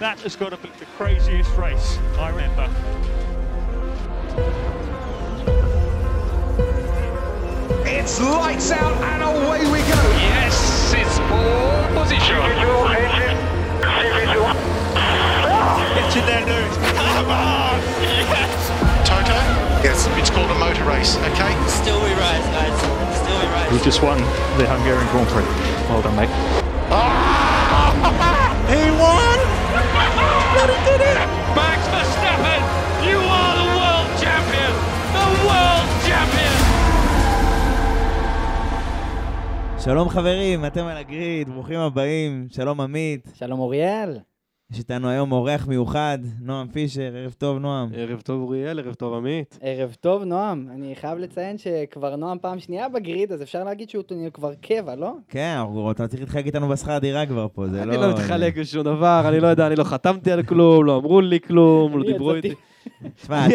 That 0.00 0.18
has 0.20 0.34
got 0.34 0.50
to 0.50 0.56
be 0.56 0.68
the 0.80 0.86
craziest 0.96 1.56
race 1.56 1.98
I 2.18 2.30
remember. 2.30 2.68
It's 7.86 8.20
lights 8.20 8.72
out 8.72 8.92
and 8.92 9.22
away 9.22 9.60
we 9.70 9.78
go. 9.86 10.02
Yes, 10.18 10.92
it's 10.94 11.18
pole 11.30 12.02
position. 12.02 12.42
It's 15.94 16.16
in 16.16 16.26
there, 16.26 16.44
Lewis. 16.44 16.76
Come 17.14 17.30
on! 17.30 17.80
Yes! 18.02 19.08
Toto? 19.08 19.38
Yes. 19.86 20.08
It's 20.18 20.30
called 20.30 20.50
a 20.50 20.58
motor 20.58 20.84
race, 20.84 21.16
okay? 21.18 21.54
Still 21.68 22.02
we 22.02 22.10
rise, 22.14 22.44
guys. 22.50 22.76
Still 23.22 23.38
we 23.38 23.46
rise. 23.46 23.72
We 23.72 23.78
just 23.78 24.02
won 24.02 24.18
the 24.58 24.66
Hungarian 24.66 25.06
Grand 25.12 25.28
Prix. 25.28 25.44
Well 25.88 26.02
done, 26.02 26.16
mate. 26.16 26.28
He 26.28 28.10
won! 28.10 28.23
Max 30.64 31.80
Verstappen, 31.92 32.62
you 33.08 33.18
are 33.38 33.54
the 33.60 33.68
world 33.78 34.08
champion. 34.22 34.72
The 35.16 35.26
world 35.48 35.88
champion. 36.08 36.54
שלום 39.78 40.08
חברים, 40.08 40.64
אתם 40.64 40.84
על 40.86 40.96
הגריד, 40.96 41.50
ברוכים 41.50 41.80
הבאים, 41.80 42.46
שלום 42.50 42.80
עמית. 42.80 43.28
שלום 43.34 43.60
אוריאל. 43.60 44.18
יש 44.74 44.78
איתנו 44.78 45.08
היום 45.08 45.32
אורח 45.32 45.66
מיוחד, 45.66 46.18
נועם 46.40 46.68
פישר, 46.68 47.12
ערב 47.16 47.34
טוב 47.38 47.58
נועם. 47.58 47.88
ערב 47.96 48.20
טוב 48.20 48.40
אוריאל, 48.40 48.78
ערב 48.78 48.94
טוב 48.94 49.14
עמית. 49.14 49.58
ערב 49.62 49.96
טוב, 50.00 50.24
נועם. 50.24 50.68
אני 50.74 50.94
חייב 50.94 51.18
לציין 51.18 51.58
שכבר 51.58 52.16
נועם 52.16 52.38
פעם 52.40 52.58
שנייה 52.58 52.88
בגריד, 52.88 53.32
אז 53.32 53.42
אפשר 53.42 53.64
להגיד 53.64 53.90
שהוא 53.90 54.04
כבר 54.32 54.54
קבע, 54.60 54.94
לא? 54.94 55.12
כן, 55.28 55.58
אתה 55.90 56.08
צריך 56.08 56.20
להתחלק 56.20 56.46
איתנו 56.46 56.68
בשכר 56.68 56.98
דירה 56.98 57.26
כבר 57.26 57.46
פה, 57.52 57.66
זה 57.66 57.84
לא... 57.84 57.92
אני 57.92 58.02
לא 58.02 58.10
מתחלק 58.10 58.58
בשום 58.58 58.82
דבר, 58.82 59.22
אני 59.28 59.40
לא 59.40 59.46
יודע, 59.46 59.66
אני 59.66 59.76
לא 59.76 59.84
חתמתי 59.84 60.32
על 60.32 60.42
כלום, 60.42 60.84
לא 60.84 60.96
אמרו 60.96 61.20
לי 61.20 61.40
כלום, 61.40 61.98
לא 61.98 62.04
דיברו 62.04 62.34
איתי. 62.34 62.54
תשמע, 63.22 63.46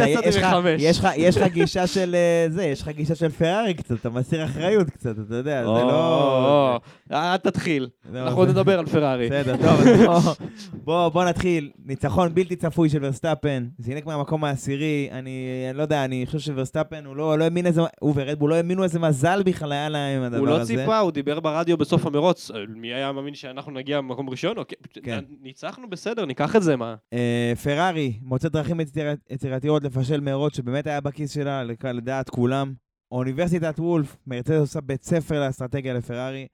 יש 1.18 1.38
לך- 1.38 1.48
גישה 1.54 1.88
של 1.88 2.16
אה, 2.16 2.46
זה, 2.50 2.64
יש 2.66 2.82
לך 2.82 2.88
גישה 2.88 3.16
של 3.16 3.30
פרארי 3.30 3.74
קצת, 3.74 3.96
אתה 4.02 4.10
מסיר 4.10 4.46
אחריות 4.46 4.90
קצת, 4.90 5.16
אתה 5.28 5.36
יודע, 5.36 5.62
זה 5.62 5.68
לא... 5.68 6.76
או, 7.12 7.16
אל 7.16 7.38
תתחיל, 7.38 7.88
לא, 8.14 8.20
אנחנו 8.20 8.40
עוד 8.40 8.50
נדבר 8.50 8.80
על 8.80 8.86
פרארי. 8.86 9.26
בסדר, 9.30 9.56
טוב, 9.58 10.36
בוא- 11.14 11.24
נתחיל. 11.26 11.70
ניצחון 11.86 12.34
בלתי 12.34 12.56
צפוי 12.56 12.90
של 12.90 13.00
ורסטאפן, 13.06 13.68
זינק 13.78 14.06
מהמקום 14.06 14.44
העשירי, 14.44 15.10
אני 15.12 15.46
לא 15.74 15.82
יודע, 15.82 16.06
אני 16.06 16.26
חושב 16.26 16.40
שוורסטאפן, 16.40 17.06
הוא 17.06 17.16
לא 17.16 17.38
לא 17.40 17.44
האמין 17.44 17.66
איזה, 17.66 17.82
הוא 18.00 18.14
ורדבול 18.16 18.50
לא 18.50 18.56
האמינו 18.56 18.84
איזה 18.84 19.00
מזל 19.00 19.44
בכלל 19.44 19.72
היה 19.72 19.90
להם 19.90 20.22
הדבר 20.24 20.38
הוא 20.38 20.50
הזה. 20.50 20.74
לא 20.76 20.80
ציפה, 20.80 21.00
הוא 21.00 21.12
דיבר 21.12 21.40
ברדיו 21.40 21.78
בסוף 21.78 22.06
המרוץ. 22.06 22.52
אה, 22.52 22.60
מי 22.76 22.94
היה 22.94 23.12
מאמין 23.12 23.36
שאנחנו 23.36 23.72
נגיע 23.72 23.98
במקום 24.02 24.30
ראשון? 24.30 24.58
אוקיי, 24.58 24.78
כן. 25.04 25.20
ניצחנו, 25.42 25.90
בסדר, 25.90 26.26
ניקח 26.26 26.56
את 26.56 26.64
זה, 26.64 26.76
מה? 26.76 26.96
אה, 27.14 27.54
פרארי 27.64 28.14
מוצאת 28.22 28.52
דרכים 28.52 28.80
יצירתיות 29.30 29.84
לפשל 29.84 30.20
מרוץ 30.20 30.56
שבאמת 30.56 30.88
היה 30.88 31.02
בכיס 31.02 31.32
שלה, 31.32 31.64
לדעת 31.84 32.30
כולם. 32.30 32.74
אוניברסיטת 33.12 33.80
וולף, 33.80 34.18
מרצדס 34.28 34.60
עושה 34.60 34.82
בית 34.82 35.04
ספר 35.04 35.46
לאסטרטגיה 35.46 35.94
לפרארי. 35.94 36.48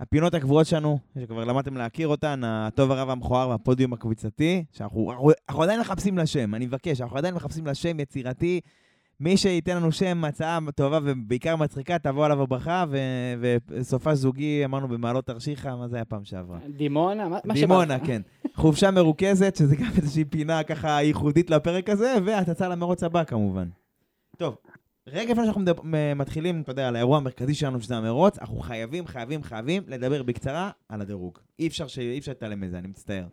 הפינות 0.00 0.34
הקבועות 0.34 0.66
שלנו, 0.66 0.98
שכבר 1.20 1.44
למדתם 1.44 1.76
להכיר 1.76 2.08
אותן, 2.08 2.40
הטוב 2.44 2.90
הרב 2.90 3.10
המכוער 3.10 3.48
והפודיום 3.48 3.92
הקבוצתי, 3.92 4.64
שאנחנו 4.72 5.12
אנחנו, 5.12 5.30
אנחנו 5.48 5.62
עדיין 5.62 5.80
מחפשים 5.80 6.18
לה 6.18 6.26
שם, 6.26 6.54
אני 6.54 6.66
מבקש, 6.66 7.00
אנחנו 7.00 7.18
עדיין 7.18 7.34
מחפשים 7.34 7.66
לה 7.66 7.74
שם 7.74 8.00
יצירתי. 8.00 8.60
מי 9.22 9.36
שייתן 9.36 9.76
לנו 9.76 9.92
שם, 9.92 10.24
הצעה 10.24 10.58
טובה 10.74 10.98
ובעיקר 11.04 11.56
מצחיקה, 11.56 11.98
תבוא 11.98 12.24
עליו 12.24 12.42
הברכה, 12.42 12.84
ו- 12.90 13.56
וסופה 13.68 14.14
זוגי, 14.14 14.64
אמרנו 14.64 14.88
במעלות 14.88 15.26
תרשיחא, 15.26 15.68
מה 15.76 15.88
זה 15.88 15.96
היה 15.96 16.04
פעם 16.04 16.24
שעברה? 16.24 16.58
דימונה, 16.76 17.28
מה 17.28 17.38
דימונה, 17.54 17.84
שבא 17.84 17.96
לך. 17.96 18.06
כן. 18.06 18.22
חופשה 18.54 18.90
מרוכזת, 18.90 19.56
שזה 19.56 19.76
גם 19.76 19.90
איזושהי 19.96 20.24
פינה 20.24 20.62
ככה 20.62 21.02
ייחודית 21.02 21.50
לפרק 21.50 21.88
הזה, 21.90 22.14
והתצ"ר 22.24 22.68
למרוץ 22.68 23.02
הבא 23.02 23.24
כמובן. 23.24 23.68
טוב, 24.36 24.56
רגע 25.06 25.32
לפני 25.32 25.44
שאנחנו 25.44 25.60
מדבר, 25.60 25.82
מתחילים, 26.16 26.60
אתה 26.60 26.70
יודע, 26.70 26.88
על 26.88 26.96
האירוע 26.96 27.16
המרכזי 27.16 27.54
שלנו, 27.54 27.80
שזה 27.80 27.96
המרוץ, 27.96 28.38
אנחנו 28.38 28.60
חייבים, 28.60 29.06
חייבים, 29.06 29.42
חייבים 29.42 29.82
לדבר 29.88 30.22
בקצרה 30.22 30.70
על 30.88 31.00
הדירוג. 31.00 31.38
אי 31.58 31.66
אפשר 31.66 31.86
ש- 31.86 31.98
אי 31.98 32.18
אפשר 32.18 32.32
להתעלם 32.32 32.60
מזה, 32.60 32.78
אני 32.78 32.88
מצטער. 32.88 33.24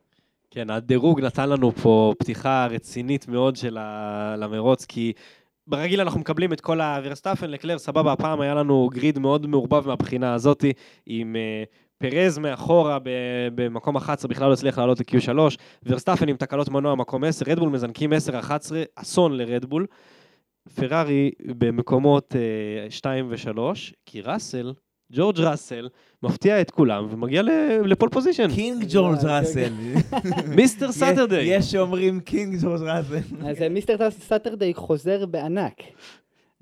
כן, 0.52 0.70
הדירוג 0.70 1.22
נתן 1.22 1.50
לנו 1.50 1.72
פה 1.72 2.14
פתיחה 2.20 2.68
רצינית 2.70 3.28
מאוד 3.28 3.56
של 3.56 3.78
ה... 3.78 4.36
למרוץ, 4.38 4.86
כי 4.86 5.14
ברגיל 5.70 6.02
אנחנו 6.02 6.20
מקבלים 6.20 6.54
את 6.54 6.62
כל 6.62 6.82
הזמן 6.82 7.05
ורסטאפן, 7.05 7.50
לקלר, 7.50 7.78
סבבה, 7.78 8.14
הפעם 8.14 8.42
היה 8.42 8.54
לנו 8.56 8.90
grid 8.94 9.20
מאוד 9.20 9.48
מעורבב 9.48 9.88
מהבחינה 9.88 10.34
הזאתי, 10.34 10.74
עם 11.06 11.36
uh, 11.36 11.70
פרז 11.98 12.38
מאחורה 12.38 12.98
במקום 13.56 13.96
11, 13.96 14.30
בכלל 14.30 14.48
לא 14.48 14.54
הצליח 14.54 14.78
לעלות 14.78 15.00
ל-Q3, 15.00 15.40
ורסטאפן 15.84 16.30
עם 16.30 16.38
תקלות 16.38 16.70
מנוע 16.70 16.96
מקום 16.96 17.24
10, 17.24 17.46
רדבול 17.52 17.70
מזנקים 17.70 18.14
10-11, 18.14 18.16
אסון 18.96 19.38
לרדבול. 19.38 19.86
פרארי 20.76 21.32
במקומות 21.46 22.36
2 22.90 23.30
ו-3, 23.30 23.60
כי 24.06 24.22
ראסל, 24.22 24.74
ג'ורג' 25.12 25.40
ראסל, 25.40 25.90
מפתיע 26.24 26.62
את 26.62 26.72
כולם 26.72 27.08
ומגיע 27.10 27.42
ל 27.86 27.91
pole 27.91 28.10
position. 28.10 28.48
King 28.56 28.86
ג'ורג' 28.90 29.18
ראסל. 29.24 29.74
Mister 30.56 30.92
Saturday. 31.02 31.56
יש 31.58 31.72
שאומרים 31.72 32.20
King 32.20 32.56
ג'ורג' 32.62 32.82
ראסל. 32.82 33.16
אז 33.46 33.62
אה, 33.62 33.70
Mister 33.70 34.10
Saturday 34.12 34.74
חוזר 34.74 35.26
בענק. 35.26 35.82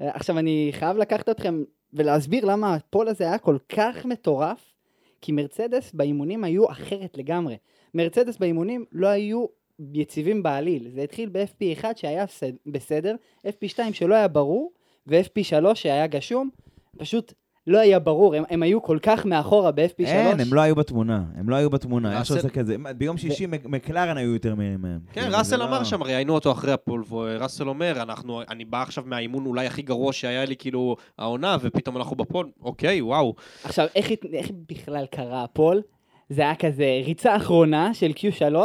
אה, 0.01 0.09
עכשיו, 0.13 0.39
אני 0.39 0.69
חייב 0.71 0.97
לקחת 0.97 1.29
אתכם 1.29 1.63
ולהסביר 1.93 2.45
למה 2.45 2.73
ה 2.75 2.81
pole 2.81 3.07
הזה 3.07 3.23
היה 3.23 3.37
כל 3.37 3.57
כך 3.69 4.05
מטורף, 4.05 4.73
כי 5.21 5.31
מרצדס 5.31 5.93
באימונים 5.93 6.43
היו 6.43 6.71
אחרת 6.71 7.17
לגמרי. 7.17 7.55
מרצדס 7.93 8.37
באימונים 8.37 8.85
לא 8.91 9.07
היו 9.07 9.45
יציבים 9.93 10.43
בעליל. 10.43 10.87
זה 10.89 11.01
התחיל 11.01 11.29
ב-FP1 11.29 11.85
שהיה 11.95 12.25
בסד- 12.25 12.55
בסדר, 12.65 13.15
FP2 13.47 13.79
שלא 13.93 14.15
היה 14.15 14.27
ברור, 14.27 14.71
ו-FP3 15.07 15.75
שהיה 15.75 16.07
גשום, 16.07 16.49
פשוט 16.97 17.33
לא 17.67 17.79
היה 17.79 17.99
ברור, 17.99 18.35
הם, 18.35 18.43
הם 18.49 18.63
היו 18.63 18.81
כל 18.81 18.97
כך 19.01 19.25
מאחורה 19.25 19.71
ב-FP3. 19.71 20.05
אין, 20.05 20.39
הם 20.39 20.53
לא 20.53 20.61
היו 20.61 20.75
בתמונה. 20.75 21.23
הם 21.35 21.49
לא 21.49 21.55
היו 21.55 21.69
בתמונה. 21.69 22.11
איך 22.11 22.19
ראסל- 22.19 22.25
שעושה 22.27 22.49
כזה. 22.49 22.75
ביום 22.97 23.17
שישי 23.17 23.45
מק- 23.45 23.65
מקלרן 23.65 24.17
היו 24.17 24.33
יותר 24.33 24.55
מהם. 24.55 24.77
כן, 25.13 25.21
כאילו, 25.21 25.37
ראסל 25.37 25.57
זה 25.57 25.63
אמר 25.63 25.77
לא- 25.79 25.83
שם, 25.83 26.03
ראיינו 26.03 26.33
אותו 26.33 26.51
אחרי 26.51 26.71
הפול, 26.71 27.03
וראסל 27.09 27.69
אומר, 27.69 28.01
אנחנו, 28.01 28.41
אני 28.49 28.65
בא 28.65 28.81
עכשיו 28.81 29.03
מהאימון 29.07 29.45
אולי 29.45 29.65
הכי 29.67 29.81
גרוע 29.81 30.13
שהיה 30.13 30.45
לי, 30.45 30.55
כאילו, 30.55 30.95
העונה, 31.17 31.57
ופתאום 31.61 31.97
אנחנו 31.97 32.15
בפול, 32.15 32.49
אוקיי, 32.61 33.01
וואו. 33.01 33.33
עכשיו, 33.63 33.87
איך, 33.95 34.11
איך 34.33 34.51
בכלל 34.69 35.05
קרה 35.11 35.43
הפול? 35.43 35.81
זה 36.29 36.41
היה 36.41 36.55
כזה 36.55 37.01
ריצה 37.05 37.35
אחרונה 37.35 37.93
של 37.93 38.11
Q3, 38.11 38.55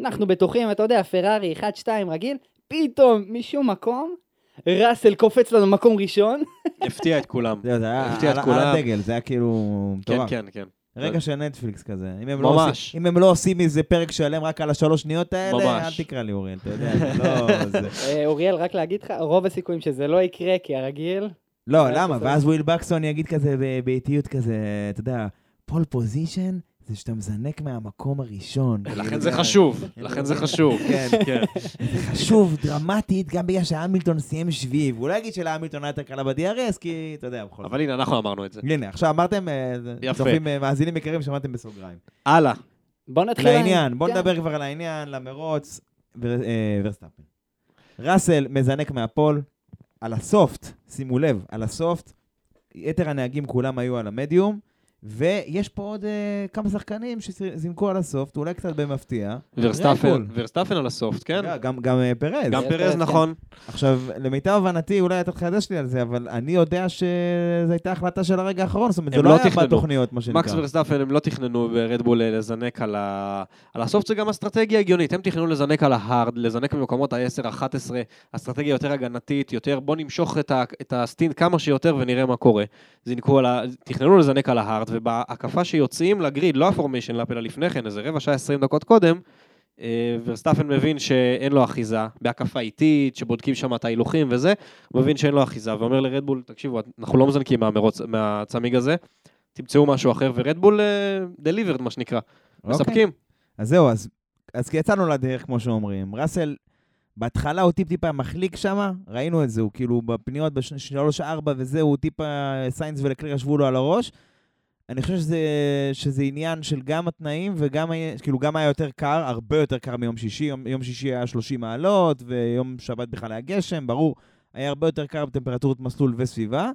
אנחנו 0.00 0.26
בטוחים, 0.26 0.70
אתה 0.70 0.82
יודע, 0.82 1.02
פרארי 1.02 1.54
1-2 1.60 1.62
רגיל, 2.10 2.36
פתאום, 2.68 3.24
משום 3.28 3.70
מקום, 3.70 4.14
ראסל 4.66 5.14
קופץ 5.14 5.52
לנו 5.52 5.66
מקום 5.66 5.96
ראשון, 5.96 6.42
הפתיע 6.86 7.18
את 7.18 7.26
כולם. 7.26 7.56
זהו, 7.62 7.78
זה 7.78 7.84
היה 7.86 8.06
הפתיע 8.12 8.30
את 8.30 8.34
על- 8.34 8.40
על 8.40 8.44
כולם. 8.44 8.66
הדגל, 8.76 8.96
זה 8.96 9.12
היה 9.12 9.20
כאילו 9.20 9.52
כן, 9.94 9.98
מטורף. 10.14 10.30
כן, 10.30 10.44
כן. 10.52 10.64
רגע 10.96 11.20
של 11.20 11.34
נטפליקס 11.34 11.82
כזה. 11.82 12.12
אם 12.22 12.28
הם, 12.28 12.42
לא 12.42 12.52
ממש. 12.52 12.68
עושים, 12.86 13.00
אם 13.00 13.06
הם 13.06 13.18
לא 13.18 13.30
עושים 13.30 13.58
מזה 13.58 13.82
פרק 13.82 14.12
שלם 14.12 14.42
רק 14.44 14.60
על 14.60 14.70
השלוש 14.70 15.02
שניות 15.02 15.32
האלה, 15.32 15.64
ממש. 15.64 16.00
אל 16.00 16.04
תקרא 16.04 16.22
לי 16.22 16.32
אוריאל, 16.32 16.58
אתה 16.62 16.70
יודע, 16.70 16.96
זה 16.96 17.12
לא... 17.24 17.48
זה... 17.82 17.88
אה, 18.08 18.26
אוריאל, 18.26 18.54
רק 18.54 18.74
להגיד 18.74 19.02
לך, 19.02 19.12
רוב 19.20 19.46
הסיכויים 19.46 19.80
שזה 19.80 20.06
לא 20.06 20.22
יקרה, 20.22 20.56
כי 20.62 20.76
הרגיל, 20.76 21.28
לא, 21.66 21.90
למה? 21.90 22.18
ואז 22.20 22.44
וויל 22.44 22.62
בקסטון 22.62 23.04
יגיד 23.04 23.26
כזה 23.26 23.56
ב- 23.60 23.80
באיטיות 23.84 24.26
כזה, 24.26 24.56
אתה 24.90 25.00
יודע, 25.00 25.26
pole 25.66 25.84
position 25.84 26.58
זה 26.88 26.96
שאתה 26.96 27.14
מזנק 27.14 27.60
מהמקום 27.60 28.20
הראשון. 28.20 28.82
לכן 28.86 29.04
כאילו, 29.08 29.20
זה 29.20 29.32
חשוב, 29.32 29.84
לכן 29.96 30.24
זה 30.24 30.34
חשוב. 30.34 30.78
כן, 30.88 31.08
כן. 31.26 31.42
זה 31.92 31.98
חשוב, 32.12 32.56
דרמטית, 32.62 33.28
גם 33.28 33.46
בגלל 33.46 33.64
שהמילטון 33.64 34.18
סיים 34.18 34.50
שביעי, 34.50 34.92
והוא 34.92 35.08
לא 35.08 35.14
יגיד 35.14 35.34
שלהמילטון 35.34 35.84
היה 35.84 35.88
יותר 35.88 36.02
קלה 36.02 36.24
ב-DRS, 36.24 36.78
כי 36.80 37.14
אתה 37.18 37.26
יודע, 37.26 37.44
בכל 37.44 37.62
זאת. 37.62 37.70
אבל 37.72 37.80
הנה, 37.80 37.94
אנחנו 37.94 38.18
אמרנו 38.18 38.46
את 38.46 38.52
זה. 38.52 38.60
הנה, 38.64 38.88
עכשיו 38.88 39.10
אמרתם, 39.10 39.48
אה. 39.48 39.74
צופים, 40.14 40.46
אה, 40.46 40.58
מאזינים 40.58 40.96
יקרים, 40.96 41.22
שמעתם 41.22 41.52
בסוגריים. 41.52 41.98
הלאה. 42.26 42.52
בוא 43.08 43.24
נתחיל... 43.24 43.46
לעניין, 43.48 43.98
בוא 43.98 44.08
כן. 44.08 44.14
נדבר 44.16 44.36
כבר 44.36 44.54
על 44.54 44.62
העניין, 44.62 45.08
למרוץ, 45.08 45.80
ור- 46.16 46.42
אה, 46.44 46.80
ורסטאפן. 46.84 47.22
ראסל 47.98 48.46
מזנק 48.50 48.90
מה 48.90 49.05
pole, 49.05 49.42
על 50.00 50.12
ה 50.12 50.21
soft, 50.21 50.66
שימו 50.90 51.18
לב, 51.18 51.44
על 51.48 51.62
ה 51.62 51.70
soft, 51.70 52.12
יתר 52.74 53.08
הנהגים 53.10 53.46
כולם 53.46 53.78
היו 53.78 53.96
על 53.96 54.06
המדיום, 54.06 54.58
ויש 55.04 55.68
פה 55.68 55.82
עוד 55.82 56.04
אה, 56.04 56.10
כמה 56.52 56.70
שחקנים 56.70 57.20
שזינקו 57.20 57.88
על 57.88 57.96
ה 57.96 58.03
soft, 58.03 58.36
אולי 58.36 58.54
קצת 58.54 58.76
במפתיע. 58.76 59.36
ורסטאפן, 59.56 60.08
רדבול. 60.08 60.26
ורסטאפן 60.34 60.76
על 60.76 60.86
ה 60.86 60.92
soft, 60.92 61.22
כן? 61.24 61.40
גם, 61.60 61.76
גם 61.80 61.98
אה, 62.00 62.12
פרז. 62.18 62.50
גם 62.50 62.62
פרז, 62.68 62.92
כן. 62.92 62.98
נכון. 62.98 63.34
עכשיו, 63.68 64.00
למיטב 64.18 64.50
הבנתי, 64.50 65.00
אולי 65.00 65.20
אתה 65.20 65.32
תחדש 65.32 65.70
לי 65.70 65.78
על 65.78 65.86
זה, 65.86 66.02
אבל 66.02 66.28
אני 66.28 66.52
יודע 66.52 66.88
שזו 66.88 67.72
הייתה 67.72 67.92
החלטה 67.92 68.24
של 68.24 68.40
הרגע 68.40 68.62
האחרון, 68.62 68.90
זאת 68.90 68.98
אומרת, 68.98 69.12
זה 69.12 69.18
הם 69.18 69.24
לא 69.24 69.30
לא 69.30 69.36
היה. 69.36 69.66
בתוכניות, 69.66 70.12
מה 70.12 70.20
שנקרא. 70.20 70.40
מקס 70.40 70.52
ורסטאפן 70.54 71.00
הם 71.00 71.10
לא 71.10 71.18
תכננו 71.18 71.68
ברדבול 71.68 72.22
לזנק 72.22 72.82
על, 72.82 72.94
ה... 72.94 73.44
על 73.74 73.82
ה 73.82 73.86
soft, 73.86 74.06
זה 74.06 74.14
גם 74.14 74.28
אסטרטגיה 74.28 74.78
הגיונית. 74.78 75.12
הם 75.12 75.20
תכננו 75.20 75.46
לזנק 75.46 75.82
על 75.82 75.92
ה 75.92 76.00
hard, 76.00 76.38
לזנק 76.38 76.74
במקומות 76.74 77.12
ה-10-11, 77.12 77.90
אסטרטגיה 78.32 78.70
יותר 78.70 78.92
הגנתית, 78.92 79.52
יותר 79.52 79.80
בוא 79.80 79.96
נמשוך 79.96 80.38
את, 80.38 80.50
ה... 80.50 80.64
את 80.80 80.92
ה 80.92 80.99
stint 80.99 81.34
כמה 81.38 81.58
שיותר 81.58 81.96
ונראה 81.96 82.26
מה 82.26 82.36
קורה. 82.36 82.64
זינקו 83.04 83.38
על 83.38 83.46
ה... 83.46 83.62
תכננו 83.84 84.18
לזנק 84.18 84.48
על 84.48 84.58
ה 84.58 84.63
hard, 84.63 84.90
ובהקפה 84.94 85.64
שיוצאים 85.64 86.20
ל 86.20 86.26
grid, 86.26 86.56
לא 86.56 86.68
ה 86.68 86.73
formation 86.73 87.14
lap, 87.14 87.30
אלא 87.30 87.40
לפני 87.40 87.70
כן, 87.70 87.86
איזה 87.86 88.00
רבע 88.00 88.20
שעה 88.20 88.34
20 88.34 88.60
דקות 88.60 88.84
קודם, 88.84 89.18
אה, 89.80 90.16
ורסטאפן 90.24 90.66
מבין 90.66 90.98
שאין 90.98 91.52
לו 91.52 91.64
אחיזה, 91.64 91.98
בהקפה 92.22 92.60
איטית, 92.60 93.16
שבודקים 93.16 93.54
שם 93.54 93.74
את 93.74 93.84
ההילוכים 93.84 94.26
וזה, 94.30 94.52
הוא 94.88 95.02
מבין 95.02 95.16
שאין 95.16 95.34
לו 95.34 95.42
אחיזה, 95.42 95.76
ואומר 95.78 96.00
לרדבול, 96.00 96.42
תקשיבו, 96.46 96.80
אנחנו 96.98 97.18
לא 97.18 97.26
מזנקים 97.26 97.60
מהמרוץ, 97.60 98.00
מהצמיג 98.00 98.74
הזה, 98.74 98.96
תמצאו 99.52 99.86
משהו 99.86 100.12
אחר, 100.12 100.32
ורדבול 100.34 100.80
delivered, 101.38 101.82
מה 101.82 101.90
שנקרא, 101.90 102.20
אוקיי. 102.64 102.70
מספקים. 102.70 103.10
אז 103.58 103.68
זהו, 103.68 103.88
אז, 103.88 104.08
אז 104.54 104.70
יצאנו 104.72 105.08
לדרך, 105.08 105.44
כמו 105.44 105.60
שאומרים. 105.60 106.14
ראסל, 106.14 106.56
בהתחלה 107.16 107.62
הוא 107.62 107.72
טיפ-טיפה 107.72 108.12
מחליק 108.12 108.56
שם, 108.56 108.92
ראינו 109.08 109.44
את 109.44 109.50
זה, 109.50 109.60
הוא 109.60 109.70
כאילו 109.74 110.02
בפניות 110.02 110.54
בשלוש-ארבע 110.54 111.52
וזה, 111.56 111.80
הוא 111.80 111.96
טיפה, 111.96 112.24
סיינס 112.70 113.00
ולקלר 113.02 113.30
ישבו 113.30 113.58
לו 113.58 113.66
על 113.66 113.76
הראש. 113.76 114.12
אני 114.88 115.02
חושב 115.02 115.16
שזה, 115.16 115.38
שזה 115.92 116.22
עניין 116.22 116.62
של 116.62 116.80
גם 116.82 117.08
התנאים 117.08 117.52
וגם, 117.56 117.90
כאילו 118.22 118.38
גם 118.38 118.56
היה 118.56 118.68
יותר 118.68 118.90
קר, 118.90 119.22
הרבה 119.26 119.56
יותר 119.56 119.78
קר 119.78 119.96
מיום 119.96 120.16
שישי, 120.16 120.44
יום, 120.44 120.66
יום 120.66 120.82
שישי 120.82 121.08
היה 121.08 121.26
30 121.26 121.60
מעלות, 121.60 122.22
ויום 122.26 122.76
שבת 122.78 123.08
בכלל 123.08 123.32
היה 123.32 123.40
גשם, 123.40 123.86
ברור, 123.86 124.14
היה 124.54 124.68
הרבה 124.68 124.88
יותר 124.88 125.06
קר 125.06 125.26
בטמפרטורת 125.26 125.80
מסלול 125.80 126.14
וסביבה. 126.16 126.70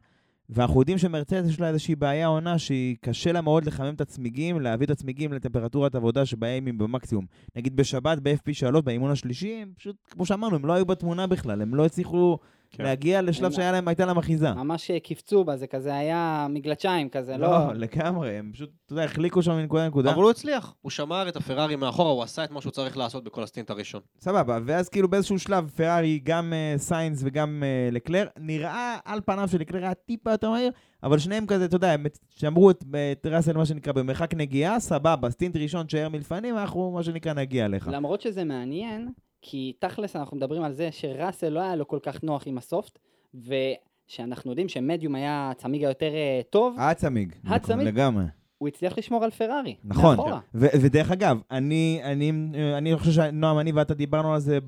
ואנחנו 0.50 0.80
יודעים 0.80 0.98
שמרצדס 0.98 1.50
יש 1.50 1.60
לה 1.60 1.70
איזושהי 1.70 1.96
בעיה 1.96 2.28
עונה 2.28 2.60
שהיא 2.60 2.96
קשה 3.02 3.32
לה 3.32 3.42
מאוד 3.42 3.66
לחמם 3.66 3.94
את 3.94 4.02
הצמיגים, 4.02 4.60
להביא 4.60 4.86
את 4.86 4.92
הצמיגים 4.92 5.34
לטמפרטורת 5.34 5.96
עבודה 5.96 6.26
שבהם 6.26 6.68
הם 6.68 6.78
במקסימום. 6.78 7.26
נגיד 7.56 7.76
בשבת 7.76 8.20
ב-FP3, 8.24 8.82
באימון 8.82 9.12
השלישי, 9.12 9.60
הם 9.62 9.72
פשוט, 9.78 9.96
כמו 10.10 10.26
שאמרנו, 10.26 10.56
הם 10.56 10.66
לא 10.66 10.74
היו 10.74 10.86
בתמונה 10.86 11.28
בכלל, 11.28 11.62
הם 11.62 11.76
לא 11.76 11.86
הצליחו 11.86 12.38
כן. 12.72 12.84
להגיע 12.84 13.22
לשלב 13.22 13.52
שהיה 13.52 13.72
להם, 13.72 13.88
הייתה 13.88 14.06
להם 14.06 14.18
אחיזה. 14.18 14.54
ממש 14.54 14.92
אה, 14.92 15.00
קיפצו 15.00 15.44
בה, 15.44 15.58
זה 15.58 15.68
כזה 15.68 15.96
היה 15.96 16.48
מגלצ'יים 16.50 17.10
כזה, 17.10 17.38
לא... 17.38 17.48
לא, 17.48 17.74
לגמרי, 17.74 18.38
הם 18.38 18.52
פשוט, 18.54 18.70
אתה 18.86 18.94
יודע, 18.94 19.04
החליקו 19.04 19.42
שם 19.42 19.52
מנקודה 19.52 19.84
לנקודה. 19.84 20.12
אבל 20.12 20.22
הוא 20.22 20.32
הצליח, 20.32 20.76
הוא 20.82 20.90
שמר 20.90 21.30
את 21.30 21.36
הפרארי 21.36 21.76
מאחורה, 21.76 22.12
הוא 22.12 22.24
עשה 22.24 22.44
את 22.44 22.52
מה 22.52 22.62
שהוא 22.62 22.72
צריך 22.72 22.98
לעשות 22.98 23.24
בכל 23.24 23.44
ה 23.44 23.48
stint 23.48 23.70
הראשון. 23.70 24.02
סבבה, 24.20 24.60
ואז 24.66 24.90
כאילו 24.90 25.08
באיזשהו 25.08 25.40
שלב 25.40 25.70
פרארי, 25.76 26.20
גם 26.24 26.54
אה, 26.54 26.80
סיינס 26.80 27.22
וגם 27.24 27.64
אה, 27.64 27.94
לקלר, 27.94 28.28
נראה 28.40 28.98
על 29.06 29.22
פניו 29.26 29.48
שלקלר 29.52 29.84
היה 29.84 29.94
טיפה 29.94 30.32
יותר 30.32 30.52
מהיר, 30.52 30.72
אבל 31.04 31.20
שניהם 31.20 31.46
כזה, 31.46 31.66
אתה 31.66 31.76
יודע, 31.76 31.92
הם 31.92 32.06
שמרו 32.30 32.72
את, 32.72 32.84
את 33.12 33.26
ראסל, 33.26 33.58
מה 33.58 33.66
שנקרא, 33.66 33.94
במרחק 33.94 34.34
נגיעה, 34.34 34.80
סבבה, 34.80 35.30
stint 35.30 35.58
ראשון 35.58 35.86
תשאר 35.86 36.10
מלפנים, 36.10 36.58
אנחנו, 36.58 36.92
מה 36.92 37.04
שנקרא, 37.04 37.34
נגיע 37.34 37.66
אליך. 37.66 37.88
למרות 37.92 38.22
שזה 38.22 38.44
מעניין, 38.44 39.10
כי 39.42 39.74
תכלס 39.80 40.16
אנחנו 40.16 40.38
מדברים 40.38 40.64
על 40.64 40.74
זה 40.74 40.92
שראסל 40.92 41.50
לא 41.50 41.60
היה 41.60 41.76
לו 41.76 41.88
כל 41.88 42.00
כך 42.04 42.24
נוח 42.24 42.44
עם 42.46 42.58
ה 42.58 42.65
soft, 42.65 43.00
ושאנחנו 43.34 44.52
יודעים 44.52 44.70
שמדיום 44.70 45.16
היה 45.16 45.50
הצמיג 45.52 45.84
היותר 45.84 46.14
אה, 46.14 46.42
טוב, 46.50 46.76
הצמיג. 46.80 47.34
הצמיג? 47.46 47.88
לגמרי. 47.88 48.24
הוא 48.58 48.68
הצליח 48.68 48.98
לשמור 48.98 49.24
על 49.24 49.32
פרארי. 49.32 49.76
נכון. 49.84 50.18
ו- 50.54 50.68
ודרך 50.82 51.12
אגב, 51.12 51.40
אני, 51.52 52.02
אני, 52.04 52.32
אני 52.78 52.98
חושב 52.98 53.12
שנועם, 53.12 53.60
אני 53.60 53.72
ואתה 53.72 53.94
דיברנו 53.94 54.34
על 54.34 54.40
זה 54.40 54.60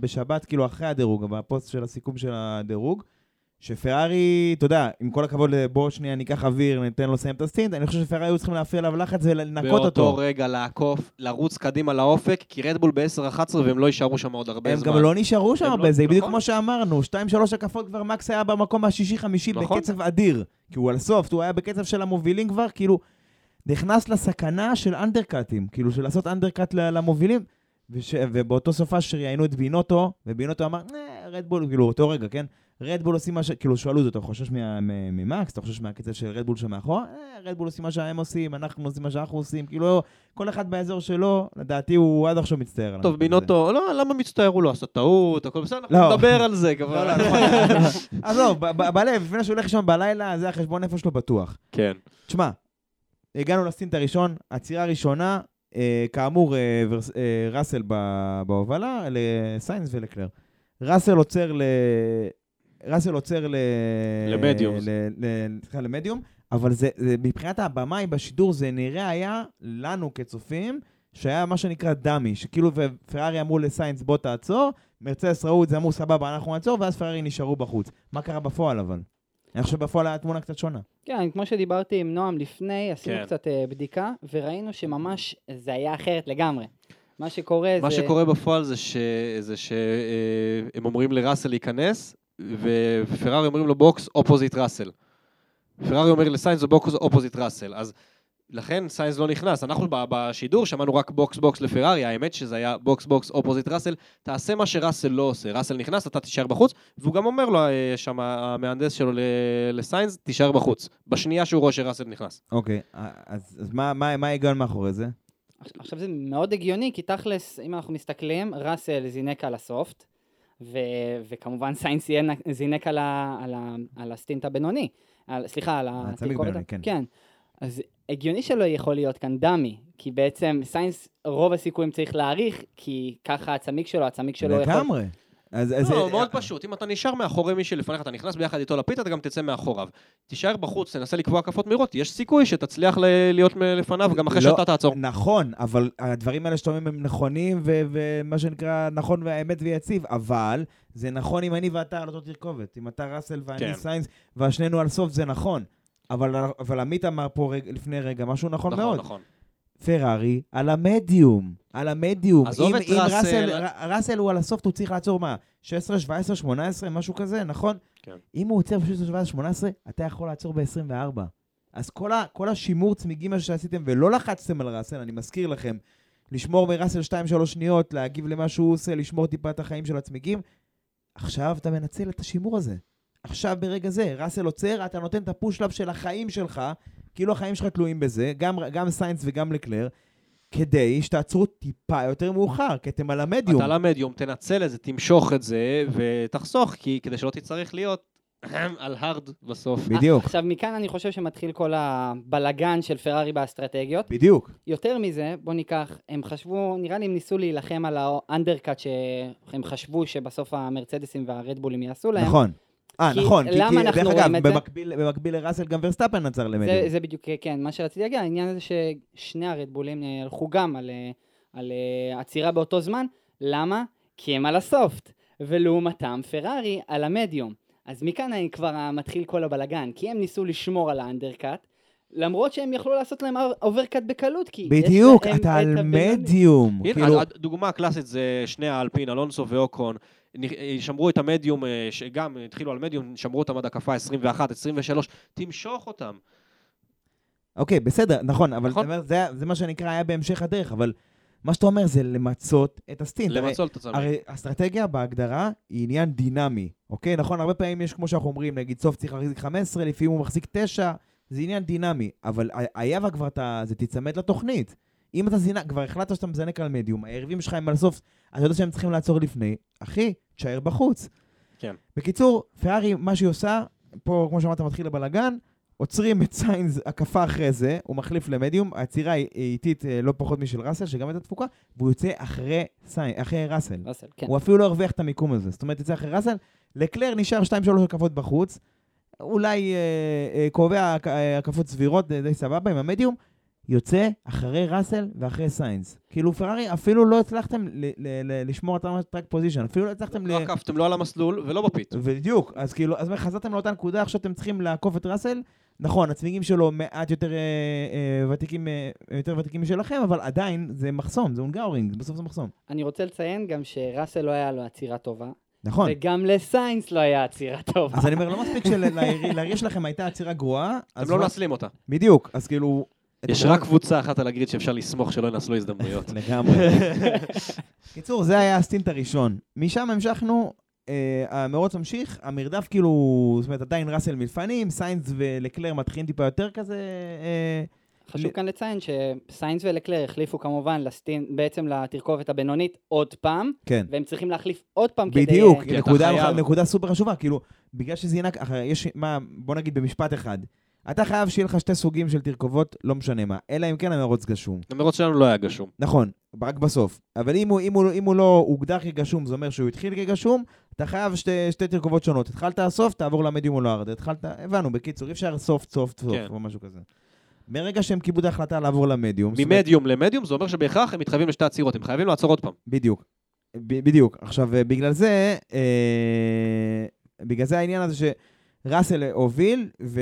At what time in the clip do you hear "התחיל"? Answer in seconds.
359.68-359.94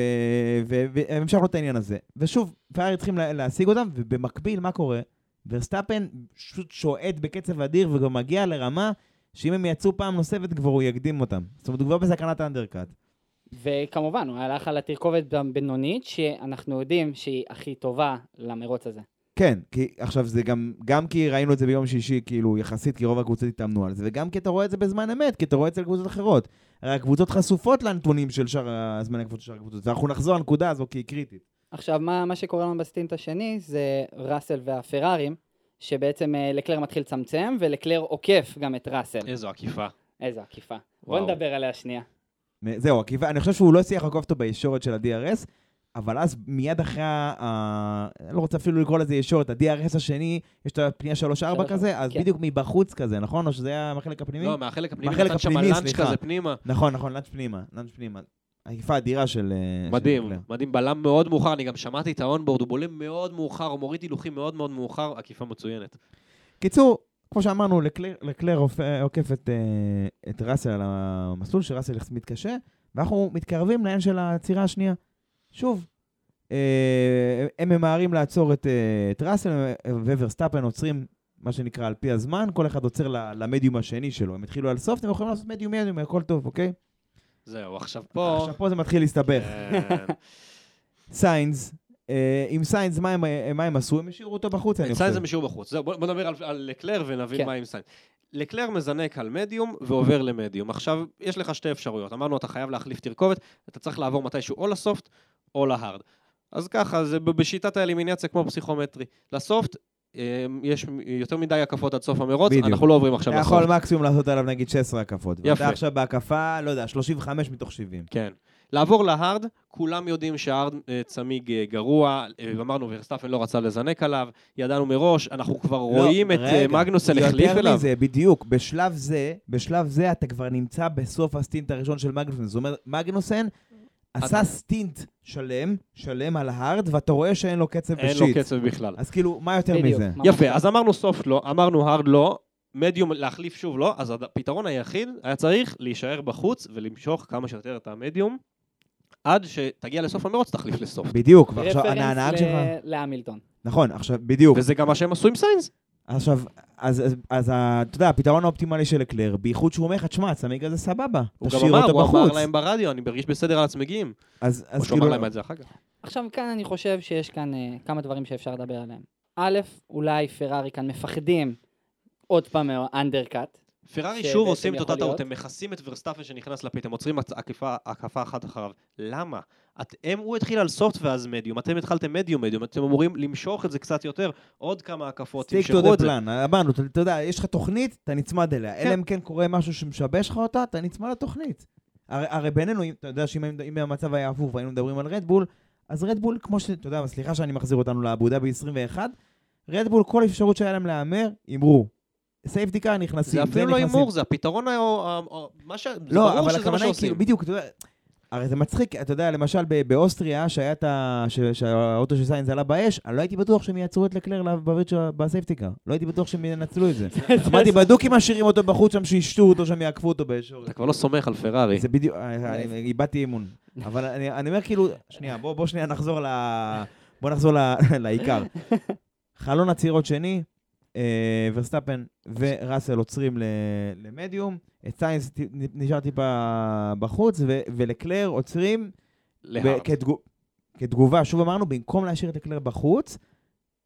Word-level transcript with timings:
ו- 0.67 0.85
והמשכנו 0.93 1.47
את 1.47 1.55
העניין 1.55 1.77
הזה. 1.77 1.99
ושוב, 2.17 2.55
פרארי 2.73 2.97
צריכים 2.97 3.19
לה- 3.19 3.33
להשיג 3.33 3.69
אותם, 3.69 3.89
ובמקביל, 3.95 4.61
מה 4.61 4.73
קורה? 4.73 5.01
ורסטאפן 5.47 6.07
פשוט 6.35 6.71
שועט 6.71 7.15
בקצב 7.21 7.61
אדיר, 7.61 7.91
וגם 7.93 8.13
מגיע 8.13 8.47
לרמה 8.47 8.93
שאם 9.35 9.53
הם 9.53 9.65
יצאו 9.65 9.97
פעם 9.97 10.15
נוספת, 10.15 10.53
כבר 10.53 10.71
הוא 10.71 10.83
יקדים 10.83 11.21
אותם. 11.21 11.43
זאת 11.59 11.69
אומרת, 11.69 11.81
הוא 11.81 11.87
כבר 11.87 11.99
בסכנת 11.99 12.41
האנדרקאט. 12.41 12.89
וכמובן, 13.63 14.29
הוא 14.29 14.39
הלך 14.39 14.69
על 14.69 14.77
התרכובת 14.77 15.35
הבינונית, 15.35 16.05
שאנחנו 16.05 16.81
יודעים 16.81 17.15
שהיא 17.15 17.45
הכי 17.51 17.75
טובה 17.75 18.17
למרוץ 18.39 18.87
הזה. 18.87 19.01
כן, 19.37 19.59
כי 19.71 19.89
עכשיו 19.99 20.27
זה 20.27 20.43
גם, 20.43 20.73
גם 20.85 21.07
כי 21.07 21.31
ראינו 21.31 21.53
את 21.53 21.59
זה 21.59 21.67
ביום 21.67 21.87
שישי, 21.87 22.21
כאילו, 22.27 22.59
יחסית, 22.59 22.97
כי 22.97 23.05
רוב 23.05 23.19
הקבוצות 23.19 23.49
התאמנו 23.49 23.85
על 23.85 23.95
זה, 23.95 24.05
וגם 24.07 24.31
כי 24.31 24.39
אתה 24.39 24.51
רואה 24.51 24.65
את 24.65 24.71
זה 24.71 24.77
בזמן 24.77 25.11
אמת, 25.11 25.37
כי 25.37 25.45
אתה 25.45 25.57
רואה 25.57 25.69
את 25.69 25.75
זה 25.75 25.81
על 25.81 25.85
קבוצות 25.85 26.07
אחרות. 26.07 26.49
הרי 26.83 26.95
הקבוצות 26.95 27.31
חשופות 27.31 27.83
לנתונים 27.83 28.31
של 28.31 28.47
שאר 28.47 28.69
הזמן 28.69 29.21
הקבוצות 29.21 29.41
של 29.41 29.47
שאר 29.47 29.55
הקבוצות, 29.55 29.87
ואנחנו 29.87 30.09
נחזור 30.09 30.35
לנקודה 30.35 30.71
הזו 30.71 30.87
כי 30.91 30.99
היא 30.99 31.05
קריטית. 31.05 31.43
עכשיו, 31.71 32.01
מה, 32.01 32.25
מה 32.25 32.37
שקורה 32.37 32.65
לנו 32.65 32.79
בסטינט 32.79 33.13
השני 33.13 33.61
זה 33.61 34.05
ראסל 34.17 34.61
והפרארים, 34.65 35.35
שבעצם 35.81 36.35
אה, 36.35 36.53
לקלר 36.53 36.81
מתחיל 36.81 37.01
לצמצם, 37.01 37.57
ולקלר 37.61 37.99
עוקף 37.99 38.59
גם 38.59 38.75
את 38.75 38.89
ראסל. 38.89 39.19
איזו 39.27 39.49
עקיפה. 39.49 39.87
איזו 40.21 40.41
עקיפה. 40.41 40.77
בוא. 41.03 41.21
נדבר 41.21 41.55
עליה 41.55 41.73
שנייה. 41.73 42.03
זהו, 42.77 43.01
הכיוון, 43.01 43.29
אני 43.29 43.41
חושב 43.41 43.53
שהוא 43.53 43.75
לא 43.75 43.81
הצליח 43.81 44.05
לעקוף 44.05 44.25
אותו 44.25 44.35
בישורת 44.35 44.83
של 44.83 44.93
ה-DRS, 44.93 45.47
אבל 45.97 46.19
אז 46.19 46.37
מיד 46.47 46.81
אחרי 46.81 47.03
ה... 47.05 48.09
אני 48.21 48.37
לא 48.37 48.41
רוצה 48.41 48.57
אפילו 48.57 48.81
לקרוא 48.81 48.99
לזה 48.99 49.15
ישורת, 49.15 49.51
ה-DRS 49.51 49.97
השני, 49.97 50.41
יש 50.67 50.73
את 50.73 50.79
הפנייה 50.79 51.15
3-4 51.15 51.17
שלוש, 51.17 51.43
כזה, 51.69 51.99
אז 51.99 52.11
כן. 52.13 52.21
בדיוק 52.21 52.39
מבחוץ 52.41 52.95
כזה, 52.95 53.19
נכון? 53.21 53.47
או 53.47 53.53
שזה 53.53 53.69
היה 53.69 53.93
מהחלק 53.95 54.23
הפנימי? 54.23 54.45
לא, 54.45 54.59
מהחלק 54.59 54.93
הפנימי, 54.93 55.11
מהחלק 55.17 55.31
הפנימי, 55.31 55.69
לאנץ' 55.69 55.77
סליחה. 55.79 56.07
כזה 56.07 56.17
פנימה. 56.17 56.55
נכון, 56.67 56.93
נכון, 56.93 57.13
לאנץ' 57.13 57.29
פנימה, 57.29 57.63
לאנץ' 57.73 57.91
פנימה. 57.91 58.21
עקיפה 58.65 58.97
אדירה 58.97 59.27
של... 59.27 59.53
אה, 59.57 59.87
של 59.89 59.93
מדהים, 59.93 60.23
קלר. 60.29 60.39
מדהים, 60.49 60.73
בלם 60.73 61.03
מאוד 61.03 61.29
מאוחר, 61.29 61.53
אני 61.53 61.65
גם 61.65 61.77
שמעתי 61.77 62.13
את 62.13 62.21
האונבורד, 62.21 62.61
הוא 62.61 62.69
בולם 62.69 62.99
מאוד 62.99 63.33
מאוחר, 63.33 63.65
הוא 63.67 63.81
מוריד 63.81 64.03
הילוכים 64.03 64.35
מאוד 64.35 64.55
מאוד 64.55 64.71
מאוחר, 64.71 65.13
עקיפה 65.17 65.45
מצוינת. 65.45 65.97
קיצור, 66.59 66.99
כמו 67.31 67.43
שאמרנו, 67.43 67.81
לקלר, 67.81 68.15
לקלר 68.23 68.57
עופ- 68.59 68.81
עוקף 69.03 69.33
את, 69.33 69.49
אה, 69.53 70.31
את 70.31 70.43
ראסל 70.43 70.71
על 70.71 70.81
המסלול, 70.85 71.63
שראסל 71.63 71.97
מתקשה, 72.11 72.57
ואנחנו 72.95 73.31
מתקרבים 73.35 73.85
לעניין 73.85 74.01
של 74.01 74.19
העצירה 74.19 74.63
השנייה. 74.63 74.95
שוב, 75.55 75.87
אה, 76.53 77.47
הם 77.59 77.69
ממהרים 77.69 78.15
לעצור 78.15 78.53
את, 78.53 78.67
אה, 78.67 78.73
את 79.11 79.23
ראסל, 79.23 79.51
וורסטאפן 80.19 80.65
עוצרים, 80.65 81.07
מה 81.41 81.53
שנקרא, 81.53 81.87
על 81.87 81.95
פי 81.95 82.11
הזמן, 82.11 82.49
כל 82.55 82.67
אחד 82.67 82.85
עוצר 82.85 83.09
ל- 83.09 83.33
למדיום 83.37 83.77
השני 83.77 84.11
שלו. 84.11 84.35
הם 84.35 84.43
התחילו 84.43 84.71
על 84.71 84.79
soft, 84.79 85.01
אתם 85.01 85.11
יכולים 85.11 85.31
לעשות 85.31 85.47
medium 85.47 85.73
medium, 85.73 85.99
הכל 85.99 86.23
טוב, 86.23 86.47
אוקיי? 86.47 86.73
זהו, 87.45 87.77
עכשיו 87.77 88.03
פה... 88.13 88.37
עכשיו 88.41 88.55
פה 88.57 88.69
זה 88.69 88.75
מתחיל 88.75 89.01
להסתבך. 89.03 89.43
כן. 89.89 90.05
סיינס, 91.13 91.73
אה, 92.11 92.47
עם 92.49 92.65
סיינס, 92.65 92.99
מה 92.99 93.11
הם, 93.13 93.25
מה 93.57 93.65
הם 93.65 93.77
עשו? 93.77 93.99
הם 93.99 94.09
השאירו 94.09 94.33
אותו 94.33 94.51
בחוץ, 94.51 94.81
אני 94.81 94.89
חושב. 94.89 94.99
סיינס 95.05 95.17
הם 95.17 95.25
השאירו 95.25 95.49
בחוץ. 95.49 95.71
זהו, 95.71 95.85
בוא 95.85 95.97
בוא 95.97 96.07
נדבר 96.07 96.27
על- 96.27 96.35
על 96.41 96.57
לקלר 96.71 97.05
ונבין 97.07 97.39
כן. 97.39 97.47
מה 97.47 97.53
עם 97.53 97.65
סיינס. 97.65 97.87
לקלר 98.33 98.71
מזנק 98.71 99.19
על 99.19 99.31
מדיום 99.31 99.77
ועובר 99.81 100.23
למדיום. 100.23 100.71
עכשיו, 100.71 101.05
יש 101.21 101.39
לך 101.39 101.55
שתי 101.55 101.71
אפשרויות. 101.71 102.13
אמרנו, 102.13 102.37
אתה 102.37 102.49
חייב 102.49 102.71
להחליף 102.71 103.01
תרכובת, 103.01 103.41
אתה 103.69 103.79
צריך 103.81 103.99
לעבור 103.99 104.23
מתישהו 104.23 104.57
או 104.57 104.67
לסופט 104.67 105.09
או 105.55 105.67
להארד. 105.67 106.01
אז 106.53 106.69
ככה, 106.69 107.05
זה 107.05 107.21
בשיטת 107.21 107.77
האלימיניאציה 107.77 108.29
כמו 108.29 108.45
פסיכומטרי. 108.45 109.05
לסופט, 109.33 109.77
אה, 110.17 110.47
יש 110.63 110.87
יותר 111.07 111.37
מדי 111.37 111.61
הקפות 111.61 111.95
עד 111.95 112.03
סוף 112.03 112.21
המרוץ, 112.21 112.53
בדיוק. 112.53 112.67
אנחנו 112.67 112.87
לא 112.87 112.95
עוברים 112.95 113.15
עכשיו 113.15 113.33
אתה 113.33 113.41
לסוף. 113.41 113.53
יכול 113.53 113.77
מקסימום 113.77 114.03
לעשות 114.03 114.29
עליו 114.29 114.45
נגיד 114.45 114.69
16 114.69 115.01
הקפות. 115.01 115.39
יפה. 115.39 115.51
ואתה 115.51 115.69
עכשיו 115.69 115.91
בהקפה, 115.95 116.61
לא 116.61 116.71
יודע, 116.71 116.89
35 116.89 117.51
מתוך 117.51 117.73
70. 117.73 118.05
כן. 118.11 118.33
לעבור 118.73 119.05
להארד, 119.05 119.47
כולם 119.69 120.09
יודעים 120.09 120.39
שהארד 120.39 120.75
אה, 120.89 121.01
צמיג 121.07 121.53
אה, 121.53 121.65
גרוע, 121.69 122.27
אה, 122.41 122.53
אמרנו 122.61 122.91
ורסטאפן 122.91 123.29
לא 123.29 123.43
רצה 123.43 123.61
לזנק 123.61 124.03
עליו, 124.03 124.29
ידענו 124.57 124.87
מראש, 124.87 125.29
אנחנו 125.29 125.61
כבר 125.61 125.77
רואים 125.77 126.33
את 126.33 126.39
אה, 126.39 126.59
רגע, 126.59 126.79
מגנוסן 126.79 127.19
החליף 127.19 127.49
יותר 127.49 127.61
אליו. 127.61 127.75
מזה, 127.75 127.97
בדיוק. 127.99 128.45
בשלב 128.47 128.93
זה, 128.95 129.35
בשלב 129.49 129.87
זה 129.87 130.13
אתה 130.13 130.27
כבר 130.27 130.49
נמצא 130.49 130.89
בסוף 130.89 131.35
ה 131.35 131.41
stint 131.41 131.71
הראשון 131.71 131.99
של 131.99 132.13
מגנוסן. 132.13 132.47
זאת 132.47 132.57
אומרת, 132.57 132.79
מגנוסן 132.87 133.47
עשה 134.15 134.45
stint 134.45 135.01
שלם, 135.23 135.77
שלם 135.95 136.37
על 136.37 136.49
hard, 136.49 136.89
ואתה 136.95 137.13
רואה 137.13 137.35
שאין 137.35 137.59
לו 137.59 137.69
קצב 137.69 137.99
אין 137.99 138.09
ב 138.09 138.14
shit. 138.14 138.37
לו 138.37 138.43
קצב 138.43 138.57
בכלל. 138.57 138.95
אז 138.99 139.11
כאילו, 139.11 139.41
מה 139.41 139.57
יותר 139.57 139.75
בדיוק. 139.79 140.01
מזה? 140.01 140.11
יפה. 140.25 140.51
אז 140.51 140.67
אמרנו 140.67 140.93
soft 140.93 141.27
לא, 141.27 141.43
אמרנו 141.51 141.89
hard 141.89 142.09
לא, 142.09 142.39
מדיום 142.75 143.13
להחליף 143.13 143.55
שוב 143.57 143.79
לא, 143.79 143.95
אז 143.99 144.11
הפתרון 144.11 144.67
היחיד 144.67 145.09
היה 145.23 145.37
צריך 145.37 145.77
להישאר 145.81 146.21
בחוץ 146.21 146.67
ולמשוך 146.75 147.27
כמה 147.29 147.49
שיותר 147.49 147.77
את 147.77 147.87
המדיום, 147.87 148.39
עד 149.25 149.45
שתגיע 149.45 150.03
לסוף 150.03 150.27
המרוץ 150.27 150.51
תחליף 150.51 150.81
ל 150.81 150.86
soft. 150.86 151.13
בדיוק, 151.13 151.53
ועכשיו, 151.55 151.87
הנהג 151.87 152.19
reference 152.35 152.41
שלך... 152.41 152.49
ל- 152.55 152.79
להמילטון. 152.91 153.39
נכון, 153.65 153.93
עכשיו, 153.93 154.19
בדיוק. 154.23 154.59
וזה 154.59 154.75
גם 154.75 154.87
מה 154.89 154.95
שהם 154.95 155.13
עשו 155.13 155.29
עם 155.29 155.35
סיינס. 155.35 155.71
עכשיו, 156.07 156.41
אז, 156.79 157.01
אז, 157.01 157.17
אז 157.31 157.49
ה- 157.49 157.83
אתה 157.83 157.97
יודע, 157.97 158.09
הפתרון 158.09 158.45
האופטימלי 158.45 158.85
של 158.85 159.03
לקלר, 159.03 159.37
בייחוד 159.37 159.73
שהוא 159.73 159.85
אומר 159.85 159.97
לך, 159.97 160.07
תשמע, 160.07 160.31
הצמיג 160.31 160.65
הזה 160.65 160.79
סבבה, 160.79 161.23
הוא 161.39 161.51
גם 161.51 161.59
תשאיר 161.59 161.71
אמר, 161.71 161.83
אותו 161.83 161.93
הוא 161.93 162.01
אמר 162.03 162.09
בחוץ. 162.25 162.35
להם 162.35 162.53
ברדיו, 162.53 162.91
אני 162.91 163.01
מרגיש 163.01 163.27
בסדר 163.27 163.59
על 163.59 163.65
הצמיגים. 163.65 164.13
אז, 164.41 164.65
אז 164.71 164.81
או 164.81 164.85
שהוא 164.87 164.97
כאילו, 164.97 165.07
אמר 165.07 165.17
להם 165.17 165.25
את 165.25 165.33
זה 165.33 165.41
אחר 165.41 165.55
כך. 165.55 165.65
עכשיו 166.03 166.25
כאן 166.33 166.45
אני 166.49 166.65
חושב 166.65 167.01
שיש 167.01 167.31
כאן 167.31 167.55
אה, 167.55 167.59
כמה 167.85 168.01
דברים 168.01 168.25
שאפשר 168.25 168.53
לדבר 168.55 168.75
עליהם. 168.77 169.01
א', 169.37 169.59
אולי 169.91 170.29
פרארי 170.29 170.71
כאן 170.71 170.87
מפחדים 170.87 171.55
עוד 172.27 172.49
פעם 172.49 172.67
מ 172.67 172.76
undercut. 172.76 173.59
פרארי 173.95 174.19
שבעצם 174.19 174.33
שוב 174.33 174.49
עושים 174.49 174.75
את 174.75 174.81
אותה 174.81 174.97
טעות. 174.97 175.21
הם 175.21 175.29
מכסים 175.29 175.73
את 175.73 175.81
ורסטאפן 175.85 176.25
שנכנס 176.25 176.65
ל 176.65 176.69
pit, 176.69 176.87
הם 176.87 176.93
עוצרים 176.93 177.19
הקפה 177.87 178.23
אחת 178.23 178.45
אחריו. 178.45 178.71
למה? 178.99 179.41
את, 179.81 179.95
הם, 180.05 180.19
הוא 180.19 180.37
התחיל 180.37 180.59
על 180.59 180.69
סופט 180.69 180.99
ואז 181.03 181.27
מדיום, 181.27 181.59
אתם 181.59 181.77
התחלתם 181.77 182.13
מדיום 182.13 182.43
מדיום, 182.43 182.65
אתם 182.65 182.83
אמורים 182.83 183.17
למשוך 183.17 183.65
את 183.65 183.71
זה 183.71 183.79
קצת 183.79 184.05
יותר, 184.05 184.31
עוד 184.59 184.83
כמה 184.83 185.09
הקפות, 185.09 185.49
תמשכו 185.49 185.95
את 185.95 185.99
זה. 185.99 186.07
plan, 186.07 186.45
אמרנו, 186.45 186.71
אתה 186.71 187.01
יודע, 187.01 187.23
יש 187.23 187.39
לך 187.39 187.47
תוכנית, 187.47 187.97
אתה 188.05 188.15
נצמד 188.15 188.55
אליה. 188.55 188.75
כן. 188.75 188.87
אלא 188.87 188.95
אם 188.95 189.03
כן 189.03 189.21
קורה 189.21 189.49
משהו 189.49 189.75
שמשבש 189.75 190.31
לך 190.31 190.37
אותה, 190.37 190.63
אתה 190.63 190.81
נצמד 190.81 191.11
לתוכנית. 191.11 191.67
הרי, 192.09 192.27
הרי 192.29 192.51
בינינו, 192.51 192.83
אתה 192.85 193.09
יודע 193.09 193.27
שאם 193.27 193.45
אם 193.45 193.79
המצב 193.79 194.15
היה 194.15 194.29
הפוך 194.29 194.55
והיינו 194.55 194.73
מדברים 194.73 194.99
על 194.99 195.07
רדבול, 195.07 195.47
אז 195.89 196.05
רדבול, 196.05 196.39
כמו 196.43 196.61
ש... 196.61 196.71
אתה 196.71 196.87
יודע, 196.87 197.07
סליחה 197.07 197.35
שאני 197.35 197.53
מחזיר 197.53 197.77
אותנו 197.79 198.03
לאבו 198.03 198.29
דאבי 198.29 198.51
21, 198.51 199.11
רדבול, 199.69 200.05
כל 200.05 200.25
אפשרות 200.25 200.57
שהיה 200.57 200.73
להם 200.73 200.87
להמר, 200.87 201.29
הימרו. 201.47 201.94
סייפטי 202.47 202.81
קאר 202.81 202.97
נכנסים, 202.99 203.33
זה 203.33 203.43
אפילו 203.43 203.67
לא. 203.71 203.77
הימור, 203.77 204.11
זה 204.11 204.21
הפתרון, 204.21 204.65
מה 205.65 205.79
ש... 205.79 205.87
לא, 206.11 206.39
אבל 206.41 206.55
הכוונה 206.57 206.85
היא. 206.85 206.95
כאילו, 206.95 207.17
בדיוק, 207.19 207.43
אתה 207.43 207.51
יודע, 207.53 207.63
הרי 208.33 208.49
זה 208.49 208.57
מצחיק, 208.57 208.97
אתה 208.97 209.13
יודע, 209.13 209.31
למשל 209.31 209.59
באוסטריה, 209.87 210.49
שהיה 210.49 210.73
את 210.73 210.85
ה... 210.85 211.25
שהאוטו 211.53 212.17
של 212.17 212.25
סיינס 212.25 212.49
עלה 212.49 212.63
באש, 212.63 213.01
אני 213.07 213.17
לא 213.17 213.21
הייתי 213.21 213.37
בטוח 213.37 213.63
שהם 213.63 213.77
יעצרו 213.77 214.07
את 214.07 214.15
לקלר 214.15 214.43
בסייפטיקה. 215.17 215.71
לא 215.87 215.93
הייתי 215.93 216.07
בטוח 216.07 216.27
שהם 216.27 216.45
ינצלו 216.45 216.91
את 216.91 216.97
זה. 217.01 217.09
אמרתי, 217.47 217.73
בדוק 217.73 218.05
אם 218.05 218.15
משאירים 218.15 218.45
אותו 218.47 218.63
בחוץ 218.63 218.93
שם, 218.93 219.05
שישתו 219.05 219.43
אותו 219.43 219.67
שם, 219.67 219.83
יעקפו 219.83 220.09
אותו 220.09 220.25
באש. 220.25 220.53
אתה 220.65 220.73
כבר 220.73 220.85
לא 220.85 220.93
סומך 220.93 221.29
על 221.29 221.35
פרארי. 221.35 221.81
זה 221.81 221.89
בדיוק, 221.89 222.17
אני- 222.17 222.65
אני 222.65 222.77
איבדתי 222.79 223.25
אמון. 223.25 223.47
אבל 223.85 224.05
אני 224.05 224.49
אומר 224.49 224.61
כאילו, 224.61 224.89
שנייה, 225.11 225.37
בוא 225.39 225.67
שנייה 225.67 225.87
נחזור 225.87 226.21
ל... 226.21 226.27
בוא 227.23 227.31
נחזור 227.31 227.53
לעיקר. 228.05 228.43
חלון 229.37 229.69
עצירות 229.69 230.07
שני, 230.07 230.43
אה, 230.97 231.49
ורסטפן 231.55 232.05
וראסל 232.39 232.99
עוצרים 232.99 233.39
למדיום, 233.97 234.59
את 234.89 234.99
סיינס 234.99 235.31
נשאר 235.75 236.01
טיפה 236.01 236.93
בחוץ, 236.99 237.41
ולקלר 237.77 238.27
עוצרים 238.27 238.91
כתגובה, 240.79 241.25
שוב 241.25 241.41
אמרנו, 241.41 241.67
במקום 241.67 242.05
להשאיר 242.05 242.31
את 242.31 242.37
לקלר 242.37 242.59
בחוץ, 242.59 243.19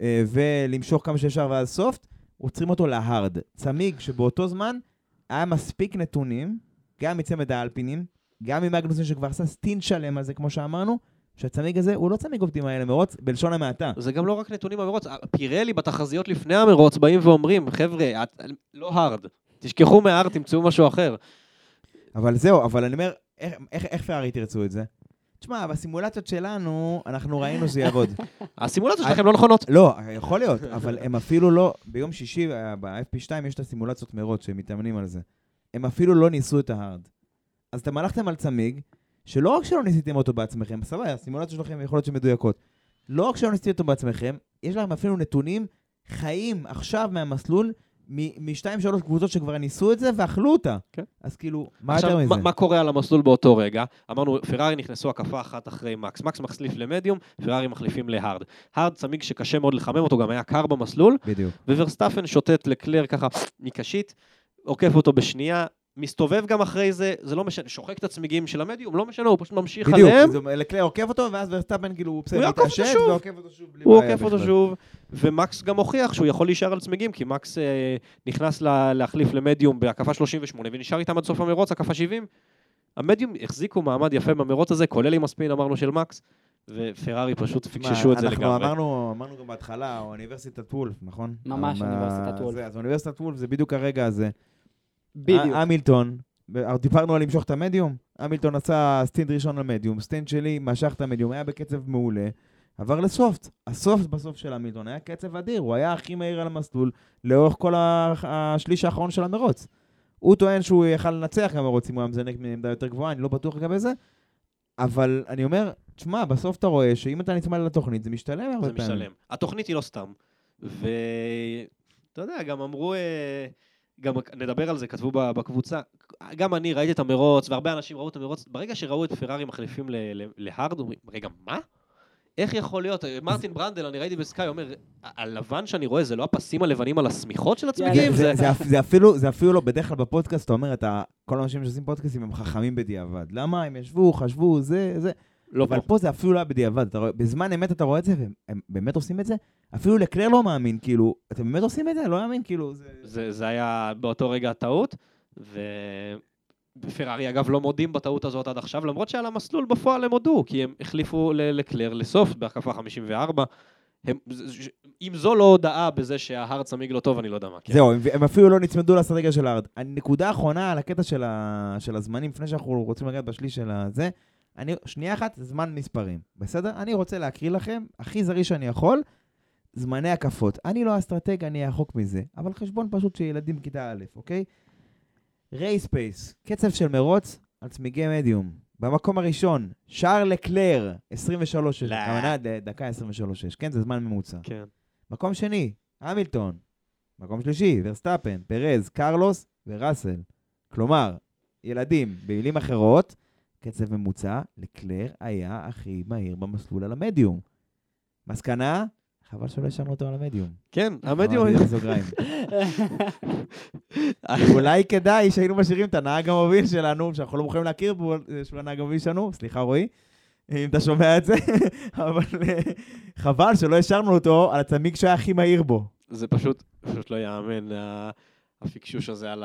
אה, 0.00 0.23
ולמשוך 0.27 1.07
כמה 1.07 1.19
שאפשר 1.19 1.49
ואז 1.50 1.71
soft, 1.71 2.07
עוצרים 2.38 2.71
אותו 2.71 2.87
ל 2.87 2.95
hard. 2.95 3.38
צמיג 3.57 3.99
שבאותו 3.99 4.49
זמן 4.49 4.77
היה 5.31 5.44
מספיק 5.44 5.97
נתונים, 5.97 6.59
גם 7.03 7.16
מצמד 7.18 7.53
האלפינים, 7.53 8.05
גם 8.42 8.62
ממאגנוסון 8.62 9.05
שכבר 9.05 9.27
עשה 9.27 9.47
stint 9.47 9.81
שלם 9.81 10.18
על 10.18 10.25
זה, 10.25 10.35
כמו 10.35 10.51
שאמרנו, 10.51 10.99
שהצמיג 11.38 11.79
הזה 11.79 11.94
הוא 11.94 12.11
לא 12.11 12.16
צמיג 12.16 12.42
אופטימלי 12.42 12.79
למרוץ, 12.79 13.16
בלשון 13.22 13.53
המעטה. 13.53 13.92
זה 13.96 14.12
גם 14.12 14.27
לא 14.27 14.33
רק 14.33 14.51
נתונים 14.51 14.79
במרוץ, 14.79 15.07
פירלי 15.37 15.72
בתחזיות 15.72 16.29
לפני 16.29 16.55
המרוץ 16.57 16.96
באים 16.98 17.20
ואומרים, 17.22 17.70
חבר'ה, 17.70 18.22
את- 18.22 18.40
לא 18.74 18.90
הארד, 18.92 19.20
תשכחו 19.59 20.01
מהארד, 20.01 20.33
תמצאו 20.33 20.62
משהו 20.62 20.87
אחר. 20.88 21.14
אבל 22.14 22.37
זהו, 22.37 22.64
אבל 22.64 22.85
אני 22.85 22.92
אומר, 22.92 23.12
איך, 23.38 23.55
איך, 23.72 23.85
איך 23.85 24.03
פרארי 24.03 24.31
תרצו 24.31 24.64
את 24.64 24.70
זה? 24.70 24.85
תשמע, 25.38 25.66
בסימולציות 25.66 26.27
שלנו, 26.27 27.03
אנחנו 27.07 27.40
ראינו 27.40 27.68
שזה 27.68 27.81
יעבוד. 27.81 28.09
הסימולציות 28.59 29.09
שלכם 29.09 29.27
לא 29.27 29.33
נכונות. 29.33 29.64
לא, 29.68 29.94
יכול 30.16 30.38
להיות, 30.38 30.62
אבל 30.64 30.98
הם 31.01 31.16
אפילו 31.16 31.51
לא, 31.51 31.74
ביום 31.87 32.12
שישי, 32.12 32.53
אה, 32.53 32.77
ב-FP2 32.77 33.46
יש 33.46 33.55
את 33.55 33.61
הסימולציות 33.61 34.14
מרוץ 34.14 34.46
שהם 34.46 34.57
מתאמנים 34.57 34.96
על 34.96 35.07
זה. 35.07 35.20
הם 35.74 35.85
אפילו 35.85 36.14
לא 36.14 36.31
ניסו 36.31 36.59
את 36.61 36.70
ההארד. 36.70 37.01
אז 37.72 37.81
אתם 37.81 37.98
הלכתם 37.98 38.29
על 38.29 38.35
צמיג, 38.35 38.81
שלא 39.29 39.51
רק 39.51 39.64
שלא 39.64 39.83
ניסיתם 39.83 40.17
אותו 40.17 40.33
בעצמכם, 40.33 40.81
סבבה, 40.85 41.12
הסימולציות 41.12 41.67
שלכם 41.67 41.81
יכול 41.81 41.97
להיות 41.97 42.09
מדויקות. 42.09 42.57
לא 43.09 43.29
רק 43.29 43.37
שלא 43.37 43.51
ניסיתם 43.51 43.71
אותו 43.71 43.85
בעצמכם, 43.85 44.37
יש 44.62 44.77
לכם 44.77 44.93
אפילו 44.93 45.17
נתונים 45.17 45.67
חיים 46.07 46.67
עכשיו 46.67 47.09
מהמסלול, 47.12 47.73
משתיים 48.41 48.81
שלוש 48.81 49.03
קבוצות 49.03 49.31
שכבר 49.31 49.59
ניסו 49.59 49.93
את 49.93 49.99
זה 49.99 50.11
ואכלו 50.17 50.53
אותה. 50.53 50.77
כן. 50.93 51.03
אז 51.23 51.37
כאילו, 51.37 51.71
מה 51.81 51.95
עכשיו, 51.95 52.11
יותר 52.11 52.23
מזה? 52.23 52.37
מה, 52.37 52.43
מה 52.43 52.53
קורה 52.53 52.81
על 52.81 52.88
המסלול 52.88 53.23
באותו 53.23 53.57
רגע? 53.57 53.85
אמרנו, 54.11 54.43
פרארי 54.43 54.77
נכנסו 54.77 55.11
הקפה 55.11 55.41
אחת 55.41 55.69
אחרי 55.69 55.97
מקס. 55.97 56.23
מקס 56.23 56.41
מחליף 56.41 56.77
למדיום, 56.77 57.19
פרארי 57.45 57.67
מחליפים 57.67 58.09
להארד. 58.09 58.43
הארד 58.75 58.95
צמיג 58.95 59.23
שקשה 59.23 59.59
מאוד 59.59 59.75
לחמם 59.75 59.99
אותו, 59.99 60.19
גם 60.19 60.31
היה 60.31 60.43
קר 60.43 60.67
במסלול, 60.67 61.17
בדיוק. 61.27 61.55
וורסטפן 61.69 62.27
שוטט 62.27 62.67
לקלר 62.67 63.07
ככה 63.07 63.27
מקשית, 63.61 64.14
עוקף 64.64 64.95
אותו 64.95 65.12
בשנייה, 65.12 65.67
מסתובב 65.99 66.47
גם 66.47 66.61
אחרי 66.61 66.93
זה, 66.93 67.15
זה 67.21 67.37
לא 67.37 67.45
משנה, 67.45 67.69
שוחק 67.69 67.99
את 67.99 68.05
הצמיגים 68.05 68.47
של 68.47 68.61
המדיום, 68.61 68.97
לא 68.97 69.07
משנה, 69.07 69.29
הוא 69.29 69.39
פשוט 69.41 69.53
ממשיך 69.53 69.89
בדיוק, 69.89 70.09
עליהם, 70.11 70.31
זה- 70.31 70.57
לקלר 70.57 70.83
עוקף 70.83 71.05
אותו, 71.09 71.29
ואז 71.33 71.49
ורסטאפן 71.53 71.95
כאילו, 71.95 72.13
הוא 72.13 72.23
בסדר, 72.27 72.39
הוא 72.39 72.45
יעקוף 72.47 72.65
אותו 72.71 72.83
מתעשת. 72.83 72.99
ועוקף 73.09 73.31
אותו 73.37 73.51
שוב 73.51 73.69
בלי 73.73 73.85
הוא 73.85 74.01
בעיה 74.01 74.13
עוקף 74.13 74.25
אותו. 74.25 74.39
שוב, 74.39 74.75
ומקס 75.11 75.63
גם 75.63 75.77
הוכיח 75.77 76.13
שהוא 76.13 76.27
יכול 76.27 76.47
להישאר 76.47 76.73
על 76.73 76.81
צמיגים, 76.81 77.13
כי 77.13 77.25
מקס 77.25 77.59
אה, 77.59 77.63
נכנס 78.27 78.61
לה, 78.61 78.93
להחליף 78.95 79.33
למדיום 79.35 79.81
בהקפה 79.81 80.15
38 80.15 80.69
ונשאר 80.73 80.99
איתם 80.99 81.19
עד 81.19 81.25
סוף 81.25 81.41
המרוץ, 81.41 81.73
הקפה 81.73 81.95
70. 81.95 82.27
המדיום 82.97 83.33
החזיקו 83.43 83.83
מעמד 83.83 84.13
יפה 84.13 84.35
במרוץ 84.35 84.73
הזה, 84.73 84.87
כולל 84.87 85.15
עם 85.15 85.25
הספין 85.25 85.51
אמרנו 85.51 85.77
של 85.77 85.91
מקס, 85.91 86.23
ופרארי 86.71 87.35
פשוט 87.35 87.67
פיקששו 87.67 88.13
את 88.13 88.19
זה 88.19 88.27
אנחנו 88.29 88.43
לגמרי. 88.45 88.57
אמרנו, 88.67 89.13
אמרנו 89.17 89.37
גם 89.41 89.47
בהתחלה, 89.47 89.99
אוניברסיטת 90.01 90.75
וולף, 90.75 90.95
נכון? 91.03 91.35
ממש 91.47 91.81
מה- 91.81 91.87
אוניברסיטת 91.87 92.41
וולף. 92.41 92.55
זה, 92.55 92.67
אז 92.67 92.77
אוניברסיטת 92.77 93.21
וולף 93.21 93.37
זה 93.37 93.47
בדיוק 93.47 93.73
הרגע 93.73 94.07
הזה. 94.07 94.31
בדיוק. 95.18 95.54
המילטון, 95.54 96.18
דיברנו 96.81 97.14
על 97.14 97.22
למשוך 97.22 97.44
את 97.44 97.50
המדיום, 97.50 97.96
המילטון 98.18 98.54
עשה 98.54 99.02
סטינט 99.07 99.31
ראשון 99.31 99.57
למדיום, 99.59 100.00
סטינט 100.00 100.28
שלי 100.28 100.59
משך 100.62 100.92
את 100.96 101.00
המדיום, 101.00 101.33
היה 101.33 101.44
בקצב 101.44 101.90
מעולה, 101.90 102.28
עבר 102.78 103.00
לסופט. 103.00 103.48
הסופט 103.66 104.07
בסוף 104.07 104.37
של 104.37 104.52
המילטון 104.52 104.88
היה 104.88 105.00
קצב 105.00 105.37
אדיר, 105.37 105.61
הוא 105.61 105.74
היה 105.74 105.92
הכי 105.92 106.14
מהיר 106.14 106.40
על 106.40 106.46
המסלול 106.46 106.90
לאורך 107.24 107.54
כל 107.59 107.72
השליש 107.76 108.85
האחרון 108.85 109.11
של 109.11 109.22
המרוץ. 109.22 109.66
הוא 110.18 110.37
טוען 110.37 110.62
שהוא 110.62 110.87
יכל 110.87 111.11
לנצח 111.11 111.52
גם 111.57 111.64
מרוץ 111.64 111.90
אם 111.90 111.94
הוא 111.94 112.02
היה 112.02 112.09
מזנק 112.09 112.37
מעמדה 112.38 112.68
יותר 112.68 112.87
גבוהה, 112.87 113.12
אני 113.12 113.22
לא 113.22 113.28
בטוח 113.28 113.57
לגבי 113.57 113.78
זה, 113.78 113.92
אבל 114.78 115.24
אני 115.28 115.44
אומר, 115.44 115.72
תשמע, 115.96 116.24
בסוף 116.24 116.57
אתה 116.57 116.66
רואה 116.66 116.96
שאם 116.96 117.20
אתה 117.20 117.35
נצמד 117.35 117.59
לתוכנית, 117.59 118.04
זה 118.04 118.11
משתלם 118.11 118.50
הרבה 118.54 118.66
זה 118.68 118.74
פעמים. 118.74 118.96
משלם. 118.96 119.12
התוכנית 119.31 119.66
היא 119.66 119.76
לא 119.76 119.81
סתם. 119.81 120.12
ואתה 120.62 122.22
יודע, 122.22 122.42
גם 122.42 122.61
אמרו, 122.61 122.94
אה, 122.94 123.46
גם 124.01 124.15
נדבר 124.37 124.71
על 124.71 124.79
זה, 124.79 124.87
כתבו 124.87 125.11
בקבוצה, 125.13 125.81
גם 126.37 126.55
אני 126.55 126.73
ראיתי 126.73 126.93
את 126.93 126.99
המרוץ, 126.99 127.51
והרבה 127.51 127.73
אנשים 127.73 127.97
ראו 127.97 128.09
את 128.09 128.17
המרוץ, 128.17 128.45
ברגע 128.49 128.75
שראו 128.75 129.05
את 129.05 129.13
פרארי 129.13 129.45
מחליפים 129.45 129.87
להארד, 130.37 130.79
אומרים, 130.79 130.99
רגע, 131.13 131.29
מה? 131.47 131.59
איך 132.39 132.55
יכול 132.55 132.83
להיות? 132.83 133.05
מרטין 133.23 133.55
ברנדל, 133.55 133.87
אני 133.87 133.99
ראיתי 133.99 134.17
בסקאי, 134.17 134.49
אומר, 134.49 134.75
הלבן 135.03 135.67
שאני 135.67 135.87
רואה 135.87 136.05
זה 136.05 136.17
לא 136.17 136.25
הפסים 136.25 136.63
הלבנים 136.63 136.99
על 136.99 137.07
השמיכות 137.07 137.59
של 137.59 137.69
הצמיגים? 137.69 138.13
זה, 138.13 138.81
אפילו, 139.29 139.53
לא, 139.53 139.61
בדרך 139.61 139.89
כלל 139.89 139.97
בפודקאסט, 139.97 140.45
אתה 140.45 140.53
אומר, 140.53 140.75
כל 141.25 141.39
האנשים 141.39 141.65
שעושים 141.65 141.85
פודקאסטים 141.85 142.23
הם 142.23 142.33
חכמים 142.33 142.75
בדיעבד. 142.75 143.27
למה? 143.33 143.63
הם 143.63 143.77
ישבו, 143.77 144.13
חשבו, 144.13 144.61
זה, 144.61 144.95
זה. 144.99 145.13
לא 145.53 145.65
אבל 145.65 145.81
פה. 145.81 145.87
פה 145.87 145.99
זה 145.99 146.11
אפילו 146.11 146.33
לא 146.33 146.39
היה 146.39 146.45
בדיעבד. 146.45 146.87
אתה 146.87 146.99
רואה, 146.99 147.13
בזמן 147.13 147.53
אמת 147.53 147.73
אתה 147.73 147.85
רואה 147.85 147.99
את 147.99 148.05
זה, 148.05 148.15
והם 148.19 148.33
הם 148.49 148.61
באמת 148.69 148.97
עושים 148.97 149.21
את 149.21 149.27
זה. 149.27 149.35
אפילו 149.75 149.99
לקלר 149.99 150.29
לא 150.29 150.43
מאמין, 150.43 150.79
כאילו, 150.83 151.15
אתם 151.33 151.53
באמת 151.53 151.63
עושים 151.63 151.89
את 151.89 151.95
זה? 151.95 152.09
לא 152.09 152.21
מאמין, 152.21 152.43
כאילו, 152.43 152.75
זה... 152.75 152.85
זה, 153.03 153.33
זה 153.33 153.47
היה 153.47 153.93
באותו 154.01 154.31
רגע 154.31 154.51
הטעות, 154.51 154.97
ופרארי 156.77 157.29
אגב 157.29 157.51
לא 157.51 157.61
מודים 157.61 157.93
בטעות 157.93 158.25
הזאת 158.25 158.49
עד 158.49 158.59
עכשיו, 158.59 158.87
למרות 158.87 159.09
שעל 159.09 159.27
המסלול 159.27 159.65
בפועל 159.65 160.05
הם 160.05 160.11
הודו, 160.11 160.45
כי 160.47 160.65
הם 160.65 160.75
החליפו 160.81 161.33
לקלר 161.35 161.93
לסוף 161.93 162.35
בהקפה 162.35 162.73
54, 162.73 163.45
הם, 164.07 164.19
אם 165.03 165.13
זו 165.15 165.35
לא 165.35 165.45
הודעה 165.45 165.91
בזה 165.91 166.19
שההר 166.19 166.63
צמיג 166.63 166.93
לא 166.93 167.01
טוב, 167.01 167.19
אני 167.19 167.29
לא 167.29 167.35
יודע 167.35 167.49
מה. 167.49 167.59
כן. 167.65 167.73
זהו, 167.73 167.93
הם, 167.93 168.01
הם 168.13 168.25
אפילו 168.25 168.49
לא 168.49 168.61
נצמדו 168.61 168.95
לאסטרטגיה 168.95 169.33
של 169.33 169.47
הארד. 169.47 169.67
הנקודה 169.77 170.29
האחרונה 170.29 170.73
על 170.73 170.79
הקטע 170.79 171.03
של, 171.03 171.23
ה, 171.25 171.77
של 171.79 171.97
הזמנים, 171.97 172.31
לפני 172.31 172.47
שאנחנו 172.47 172.83
רוצים 172.83 173.09
לגעת 173.09 173.25
בשליש 173.25 173.55
של 173.55 173.71
הזה, 173.71 174.11
אני, 174.59 174.75
שנייה 174.87 175.14
אחת, 175.14 175.38
זמן 175.42 175.75
מספרים, 175.75 176.21
בסדר? 176.37 176.83
אני 176.83 176.94
רוצה 176.94 177.18
להקריא 177.18 177.51
לכם, 177.51 177.85
הכי 177.99 178.25
זריז 178.25 178.47
שאני 178.47 178.66
יכול, 178.66 179.03
זמני 179.73 180.11
הקפות. 180.11 180.59
אני 180.64 180.85
לא 180.85 180.99
אסטרטג, 180.99 181.44
אני 181.44 181.66
רחוק 181.66 181.94
מזה, 181.94 182.23
אבל 182.37 182.53
חשבון 182.53 182.88
פשוט 182.90 183.16
של 183.16 183.25
ילדים 183.25 183.57
בכיתה 183.57 183.92
א', 183.92 184.05
אוקיי? 184.16 184.44
race 185.53 185.89
pace, 185.89 186.35
קצב 186.47 186.71
של 186.71 186.88
מרוץ 186.88 187.38
על 187.61 187.68
צמיגי 187.68 188.09
מדיום. 188.09 188.51
במקום 188.81 189.18
הראשון, 189.18 189.71
שארל 189.87 190.25
לקלר, 190.25 190.94
23, 191.11 191.83
לא. 191.83 191.94
הכוונה 191.94 192.37
דקה 192.62 192.87
23, 192.87 193.57
כן? 193.57 193.71
זה 193.71 193.83
זמן 193.83 194.05
ממוצע. 194.05 194.38
כן. 194.42 194.64
מקום 195.11 195.35
שני, 195.35 195.73
המילטון. 196.01 196.57
מקום 197.18 197.42
שלישי, 197.42 197.81
ורסטאפן, 197.85 198.40
פרז, 198.47 198.88
קרלוס 198.88 199.47
וראסל. 199.66 200.21
כלומר, 200.73 201.16
ילדים, 201.64 202.16
במילים 202.27 202.57
אחרות, 202.57 203.14
קצב 203.61 203.94
ממוצע, 203.94 204.40
לקלר 204.59 205.07
היה 205.21 205.61
הכי 205.64 206.03
מהיר 206.07 206.37
במסלול 206.37 206.85
על 206.85 206.92
המדיום. 206.92 207.40
מסקנה, 208.27 208.85
חבל 209.31 209.49
שלא 209.49 209.66
השארנו 209.66 209.90
אותו 209.90 210.09
על 210.09 210.14
המדיום. 210.14 210.49
כן, 210.73 210.92
המדיום... 211.03 211.47
אולי 214.55 214.85
כדאי 214.85 215.31
שהיינו 215.31 215.55
משאירים 215.55 215.85
את 215.85 215.94
הנהג 215.94 216.29
המוביל 216.29 216.66
שלנו, 216.66 217.14
שאנחנו 217.14 217.38
לא 217.38 217.44
מוכנים 217.44 217.64
להכיר 217.64 217.94
בו, 217.94 218.14
אה, 218.14 218.44
שהוא 218.44 218.59
הנהג 218.59 218.81
המוביל 218.81 218.99
שלנו, 218.99 219.33
סליחה 219.33 219.61
רועי, 219.61 219.88
אם 220.53 220.68
אתה 220.68 220.81
שומע 220.81 221.16
את 221.16 221.25
זה, 221.25 221.35
אבל 222.07 222.23
אה, 222.49 222.59
חבל 223.16 223.57
שלא 223.57 223.79
השארנו 223.79 224.14
אותו 224.14 224.53
על 224.53 224.61
הצמיג 224.61 224.97
שהיה 224.97 225.14
הכי 225.14 225.33
מהיר 225.33 225.62
בו. 225.62 225.85
זה 226.09 226.27
פשוט, 226.27 226.62
פשוט 226.81 227.11
לא 227.11 227.16
יאמן, 227.16 227.68
הפיקשוש 228.62 229.09
הזה 229.09 229.33
על, 229.33 229.42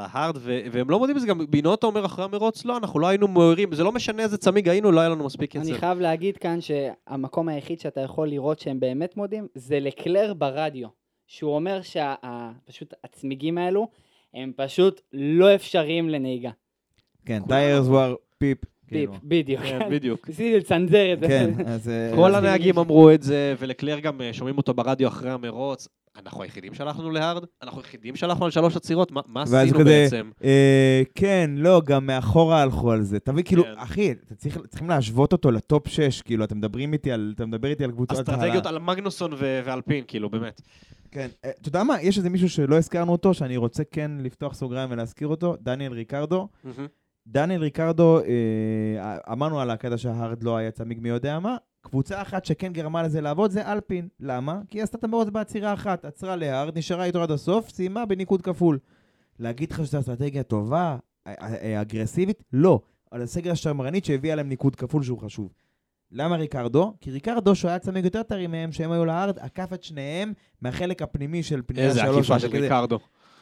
ההארד, 0.00 0.36
והם 0.42 0.90
לא 0.90 0.98
מודים 0.98 1.16
בזה, 1.16 1.26
גם 1.26 1.40
בינוטו 1.50 1.86
אומר 1.86 2.04
אחרי 2.04 2.24
המרוץ, 2.24 2.64
לא, 2.64 2.76
אנחנו 2.76 3.00
לא 3.00 3.06
היינו 3.06 3.28
מהירים, 3.28 3.74
זה 3.74 3.84
לא 3.84 3.92
משנה 3.92 4.22
איזה 4.22 4.38
צמיג 4.38 4.68
היינו, 4.68 4.92
לא 4.92 5.00
היה 5.00 5.08
לנו 5.08 5.24
מספיק 5.24 5.56
אני 5.56 5.64
קצב. 5.64 5.78
חייב 5.78 6.00
להגיד 6.00 6.36
כאן 6.36 6.58
שהמקום 6.60 7.48
היחיד 7.48 7.80
שאתה 7.80 8.00
יכול 8.00 8.28
לראות 8.28 8.58
שהם 8.60 8.80
באמת 8.80 9.16
מודים, 9.16 9.46
זה 9.54 9.80
לקלר 9.80 10.34
ברדיו. 10.34 10.88
שהוא 11.26 11.54
אומר 11.54 11.80
שפשוט 11.82 12.94
הצמיגים 13.04 13.58
האלו, 13.58 13.88
הם 14.34 14.52
פשוט 14.56 15.00
לא 15.12 15.54
אפשריים 15.54 16.08
לנהיגה. 16.08 16.50
כן, 17.26 17.42
tyres 17.48 17.86
were 17.86 18.14
פיפ. 18.38 18.58
פיפ, 18.60 18.88
כאילו. 18.88 19.12
בדיוק. 19.22 19.62
כן, 19.62 19.90
בדיוק. 19.90 20.26
ניסיתי 20.28 20.58
לצנזר 20.58 21.12
את 21.12 21.20
זה. 21.20 21.28
כן, 21.28 21.52
אז... 21.66 21.88
אה, 21.88 22.12
כל 22.14 22.34
הנהגים 22.34 22.78
אמרו 22.78 23.10
את 23.10 23.22
זה, 23.22 23.54
ולקלר 23.58 23.98
גם 23.98 24.20
אה, 24.20 24.32
שומעים 24.32 24.58
אותו 24.58 24.74
ברדיו 24.74 25.08
אחרי 25.08 25.30
המרוץ. 25.30 25.88
אנחנו 26.18 26.42
היחידים 26.42 26.74
שהלכנו 26.74 27.10
ל 27.10 27.16
hard? 27.16 27.44
אנחנו 27.62 27.80
היחידים 27.80 28.16
שהלכנו 28.16 28.44
על 28.44 28.50
שלוש 28.50 28.76
עצירות? 28.76 29.12
מה, 29.12 29.20
מה 29.26 29.42
עשינו 29.42 29.78
כזה, 29.78 29.84
בעצם? 29.84 30.30
אה, 30.44 31.02
כן, 31.14 31.50
לא, 31.56 31.82
גם 31.84 32.06
מאחורה 32.06 32.62
הלכו 32.62 32.92
על 32.92 33.02
זה. 33.02 33.20
תבין, 33.20 33.44
כאילו, 33.44 33.62
כן. 33.64 33.74
אחי, 33.76 34.14
צריך, 34.36 34.58
צריכים 34.68 34.88
להשוות 34.88 35.32
אותו 35.32 35.50
ל 35.50 35.60
top 35.60 35.88
6, 35.88 36.22
כאילו, 36.22 36.44
אתם 36.44 36.58
מדברים 36.58 36.92
איתי 36.92 37.12
על, 37.12 37.32
אתה 37.36 37.46
מדבר 37.46 37.68
איתי 37.68 37.84
על 37.84 37.90
קבוצות... 37.90 38.18
אסטרטגיות 38.18 38.66
על 38.66 38.78
מגנוסון 38.78 39.32
ו- 39.32 39.60
ואלפין, 39.64 40.04
כאילו, 40.08 40.30
באמת. 40.30 40.60
כן. 41.10 41.28
אה, 41.44 41.50
אתה 41.60 41.68
יודע 41.68 41.84
מה? 41.84 42.02
יש 42.02 42.18
איזה 42.18 42.30
מישהו 42.30 42.48
שלא 42.48 42.76
הזכרנו 42.76 43.12
אותו, 43.12 43.34
שאני 43.34 43.56
רוצה 43.56 43.82
כן 43.84 44.10
לפתוח 44.20 44.54
סוגריים 44.54 44.90
ולהזכיר 44.90 45.28
אותו, 45.28 45.56
דניאל 45.60 45.92
ריקרדו. 45.92 46.48
דניאל 47.26 47.60
ריקרדו, 47.60 48.20
אה, 48.20 49.18
אמרנו 49.32 49.60
על 49.60 49.70
הקטע 49.70 49.98
שההארד 49.98 50.42
לא 50.42 50.56
היה 50.56 50.70
צמיג 50.70 50.98
מי 51.00 51.08
יודע 51.08 51.38
מה. 51.38 51.56
קבוצה 51.86 52.22
אחת 52.22 52.44
שכן 52.44 52.72
גרמה 52.72 53.02
לזה 53.02 53.20
לעבוד 53.20 53.50
זה 53.50 53.72
אלפין. 53.72 54.08
למה? 54.20 54.60
כי 54.68 54.78
היא 54.78 54.82
עשתה 54.82 54.98
את 54.98 55.04
המרוץ 55.04 55.28
בעצירה 55.28 55.74
אחת, 55.74 56.04
עצרה 56.04 56.36
להארד, 56.36 56.78
נשארה 56.78 57.04
איתו 57.04 57.22
עד 57.22 57.30
הסוף, 57.30 57.68
סיימה 57.68 58.06
בניקוד 58.06 58.42
כפול. 58.42 58.78
להגיד 59.38 59.72
לך 59.72 59.86
שזו 59.86 60.00
אסטרטגיה 60.00 60.42
טובה, 60.42 60.96
אגרסיבית? 61.80 62.42
לא. 62.52 62.80
על 63.10 63.22
הסגר 63.22 63.52
השמרנית 63.52 64.04
שהביאה 64.04 64.34
להם 64.34 64.48
ניקוד 64.48 64.76
כפול 64.76 65.02
שהוא 65.02 65.18
חשוב. 65.18 65.48
למה 66.12 66.36
ריקרדו? 66.36 66.94
כי 67.00 67.10
ריקרדו, 67.10 67.54
שהוא 67.54 67.68
היה 67.68 67.78
צמיג 67.78 68.04
יותר 68.04 68.22
טרי 68.22 68.46
מהם, 68.46 68.72
שהם 68.72 68.92
היו 68.92 69.04
להארד, 69.04 69.38
עקף 69.38 69.72
את 69.74 69.82
שניהם 69.82 70.32
מהחלק 70.62 71.02
הפנימי 71.02 71.42
של 71.42 71.62
פנייה 71.66 71.86
איזה 71.86 72.00
שלוש. 72.00 72.16
עקיפה 72.16 72.38
של 72.38 72.48
כזה. 72.48 72.58
ריקרדו. 72.58 72.98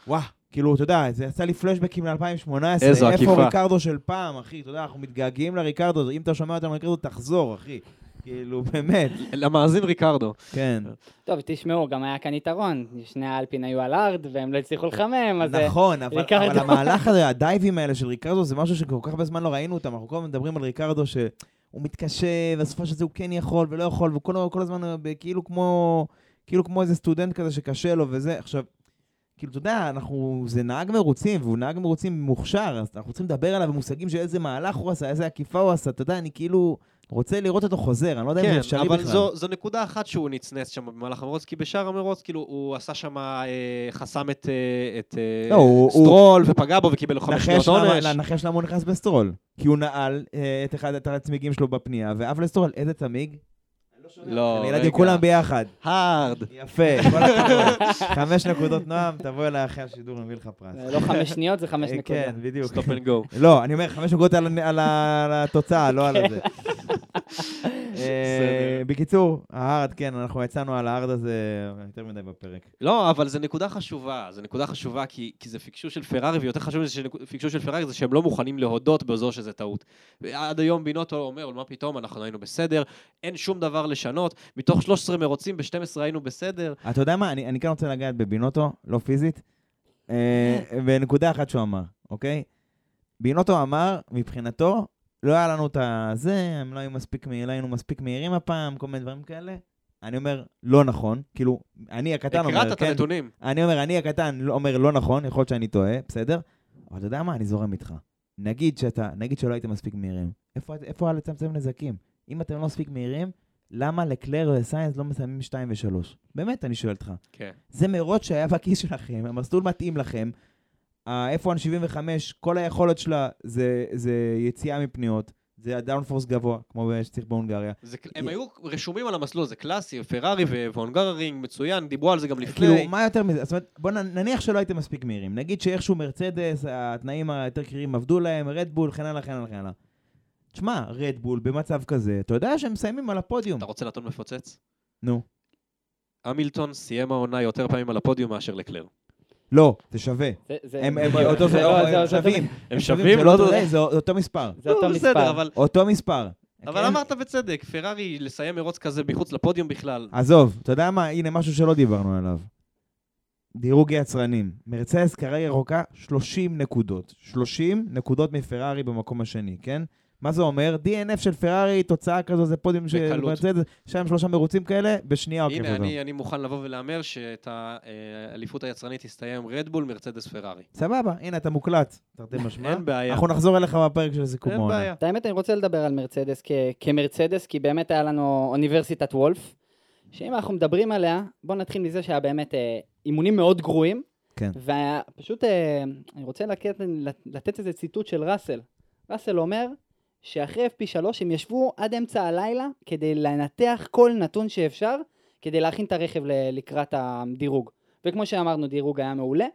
וואו, 0.09 0.23
כאילו, 0.53 0.75
אתה 0.75 0.83
יודע, 0.83 1.13
זה 1.13 1.27
עשה 1.27 1.45
לי 1.45 1.55
פלשבקים 1.55 2.07
ל-2018. 2.07 2.65
איזו 2.83 3.11
איפה 3.11 3.15
עקיפה. 3.15 3.45
ריקרדו 3.45 3.81
של 3.81 3.99
פעם, 3.99 4.37
אחי? 4.37 4.61
אתה 4.61 4.71
יודע, 4.71 4.83
אנחנו 4.83 4.99
מתגעגעים 4.99 5.57
לריקרדו. 5.57 6.11
אם 6.11 6.21
אתה 6.21 6.35
שומע 6.35 6.55
אותנו 6.55 6.73
ריקרדו, 6.73 6.97
תחזור, 6.97 7.55
אחי. 7.55 7.81
כאילו, 8.25 8.63
באמת. 8.73 9.11
למאזין 9.33 9.85
ריקרדו. 9.85 10.33
כן. 10.53 10.83
טוב, 11.25 11.41
תשמעו, 11.45 11.89
גם 11.89 12.03
היה 12.03 12.19
כאן 12.19 12.35
יתרון. 12.35 12.87
שני 13.05 13.27
האלפין 13.27 13.65
היו 13.65 13.81
על 13.81 13.95
ארד, 13.95 14.27
והם 14.33 14.53
לא 14.53 14.59
הצליחו 14.59 14.87
לחמם, 14.87 15.43
אז... 15.43 15.55
אה, 15.55 15.67
נכון, 15.67 16.03
אבל, 16.03 16.19
ריקרדו. 16.19 16.51
אבל 16.51 16.59
המהלך 16.59 17.09
הזה, 17.09 17.29
הדייבים 17.29 17.79
האלה 17.79 17.95
של 17.95 18.07
ריקרדו, 18.07 18.45
זה 18.45 18.57
משהו 18.57 18.77
שכל 18.77 18.99
כך 19.03 19.11
הרבה 19.11 19.25
זמן 19.25 19.43
לא 19.43 19.49
ראינו 19.49 19.75
אותם. 19.75 19.93
אנחנו 19.93 20.09
כל 20.09 20.17
הזמן 20.17 20.29
מדברים 20.29 20.57
על 20.57 20.63
ריקרדו 20.63 21.07
שהוא 21.07 21.31
מתקשה, 21.75 22.27
ובסופו 22.57 22.87
של 22.87 22.95
זה 22.95 23.05
הוא 23.05 23.11
כן 23.15 23.33
יכול 23.33 23.67
ולא 23.71 23.85
יכול, 23.85 24.17
וכל 24.17 24.49
כל 24.53 24.63
הזמן 24.63 24.97
ב- 25.03 25.15
כאילו 25.15 25.45
כמו, 25.45 26.07
כאילו 26.47 26.65
כמו 26.65 26.83
איזה 26.83 26.95
סטודנט 26.95 27.33
כזה 27.33 27.53
שקשה 27.53 27.95
לו 27.95 28.07
וזה. 28.11 28.39
עכשיו, 28.39 28.65
כאילו, 29.39 29.51
אתה 29.51 29.59
יודע, 29.59 29.91
אנחנו, 29.91 30.45
זה 30.47 30.63
נהג 30.63 30.91
מרוצים, 30.91 31.41
והוא 31.43 31.59
נהג 31.59 31.79
מרוצים 31.79 32.23
מוכשר, 32.23 32.79
אז 32.81 32.91
אנחנו 32.97 33.13
צריכים 33.13 33.27
לדבר 33.27 33.55
עליו 33.55 33.69
במושגים 33.69 34.09
של 34.09 34.19
איזה 34.19 34.39
מהלך 34.39 34.77
הוא 34.77 34.91
עשה, 34.91 35.09
איזה 35.09 35.27
עקיפה 35.27 35.61
הוא 35.61 35.71
עשה, 35.71 35.91
אתה 35.91 36.03
יודע, 36.03 36.19
אני 36.19 36.31
כאילו 36.35 36.77
רוצה 37.11 37.41
לראות 37.41 37.65
אותו 37.65 37.77
חוזר, 37.77 38.19
אני 38.19 38.27
לא 38.27 38.31
יודע 38.31 38.41
אם 38.43 38.47
זה 38.47 38.53
כן, 38.53 38.59
אפשרי 38.59 38.81
אבל 38.81 38.97
בכלל. 38.97 39.13
זו, 39.13 39.37
זו 39.37 39.49
נקודה 39.49 39.85
אחת 39.85 40.07
שהוא 40.07 40.31
נצנץ 40.31 40.69
שם 40.71 40.87
במהלך 40.87 41.23
המרוץ, 41.23 41.45
כי 41.45 41.57
בשאר 41.57 41.89
המרוץ, 41.89 42.23
כאילו, 42.23 42.41
הוא 42.49 42.75
עשה 42.77 42.95
שם, 42.95 43.19
אה, 43.19 43.45
חסם 43.91 44.31
את, 44.31 44.49
אה, 44.49 44.99
את 44.99 45.15
אה, 45.19 45.49
לא, 45.51 45.55
הוא- 45.55 45.91
סטרול 45.91 46.43
ופגע 46.47 46.81
בו 46.81 46.91
וקיבל 46.93 47.15
לו 47.15 47.21
חמש 47.21 47.45
שניות 47.45 47.67
עונש. 47.67 48.05
נחש 48.07 48.45
למה 48.45 48.55
הוא 48.55 48.63
נכנס 48.63 48.85
בסטרול. 48.85 49.33
כי 49.61 49.69
הוא 49.69 49.77
נעל 49.79 50.25
אה, 50.35 50.63
את 50.65 50.75
אחד 50.75 50.95
את 50.95 51.07
הצמיגים 51.07 51.53
שלו 51.53 51.69
בפנייה, 51.69 52.13
ועף 52.19 52.39
לסטרול, 52.39 52.73
איזה 52.77 52.93
צמיג? 52.95 53.37
לא, 54.27 54.63
ילדים 54.69 54.81
רגע. 54.83 54.91
כולם 54.91 55.21
ביחד. 55.21 55.65
hard. 55.85 56.37
יפה, 56.51 56.83
כל 57.11 57.23
הכבוד. 57.23 57.93
חמש 58.15 58.47
נקודות 58.47 58.87
נועם, 58.89 59.17
תבוא 59.19 59.47
אליי 59.47 59.65
אחרי 59.65 59.85
השידור, 59.85 60.19
נביא 60.21 60.37
לך 60.37 60.49
פרס. 60.59 60.77
לא 60.93 61.01
חמש 61.01 61.29
שניות, 61.31 61.59
זה 61.61 61.67
חמש 61.67 61.91
אה, 61.91 61.97
נקודות. 61.97 62.07
כן, 62.25 62.35
בדיוק. 62.43 62.67
Stop 62.67 62.89
and 62.89 63.05
go. 63.05 63.23
לא, 63.37 63.65
אני 63.65 63.75
אומר, 63.75 63.89
חמש 63.89 64.13
נקודות 64.13 64.35
על 64.35 64.59
על 64.59 64.79
ה- 64.79 65.25
על 65.25 65.33
התוצאה, 65.33 65.93
לא 65.93 66.09
על 66.09 66.17
הזה. 66.25 66.39
אה, 67.97 68.83
בקיצור, 68.87 69.43
ה 69.53 69.60
hard, 69.60 69.95
כן, 69.95 70.15
אנחנו 70.15 70.43
יצאנו 70.45 70.75
על 70.75 70.89
ה 70.89 70.93
hard 70.93 71.11
הזה 71.11 71.33
יותר 71.87 72.05
מדי 72.05 72.23
בפרק. 72.23 72.67
לא, 72.81 73.11
אבל 73.11 73.29
זו 73.29 73.39
נקודה 73.39 73.69
חשובה, 73.69 74.29
זו 74.31 74.43
נקודה 74.43 74.67
חשובה 74.67 75.07
כי, 75.07 75.33
כי 75.41 75.49
זה 75.49 75.59
פיקשוש 75.59 75.95
של 75.95 76.03
פרארי, 76.03 76.39
ויותר 76.39 76.61
חשוב 76.61 76.83
מזה 76.83 76.93
שפיקשוש 76.93 77.53
של 77.53 77.59
פרארי 77.61 77.87
זה 77.87 77.95
שהם 77.95 78.13
לא 78.13 78.23
מוכנים 78.23 78.59
להודות 78.59 79.03
בזו 79.03 79.33
שזה 79.33 79.53
טעות. 79.53 79.85
עד 80.33 80.61
היום 80.61 80.85
בינוטו 80.85 81.17
אומר, 81.17 81.51
מה 81.51 81.65
פתאום, 81.65 81.99
אנחנו 81.99 82.23
היינו 82.23 82.39
בסדר, 82.39 82.83
אין 83.23 83.37
שום 83.37 83.61
דבר 83.61 83.87
לשנות, 83.95 84.35
מתוך 84.57 84.83
13 84.83 85.17
מרוצים, 85.17 85.57
ב-12 85.57 86.01
היינו 86.01 86.21
בסדר. 86.21 86.75
אתה 86.91 87.01
יודע 87.01 87.17
מה, 87.17 87.33
אני 87.33 87.49
אני 87.49 87.61
כן 87.61 87.69
רוצה 87.69 87.89
לגעת 87.89 88.17
בבינוטו, 88.17 88.73
לא 88.87 88.99
פיזית, 88.99 89.43
אה, 90.11 90.61
בנקודה 90.87 91.31
אחת 91.31 91.49
שהוא 91.49 91.63
אמר, 91.63 91.83
אוקיי? 92.11 92.43
בינוטו 93.21 93.63
אמר, 93.63 94.01
מבחינתו, 94.11 94.87
לא 95.23 95.33
היה 95.33 95.49
לנו 95.49 95.67
את 95.67 95.77
הזה, 95.81 96.59
הם 96.61 96.75
לא 96.75 96.79
היו 96.79 96.91
מספיק, 96.91 97.27
לא 97.27 97.53
היינו 97.53 97.69
מספיק 97.69 98.01
מהירים 98.01 98.33
הפעם, 98.33 98.77
כל 98.77 98.87
מיני 98.87 98.99
דברים 98.99 99.23
כאלה. 99.23 99.57
אני 100.03 100.17
אומר, 100.17 100.45
לא 100.63 100.85
נכון, 100.85 101.23
כאילו, 101.35 101.61
אני 101.91 102.15
הקטן 102.15 102.39
אומר, 102.39 102.59
הקראת 102.59 102.73
את 102.73 102.79
כן, 102.79 102.87
הנתונים. 102.87 103.31
אני 103.43 103.65
אומר, 103.65 103.83
אני 103.83 103.99
הקטן 103.99 104.39
לא- 104.41 104.55
אומר 104.55 104.79
לא 104.79 104.93
נכון, 104.93 105.25
יכול 105.25 105.41
להיות 105.41 105.49
שאני 105.49 105.67
טועה, 105.67 105.97
בסדר? 106.09 106.41
אבל 106.91 106.99
אתה 106.99 107.07
יודע 107.07 107.23
מה, 107.23 107.35
אני 107.35 107.45
זורם 107.45 107.73
איתך. 107.73 107.95
נגיד 108.39 108.79
שאתה, 108.79 109.11
נגיד 109.17 109.39
שלא 109.39 109.53
הייתם 109.53 109.71
מספיק 109.71 109.95
מהירים, 109.95 110.33
איפה, 110.57 110.75
איפה 110.83 111.07
היה 111.07 111.13
לצמצם 111.13 111.53
נזקים? 111.53 111.97
אם 112.29 112.41
אתם 112.41 112.55
לא 112.55 112.65
מספיק 112.67 112.91
מהירים, 112.91 113.31
למה 113.71 114.05
לקלר 114.05 114.55
וסיינס 114.57 114.97
לא 114.97 115.05
מסיימים 115.05 115.43
2 115.43 115.71
ו-3? 115.71 116.07
באמת, 116.35 116.65
אני 116.65 116.75
שואל 116.75 116.93
אותך. 116.93 117.13
כן. 117.33 117.51
זה 117.69 117.89
מרוץ 117.89 118.23
שהיה 118.23 118.47
בכיס 118.47 118.79
שלכם, 118.79 119.25
המסלול 119.27 119.63
מתאים 119.63 119.97
לכם. 119.97 120.31
ה-F175, 121.07 121.97
כל 122.41 122.59
היכולת 122.59 122.99
שלה 122.99 123.29
זה, 123.43 123.85
זה 123.93 124.37
יציאה 124.39 124.81
מפניות, 124.81 125.33
זה 125.57 125.77
הדאונפורס 125.77 126.25
גבוה, 126.25 126.59
כמו 126.69 126.93
שצריך 127.03 127.27
בהונגריה. 127.27 127.73
זה, 127.83 127.97
הם 128.15 128.29
היו 128.29 128.47
רשומים 128.63 129.07
על 129.07 129.15
המסלול, 129.15 129.47
זה 129.47 129.57
קלאסי, 129.57 130.03
פרארי 130.03 130.45
והונגררינג, 130.49 131.43
מצוין, 131.43 131.89
דיברו 131.89 132.13
על 132.13 132.19
זה 132.19 132.29
גם 132.29 132.39
לפני. 132.39 132.67
כאילו, 132.67 132.89
מה 132.89 133.05
יותר 133.05 133.23
מזה? 133.23 133.45
זאת 133.45 133.53
אומרת, 133.53 133.67
בוא 133.79 133.91
נניח 133.91 134.41
שלא 134.41 134.59
הייתם 134.59 134.77
מספיק 134.77 135.05
מהירים. 135.05 135.35
נגיד 135.35 135.61
שאיכשהו 135.61 135.95
מרצדס, 135.95 136.65
התנאים 136.69 137.31
היותר 137.31 137.65
קרירים 137.65 137.95
עבדו 137.95 138.21
להם, 138.21 138.49
רדבול, 138.49 138.91
כן 138.91 139.07
הלאה, 139.07 139.23
כן 139.23 139.33
הלאה, 139.33 139.47
כן 139.47 139.55
הלאה. 139.55 139.73
תשמע, 140.55 140.85
רדבול 140.89 141.41
במצב 141.41 141.85
כזה, 141.85 142.21
אתה 142.21 142.35
יודע 142.35 142.59
שהם 142.59 142.73
מסיימים 142.73 143.11
על 143.11 143.19
הפודיום. 143.19 143.59
אתה 143.59 143.65
רוצה 143.65 143.85
נתון 143.85 144.05
מפוצץ? 144.05 144.59
נו. 145.03 145.23
המילטון 146.25 146.75
סיים 146.75 147.13
העונה 147.13 147.43
יותר 147.43 147.69
פעמים 147.69 147.91
על 147.91 147.97
הפודיום 147.97 148.31
מאשר 148.31 148.55
לקלר. 148.55 148.85
לא, 149.53 149.77
זה 149.91 149.99
שווה. 149.99 150.31
הם 150.81 150.99
שווים. 152.07 152.47
הם 152.71 152.81
שווים? 152.81 153.19
זה 153.19 153.25
לא 153.25 153.39
לא 153.39 153.45
אותו-. 153.45 153.67
זה 153.67 153.79
אותו 153.79 154.15
מספר. 154.15 154.53
זה 154.59 154.71
אותו 154.71 154.89
לא, 154.89 154.95
מספר. 154.95 155.31
אבל... 155.31 155.51
אותו 155.57 155.87
מספר. 155.87 156.29
אבל 156.67 156.81
כן? 156.81 156.87
אמרת 156.87 157.13
בצדק, 157.13 157.65
פרארי 157.65 158.19
לסיים 158.19 158.55
מרוץ 158.55 158.79
כזה 158.79 159.03
מחוץ 159.09 159.33
לפודיום 159.33 159.69
בכלל. 159.69 160.09
עזוב, 160.13 160.59
אתה 160.63 160.73
יודע 160.73 160.91
מה? 160.91 161.07
הנה 161.07 161.31
משהו 161.31 161.55
שלא 161.55 161.75
דיברנו 161.75 162.17
עליו. 162.17 162.39
דירוג 163.57 163.91
יצרנים. 163.91 164.53
מרצדס 164.67 165.15
כרגע 165.15 165.39
ירוקה 165.39 165.83
30 165.93 166.59
נקודות. 166.59 167.15
30 167.19 167.87
נקודות 167.91 168.33
מפרארי 168.33 168.83
במקום 168.83 169.21
השני, 169.21 169.57
כן? 169.63 169.83
מה 170.25 170.33
זה 170.33 170.43
אומר? 170.43 170.77
DNF 170.85 171.17
של 171.17 171.33
פרארי, 171.33 171.83
תוצאה 171.83 172.23
כזו, 172.23 172.45
זה 172.45 172.57
פודיום 172.57 172.89
של 172.89 173.07
בקלות. 173.07 173.25
מרצדס, 173.25 173.63
שם 173.87 174.07
שלושה 174.07 174.29
מרוצים 174.29 174.65
כאלה, 174.65 174.97
בשנייה 175.05 175.45
עוקף 175.45 175.57
הנה, 175.57 175.71
אותו. 175.73 175.83
אני, 175.83 176.01
אני 176.01 176.13
מוכן 176.13 176.41
לבוא 176.41 176.59
ולהמר 176.63 177.03
שאת 177.03 177.49
האליפות 177.51 178.65
היצרנית 178.65 179.01
תסתיים 179.01 179.47
רדבול, 179.47 179.85
מרצדס, 179.85 180.27
פרארי. 180.27 180.63
סבבה, 180.75 181.13
הנה 181.21 181.37
אתה 181.37 181.51
מוקלט, 181.51 181.99
תרתי 182.17 182.37
משמע. 182.47 182.71
אין 182.71 182.85
בעיה. 182.85 183.13
אנחנו 183.13 183.27
נחזור 183.27 183.57
אליך 183.57 183.75
בפרק 183.75 184.13
של 184.13 184.27
סיכום 184.27 184.53
אין 184.53 184.61
העונה. 184.61 184.75
בעיה. 184.75 184.93
את 184.93 185.03
האמת, 185.03 185.27
אני 185.27 185.33
רוצה 185.33 185.55
לדבר 185.55 185.79
על 185.85 185.93
מרצדס 185.93 186.43
כ- 186.45 186.53
כמרצדס, 186.81 187.47
כי 187.47 187.59
באמת 187.61 187.91
היה 187.91 188.03
לנו 188.03 188.49
אוניברסיטת 188.51 189.15
וולף, 189.15 189.55
שאם 190.11 190.35
אנחנו 190.35 190.55
מדברים 190.55 190.93
עליה, 190.93 191.23
בואו 191.45 191.59
נתחיל 191.59 191.83
מזה 191.83 192.03
שהיה 192.03 192.21
באמת 192.21 192.55
אה, 192.55 192.79
אימונים 193.07 193.37
מאוד 193.37 193.63
גרועים. 193.63 194.03
כן. 194.37 194.51
ופשוט 194.57 195.45
אה, 195.45 195.83
אני 196.17 196.25
רוצה 196.25 196.45
לתת 197.27 197.59
איזה 197.59 197.73
ציטוט 197.73 198.07
של 198.07 198.25
ראסל. 198.25 198.61
ראסל 199.11 199.39
אומר 199.39 199.67
שאחרי 200.25 200.67
FP3 200.67 201.05
הם 201.21 201.31
ישבו 201.31 201.73
עד 201.77 201.95
אמצע 201.95 202.23
הלילה 202.23 202.67
כדי 202.87 203.15
לנתח 203.15 203.89
כל 203.91 204.13
נתון 204.19 204.49
שאפשר, 204.49 204.97
כדי 205.43 205.61
להכין 205.61 205.85
את 205.85 205.93
הרכב 205.93 206.23
לקראת 206.53 206.95
הדירוג. 206.97 207.71
וכמו 208.05 208.27
שאמרנו, 208.27 208.67
דירוג 208.67 209.01
היה 209.01 209.15
מעולה. 209.15 209.47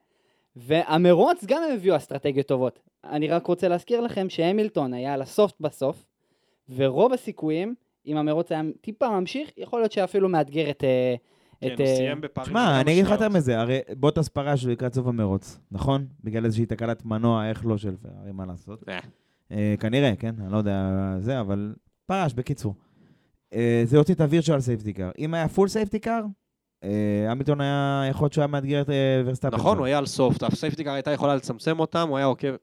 והמרוץ 0.56 1.46
גם 1.46 1.62
הם 1.64 1.74
הביאו 1.74 1.96
אסטרטגיות 1.96 2.48
טובות. 2.48 2.80
אני 3.04 3.28
רק 3.28 3.48
רוצה 3.48 3.68
להזכיר 3.68 4.02
לכם 4.02 4.30
שהמילטון 4.30 4.94
היה 4.94 5.14
על 5.14 5.22
הסופט 5.22 5.56
בסוף, 5.60 6.06
ורוב 6.76 7.14
הסיכויים, 7.14 7.76
אם 8.06 8.18
המרוץ 8.18 8.52
היה 8.52 8.62
טיפה 8.82 9.20
ממשיך, 9.20 9.50
יכול 9.58 9.80
להיות 9.80 9.92
שאפילו 9.92 10.30
מאתגר 10.30 10.70
את... 10.70 10.84
אה, 10.84 11.16
כן, 11.62 11.74
את 11.74 11.80
הוא 11.80 11.88
אה, 11.88 11.96
סיים. 11.96 12.22
תשמע, 12.44 12.82
אני 12.82 12.92
אגיד 12.92 13.06
לך 13.06 13.12
יותר 13.12 13.30
מזה, 13.30 13.60
הרי 13.60 13.80
בוטס 13.98 14.30
פרש 14.30 14.66
לקראת 14.66 14.94
סוף 14.94 15.08
המרוץ, 15.08 15.60
נכון? 15.72 16.06
בגלל 16.24 16.46
איזושהי 16.46 16.66
תקלת 16.66 17.06
מנוע, 17.06 17.50
איך 17.50 17.66
לא 17.66 17.78
של 17.78 17.96
פרארי, 17.98 18.32
מה 18.32 18.46
לעשות? 18.46 18.84
אה. 19.52 19.58
אה, 19.58 19.76
כנראה, 19.80 20.16
כן? 20.16 20.36
אני 20.40 20.52
לא 20.52 20.58
יודע 20.58 21.16
זה, 21.20 21.40
אבל 21.40 21.74
פרש, 22.06 22.34
בקיצור. 22.34 22.76
אה, 23.54 23.82
זה 23.86 23.98
הוציא 23.98 24.14
את 24.14 24.22
ה 24.22 24.26
virtual 24.27 24.60
safety 24.60 24.94
car. 24.94 25.12
אם 25.20 25.34
היה 25.34 25.48
full 25.48 25.68
safety 25.68 26.00
car, 26.00 26.24
אה, 26.84 27.32
המילטון 27.32 27.62
היה, 27.62 28.04
יכול 28.10 28.26
להיות 28.26 28.34
שהוא 28.34 28.42
היה 28.42 28.48
מאתגר 28.48 28.82
את 28.82 28.90
ורסטאפן. 29.26 29.56
נכון. 29.56 29.78
הוא 29.78 29.86
היה 29.86 29.98
על 29.98 30.06
soft, 30.06 30.44
ה 30.44 30.49
safety 30.49 30.77
car 30.77 30.92
הייתה 30.92 31.12
יכולה 31.12 31.36
לצמצם 31.36 31.80
אותם, 31.80 32.08
הוא 32.10 32.18
היה 32.18 32.26
עוקב... 32.26 32.56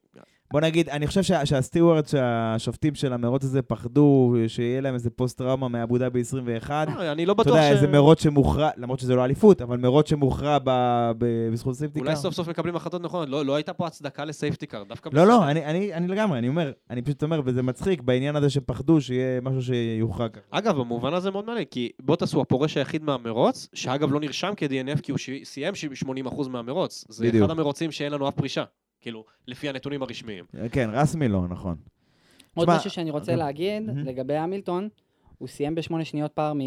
בוא 0.52 0.60
נגיד, 0.60 0.88
אני 0.88 1.06
חושב 1.06 1.22
שה- 1.22 1.46
שה 1.46 1.63
steward, 1.63 2.08
שהשופטים 2.08 2.94
של 2.94 3.12
המרוץ 3.12 3.44
הזה 3.44 3.62
פחדו 3.62 4.34
שיהיה 4.48 4.80
להם 4.80 4.94
איזה 4.94 5.10
פוסט-טראומה 5.10 5.68
מאבו 5.68 5.98
דאבי 5.98 6.20
21. 6.20 6.88
אה, 6.88 7.12
אני 7.12 7.26
לא 7.26 7.32
אתה 7.32 7.42
בטוח 7.42 7.56
יודע, 7.56 7.68
ש... 7.68 7.72
איזה 7.72 7.86
מרוץ 7.88 8.22
שמוכרע, 8.22 8.70
למרות 8.76 8.98
שזה 9.00 9.14
לא 9.14 9.24
אליפות, 9.24 9.62
אבל 9.62 9.76
מרוץ 9.76 10.08
שמוכרע 10.10 10.58
ב- 10.58 11.10
ב- 11.18 11.48
בזכות 11.52 11.74
safety 11.74 12.00
car. 12.00 12.06
אולי 12.06 12.16
סוף 12.16 12.34
סוף 12.34 12.48
מקבלים 12.48 12.76
החלטות 12.76 13.02
נכונות, 13.02 13.28
לא 13.28 13.44
לא 13.44 13.54
הייתה 13.54 13.72
פה 13.72 13.86
הצדקה 13.86 14.24
ל 14.24 14.30
safety 14.30 14.61
car, 14.61 14.82
דווקא... 14.88 15.10
לא, 15.12 15.26
לא. 15.26 15.44
אני, 15.50 15.64
אני, 15.64 15.94
אני 15.94 16.08
לגמרי, 16.08 16.38
אני 16.38 16.48
אומר, 16.48 16.72
אני 16.90 17.02
פשוט 17.02 17.22
אומר, 17.22 17.40
וזה 17.44 17.62
מצחיק 17.62 18.02
בעניין 18.02 18.36
הזה 18.36 18.50
שפחדו 18.50 19.00
שיהיה 19.00 19.40
משהו 19.40 19.62
שיוכרע 19.62 20.28
ככה. 20.28 20.40
אגב, 20.50 20.76
במובן 20.76 21.14
הזה 21.14 21.30
מאוד 21.30 21.46
מעניין, 21.46 21.64
כי 21.70 21.90
בוטס 22.02 22.32
הוא 22.34 22.42
הפורש 22.42 22.76
היחיד 22.76 23.04
מהמרוץ, 23.04 23.68
שאגב 23.74 24.12
לא 24.12 24.20
נרשם 24.20 24.52
כ-DNF 24.56 25.00
כי 25.02 25.12
הוא 25.12 25.18
סיים 25.44 25.74
80% 26.26 26.48
מהמרוץ. 26.48 27.04
זה. 27.08 27.30
אחד 27.38 27.50
המרוצים 27.50 27.92
שאין 27.92 28.12
לנו 28.12 28.28
אף 28.28 28.34
פרישה, 28.34 28.64
כאילו, 29.00 29.24
לפי 29.48 29.68
הנתונים 29.68 30.02
הרשמיים. 30.02 30.44
כן, 30.72 30.90
רסמי 30.92 31.28
לא, 31.28 31.48
נכון. 31.48 31.76
עוד 32.54 32.68
משהו 32.70 32.90
שאני 32.90 33.10
רוצה 33.10 33.36
להגיד. 33.36 33.82
לגבי 34.04 34.36
המילטון, 34.36 34.88
הוא 35.38 35.48
סיים 35.48 35.74
בשמונה 35.74 36.04
שניות 36.04 36.32
פער 36.32 36.52
מ- 36.54 36.60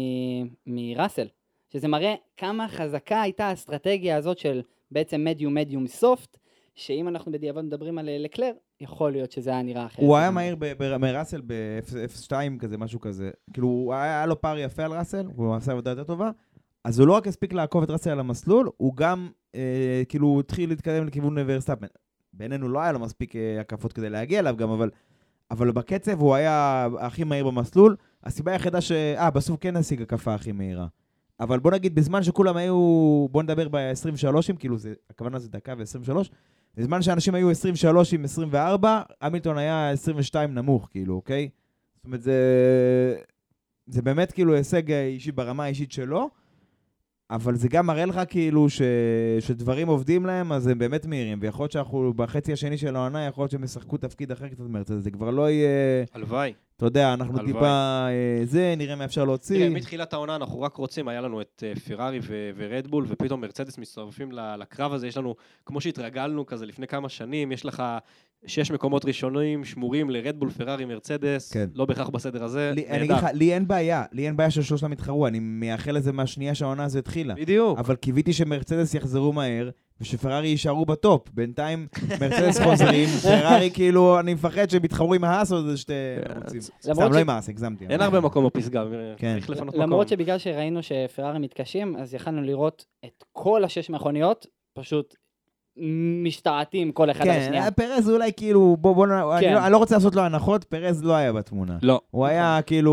מראסל, 0.66 1.26
שזה 1.72 1.88
מראה 1.88 2.14
כמה 2.36 2.68
חזקה 2.68 3.22
הייתה 3.22 3.44
האסטרטגיה 3.46 4.16
הזאת 4.16 4.38
של 4.38 4.62
בעצם 4.90 5.24
מדיום 5.24 5.54
מדיום 5.54 5.86
סופט, 5.86 6.36
שאם 6.74 7.08
אנחנו 7.08 7.32
בדיעבד 7.32 7.62
מדברים 7.62 7.98
על 7.98 8.08
אה, 8.08 8.18
לקלר, 8.18 8.52
יכול 8.80 9.12
להיות 9.12 9.32
שזה 9.32 9.50
היה 9.50 9.62
נראה 9.62 9.86
אחרת. 9.86 10.04
הוא 10.04 10.16
היה 10.16 10.30
מהיר 10.30 10.56
ב- 10.58 10.72
ב- 10.78 10.96
מראסל 10.96 11.40
ב-F2 11.46 12.32
כזה, 12.58 12.78
משהו 12.78 13.00
כזה. 13.00 13.30
כאילו, 13.52 13.90
היה 13.94 14.02
היה 14.16 14.26
לו 14.26 14.40
פער 14.40 14.58
יפה 14.58 14.84
על 14.84 14.92
ראסל, 14.92 15.26
הוא 15.36 15.54
עשה 15.54 15.72
עבודה 15.72 15.90
יותר 15.90 16.04
טובה, 16.04 16.30
אז 16.84 16.98
הוא 17.00 17.08
לא 17.08 17.12
רק 17.12 17.26
הספיק 17.26 17.52
לעקוב 17.52 17.82
את 17.82 17.90
ראסל 17.90 18.10
על 18.10 18.20
המסלול, 18.20 18.68
הוא 18.76 18.96
גם, 18.96 19.28
אה, 19.54 20.02
כאילו, 20.08 20.40
התחיל 20.40 20.68
להתקדם 20.68 21.06
לכיוון 21.06 21.36
ורסטאפן. 21.46 21.86
בינינו 22.32 22.68
לא 22.68 22.80
היה 22.80 22.92
לו 22.92 22.98
מספיק 22.98 23.36
אה, 23.36 23.60
הקפות 23.60 23.92
כדי 23.92 24.10
להגיע 24.10 24.38
אליו 24.38 24.56
גם, 24.56 24.70
אבל, 24.70 24.90
אבל 25.50 25.70
בקצב 25.70 26.20
הוא 26.20 26.34
היה 26.34 26.88
הכי 26.98 27.24
מהיר 27.24 27.46
במסלול. 27.46 27.96
הסיבה 28.24 28.52
היחידה 28.52 28.80
ש... 28.80 28.92
אה, 28.92 29.30
בסוף 29.30 29.56
כן 29.60 29.76
השיג 29.76 30.02
הקפה 30.02 30.34
הכי 30.34 30.52
מהירה. 30.52 30.86
אבל 31.40 31.58
בוא 31.58 31.70
נגיד, 31.70 31.94
בזמן 31.94 32.22
שכולם 32.22 32.56
היו, 32.56 33.26
בוא 33.30 33.42
נדבר 33.42 33.68
ב-23, 33.68 34.56
כאילו, 34.58 34.78
זה, 34.78 34.94
הכוונה 35.10 35.38
זה 35.38 35.48
דקה 35.48 35.74
ו-23, 35.78 36.12
בזמן 36.76 37.02
שאנשים 37.02 37.34
היו 37.34 37.50
23 37.50 38.14
עם 38.14 38.24
24, 38.24 39.02
המילטון 39.20 39.58
היה 39.58 39.90
22 39.90 40.54
נמוך, 40.54 40.88
כאילו, 40.90 41.14
אוקיי? 41.14 41.48
זאת 41.96 42.04
אומרת, 42.04 42.22
זה, 42.22 42.34
זה 43.86 44.02
באמת 44.02 44.32
כאילו 44.32 44.54
הישג 44.54 44.92
אישי 44.92 45.32
ברמה 45.32 45.64
האישית 45.64 45.92
שלו, 45.92 46.30
אבל 47.30 47.54
זה 47.54 47.68
גם 47.68 47.86
מראה 47.86 48.04
לך 48.06 48.20
כאילו 48.28 48.70
ש, 48.70 48.82
שדברים 49.40 49.88
עובדים 49.88 50.26
להם, 50.26 50.52
אז 50.52 50.66
הם 50.66 50.78
באמת 50.78 51.06
מהירים, 51.06 51.38
ויכול 51.42 51.64
להיות 51.64 51.72
שאנחנו 51.72 52.12
בחצי 52.16 52.52
השני 52.52 52.78
של 52.78 52.96
העונה, 52.96 53.26
יכול 53.26 53.42
להיות 53.42 53.50
שהם 53.50 53.64
ישחקו 53.64 53.96
תפקיד 53.96 54.32
אחר 54.32 54.48
קצת 54.48 54.64
מרצדס, 54.68 55.02
זה 55.02 55.10
כבר 55.10 55.30
לא 55.30 55.50
יהיה, 55.50 56.04
הלוואי. 56.14 56.52
אתה 56.76 56.86
יודע, 56.86 57.14
אנחנו 57.14 57.38
הלוואי. 57.38 57.52
טיפה 57.52 57.66
אה, 57.66 58.40
זה, 58.44 58.74
נראה 58.76 58.96
מה 58.96 59.04
אפשר 59.04 59.24
להוציא. 59.24 59.56
תראה, 59.56 59.68
מתחילת 59.70 60.12
העונה 60.12 60.36
אנחנו 60.36 60.60
רק 60.60 60.76
רוצים, 60.76 61.08
היה 61.08 61.20
לנו 61.20 61.40
את 61.40 61.62
אה, 61.66 61.80
פרארי 61.80 62.18
ו- 62.22 62.50
ורדבול, 62.56 63.04
ופתאום 63.08 63.40
מרצדס 63.40 63.78
מצטרפים 63.78 64.32
לקרב 64.32 64.92
הזה, 64.92 65.06
יש 65.06 65.16
לנו, 65.16 65.34
כמו 65.66 65.80
שהתרגלנו 65.80 66.46
כזה 66.46 66.66
לפני 66.66 66.86
כמה 66.86 67.08
שנים, 67.08 67.52
יש 67.52 67.64
לך 67.64 67.82
שש 68.46 68.70
מקומות 68.70 69.04
ראשונים 69.04 69.64
שמורים 69.64 70.10
לרדבול, 70.10 70.50
פרארי, 70.50 70.84
מרצדס, 70.84 71.52
כן. 71.52 71.68
לא 71.74 71.84
בהכרח 71.84 72.08
בסדר 72.08 72.44
הזה, 72.44 72.72
לי, 72.74 72.88
אני 72.88 72.98
אגיד. 72.98 73.10
לך, 73.10 73.26
לי 73.32 73.54
אין 73.54 73.68
בעיה, 73.68 74.04
לי 74.12 74.26
אין 74.26 74.36
בעיה 74.36 74.50
ששלושתם 74.50 74.92
יתחרו, 74.92 75.26
אני 75.26 75.38
מייחל 75.38 75.92
לזה 75.92 76.12
מהשנייה 76.12 76.54
שהעונה 76.54 76.84
הזו 76.84 76.98
התחילה. 76.98 77.34
בדיוק. 77.34 77.78
אבל 77.78 77.96
קיוויתי 77.96 78.32
שמרצדס 78.32 78.94
יחזרו 78.94 79.32
מהר, 79.32 79.70
ושפרארי 80.00 80.48
יישארו 80.48 80.86
בטופ. 80.86 81.28
בינתיים 81.34 81.86
מרצדס 82.20 82.60
חוזרים, 82.66 83.08
פרארי 83.08 83.70
כאילו, 83.70 84.20
אני 84.20 84.34
מפחד 84.34 84.70
שהם 84.70 84.84
יתחרו 84.84 85.14
עם 85.14 85.24
האס 85.24 85.52
או 85.52 85.62
זה 85.62 85.76
שתי 85.76 85.92
ערוצים. 86.28 86.60
סתם, 86.60 86.90
למרות 86.90 87.12
לא 87.12 87.18
עם 87.18 87.30
האס, 87.30 87.48
הגזמתי. 87.48 87.86
אין 87.86 88.00
הרבה 88.00 88.20
מקום 88.20 88.46
בפסגה, 88.46 88.84
כן. 89.16 89.34
צריך 89.34 89.50
לפנות 89.50 89.68
מקום. 89.68 89.80
למרות 89.80 90.08
שבגלל 90.08 90.38
שראינו 90.38 90.80
שפרארי 90.82 91.38
מתקשים, 91.38 91.96
אז 91.96 92.14
יכלנו 92.14 92.42
לראות 92.42 92.84
את 93.04 93.24
כל 93.32 93.64
השש 93.64 93.90
מכוניות, 93.90 94.46
פשוט 94.74 95.14
משתעטים 96.22 96.92
כל 96.92 97.10
אחד 97.10 97.26
על 97.26 97.32
כן, 97.34 97.40
השנייה. 97.40 97.70
פרז 97.70 98.10
אולי 98.10 98.30
כאילו, 98.36 98.76
בוא, 98.80 98.94
בוא, 98.94 99.06
אני 99.06 99.46
כן. 99.46 99.54
לא- 99.54 99.64
אני 99.64 99.72
לא 99.72 99.76
רוצה 99.78 99.94
לעשות 99.94 100.14
לו 100.14 100.22
הנחות, 100.22 100.64
פרז 100.64 101.04
לא 101.04 101.12
היה 101.12 101.32
בתמונה. 101.32 101.76
לא, 101.82 102.00
הוא 102.10 102.26
היה 102.26 102.60
כאילו 102.66 102.90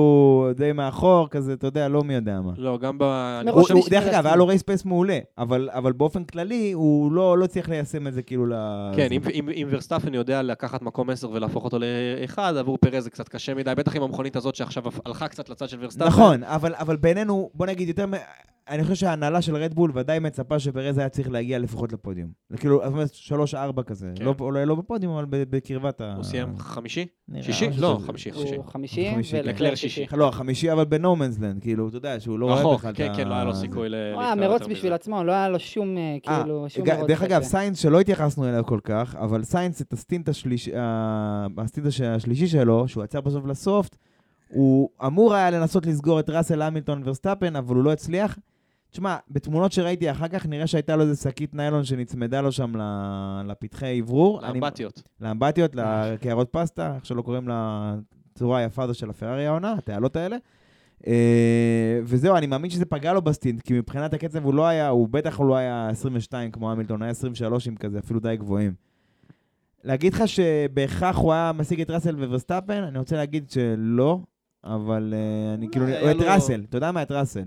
די 0.56 0.72
מאחור, 0.72 1.28
כזה, 1.30 1.54
אתה 1.54 1.68
יודע, 1.68 1.88
לא 1.88 2.04
מי 2.04 2.14
יודע 2.14 2.42
מה. 2.42 2.52
לא, 2.58 2.78
גם 2.78 2.98
ב... 2.98 3.04
אני 3.04 3.50
הוא- 3.52 3.60
הוא- 3.60 3.64
בשביל 3.82 4.00
דרך 4.02 4.14
אגב. 4.14 4.26
היה 4.28 4.36
לו 4.36 4.48
race 4.48 4.62
pace 4.64 4.86
מעולה, 4.86 5.20
אבל 5.38 5.70
אבל 5.74 5.92
באופן 5.92 6.24
כללי, 6.24 6.72
הוא 6.72 7.12
לא 7.12 7.38
לא 7.38 7.46
הצליח 7.46 7.70
ליישם 7.70 8.08
את 8.08 8.14
זה 8.14 8.22
כאילו 8.22 8.46
ל... 8.46 8.54
כן. 8.96 9.08
אם, 9.12 9.22
אם, 9.34 9.50
אם 9.50 9.68
ורסטאפן 9.70 10.14
יודע 10.14 10.42
לקחת 10.42 10.82
מקום 10.82 11.10
10 11.10 11.30
ולהפוך 11.32 11.64
אותו 11.64 11.78
לאחד, 11.80 12.58
עבור 12.58 12.78
פרז 12.78 13.04
זה 13.04 13.10
קצת 13.10 13.30
קשה 13.30 13.54
מדי, 13.54 13.74
בטח 13.78 13.96
עם 13.96 14.04
המכונית 14.04 14.36
הזאת 14.36 14.56
שעכשיו 14.56 14.84
הלכה 15.06 15.28
קצת 15.28 15.50
לצד 15.50 15.70
של 15.70 15.78
ורסטאפן. 15.82 16.08
נכון, 16.08 16.44
אבל, 16.44 16.74
אבל 16.76 16.96
בינינו, 16.96 17.50
בוא 17.54 17.66
נגיד 17.66 17.88
יותר, 17.88 18.06
מ- 18.06 18.14
אני 18.70 18.84
חושב 18.84 18.96
שההנהלה 18.96 19.42
של 19.42 19.56
רדבול 19.56 19.92
ודאי 19.94 20.20
מצפה 20.20 20.60
שפרז 20.60 20.98
היה 20.98 21.10
צריך 21.10 21.30
להגיע 21.32 21.60
לפחות 21.60 21.94
לפודיום. 21.94 22.30
כאילו, 22.58 22.80
זאת 22.84 22.94
אומרת, 22.94 23.14
שלוש-ארבע 23.14 23.84
כזה. 23.84 24.12
כן. 24.16 24.26
לא, 24.26 24.36
אולי 24.40 24.66
לא 24.66 24.76
בפודיום, 24.76 25.14
אבל 25.14 25.26
בקרבת 25.30 26.02
ה... 26.02 26.14
הוא 26.16 26.24
סיים 26.24 26.58
חמישי? 26.58 27.06
נראה, 27.30 27.44
שישי? 27.44 27.70
לא. 27.78 28.00
חמישי, 28.06 28.32
חמישי. 28.32 28.56
הוא 28.56 28.66
חמישי, 28.66 29.12
חמישי, 29.14 29.36
ולקלר 29.36 29.52
לקלר 29.54 29.76
שישי. 29.76 30.06
לא, 30.14 30.28
החמישי 30.28 30.72
אבל 30.72 30.86
ב 30.86 30.92
no 30.92 31.03
man's 31.03 31.33
land, 31.33 31.62
כאילו, 31.62 31.88
אתה 31.88 31.98
יודע, 31.98 32.20
שהוא 32.20 32.40
לא 32.40 32.46
רואה 32.62 32.76
בכלל 32.78 32.92
את 32.92 32.98
כן, 32.98 33.12
ה... 33.12 33.16
כן, 33.18 33.28
לא 33.28 33.34
היה 33.34 33.44
לו 33.44 33.54
זה. 33.54 33.60
סיכוי 33.62 33.90
ל... 33.90 33.96
הוא 34.14 34.22
היה 34.22 34.36
מרוץ 34.36 34.62
בשביל 34.62 34.78
מזה. 34.92 34.96
עצמו, 34.96 35.24
לא 35.24 35.32
היה 35.32 35.50
לו 35.50 35.60
שום, 35.60 35.98
אה, 35.98 36.02
אה, 36.32 36.42
כאילו, 36.44 36.66
שום 36.70 36.86
ג- 36.86 36.94
מרוץ 36.94 37.08
דרך 37.08 37.22
אגב. 37.22 37.42
סיינס 37.44 37.80
שלא 37.80 38.00
התייחסנו 38.00 38.48
אליו 38.50 38.66
כל 38.66 38.80
כך, 38.84 39.16
אבל 39.16 39.44
סיינס, 39.44 39.82
את 39.82 39.94
ה 39.94 40.00
stint 40.00 40.30
השלישי, 40.30 40.72
ה- 40.78 41.48
ה 41.58 41.63
stint 41.63 41.88
הש- 41.88 42.02
השלישי 42.02 42.48
שלו, 42.48 42.88
שהוא 42.88 43.04
עצר 43.04 43.22
בסוף 43.22 43.46
ל 43.46 43.54
soft, 43.54 43.96
הוא 44.50 44.90
אמור 45.06 45.34
היה 45.34 45.50
לנסות 45.52 45.86
לסגור 45.86 46.20
את 46.20 46.30
ראסל 46.30 46.62
המילטון 46.62 47.02
ורסטאפן, 47.06 47.56
אבל 47.56 47.76
הוא 47.76 47.84
לא 47.84 47.92
הצליח. 47.92 48.38
תשמע, 48.92 49.18
בתמונות 49.32 49.72
שראיתי 49.72 50.12
אחר 50.12 50.28
כך, 50.28 50.46
נראה 50.46 50.68
שהייתה 50.68 50.96
לו 50.96 51.02
איזה 51.04 51.16
שקית 51.22 51.54
ניילון 51.56 51.84
שנצמדה 51.84 52.42
לו 52.42 52.52
שם 52.52 52.74
לפתחי 53.48 54.02
אוורור. 54.02 54.40
אני- 54.46 54.54
לאמבטיות. 54.60 55.04
לאמבטיות, 55.22 55.76
לקערות 55.76 56.48
פסטה, 56.52 56.96
איך 56.96 57.06
שלא 57.06 57.22
קוראים 57.22 57.50
לצורה 57.50 58.58
היפה 58.60 58.84
הזו 58.84 58.94
של 58.94 59.10
הפרארי 59.10 59.46
העונה, 59.48 59.74
התעלות 59.74 60.16
האלה. 60.16 60.38
אה, 61.08 62.00
וזהו, 62.04 62.36
אני 62.38 62.48
מאמין 62.48 62.70
שזה 62.70 62.86
פגע 62.86 63.14
לו 63.14 63.22
ב 63.22 63.28
stint, 63.28 63.62
כי 63.62 63.74
מבחינת 63.74 64.14
הקצב 64.14 64.44
הוא 64.46 64.54
לא 64.54 64.66
היה, 64.68 64.90
הוא 64.90 65.08
בטח 65.12 65.40
לא 65.40 65.56
היה 65.56 65.90
22 65.90 66.52
כמו 66.52 66.72
המילטון, 66.72 67.02
היה 67.02 67.12
23 67.12 67.68
עם 67.68 67.76
כזה, 67.76 68.00
אפילו 68.00 68.20
די 68.20 68.38
גבוהים. 68.38 68.74
להגיד 69.84 70.14
לך 70.14 70.28
שבהכרח 70.28 71.18
הוא 71.18 71.34
היה 71.34 71.52
משיג 71.56 71.82
את 71.82 71.90
ראסל 71.90 72.16
וורסטאפן, 72.16 72.84
אני 72.84 73.00
רוצה 73.00 73.16
להגיד 73.16 73.50
שלא, 73.50 74.20
אבל 74.64 75.14
אה, 75.18 75.54
אני 75.54 75.68
כאילו, 75.72 75.86
את 76.12 76.16
ראסל, 76.22 76.64
אתה 76.70 76.78
יודע 76.78 76.92
מה? 76.92 77.02
את 77.02 77.12
ראסל. 77.12 77.44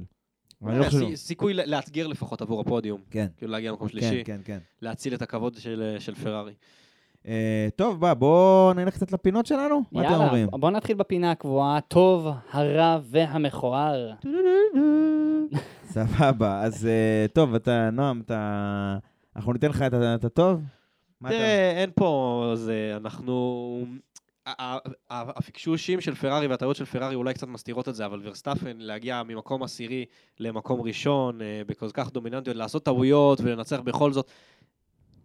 לא 0.62 0.84
סיכוי 1.14 1.54
לאתגר 1.54 2.06
לפחות 2.06 2.42
עבור 2.42 2.60
הפודיום. 2.60 3.00
כן, 3.10 3.26
כאילו 3.36 3.52
להגיע 3.52 3.70
למקום 3.70 3.88
כן, 3.88 3.92
שלישי, 3.92 4.24
כן, 4.24 4.40
כן. 4.44 4.58
להציל 4.82 5.14
את 5.14 5.22
הכבוד 5.22 5.54
של 5.58 5.96
של 5.98 6.14
פרארי. 6.14 6.52
אה, 7.26 7.68
טוב, 7.76 8.00
בוא, 8.00 8.14
בואו 8.14 8.72
נלך 8.72 8.94
קצת 8.94 9.12
לפינות 9.12 9.46
שלנו? 9.46 9.82
מה 9.92 10.06
אתם 10.06 10.14
אומרים? 10.14 10.44
יאללה, 10.44 10.58
בוא 10.58 10.70
נתחיל 10.70 10.96
בפינה 10.96 11.30
הקבועה, 11.30 11.76
הטוב, 11.76 12.28
הרע 12.50 12.98
והמכוער. 13.02 14.12
סבבה, 15.84 16.62
אז 16.62 16.86
אה, 16.86 17.26
טוב, 17.32 17.54
אתה, 17.54 17.90
נועם, 17.90 18.20
אתה... 18.20 18.98
אנחנו 19.36 19.52
ניתן 19.52 19.68
לך 19.68 19.82
את 20.14 20.24
הטוב? 20.24 20.62
תראה, 21.28 21.70
אין 21.70 21.90
פה 21.94 22.52
זה, 22.54 22.92
אנחנו... 22.96 23.84
הפקשושים 25.10 26.00
של 26.00 26.14
פרארי 26.14 26.46
והטעויות 26.46 26.76
של 26.76 26.84
פרארי 26.84 27.14
אולי 27.14 27.34
קצת 27.34 27.48
מסתירות 27.48 27.88
את 27.88 27.94
זה, 27.94 28.06
אבל 28.06 28.20
ורסטאפן 28.24 28.76
להגיע 28.78 29.22
ממקום 29.22 29.62
עשירי 29.62 30.04
למקום 30.40 30.80
ראשון, 30.80 31.42
אה, 31.42 31.62
בכל 31.66 31.90
כך 31.94 32.10
דומיננטיות, 32.12 32.56
לעשות 32.56 32.84
טעויות 32.84 33.40
ולנצח 33.40 33.80
בכל 33.80 34.12
זאת. 34.12 34.30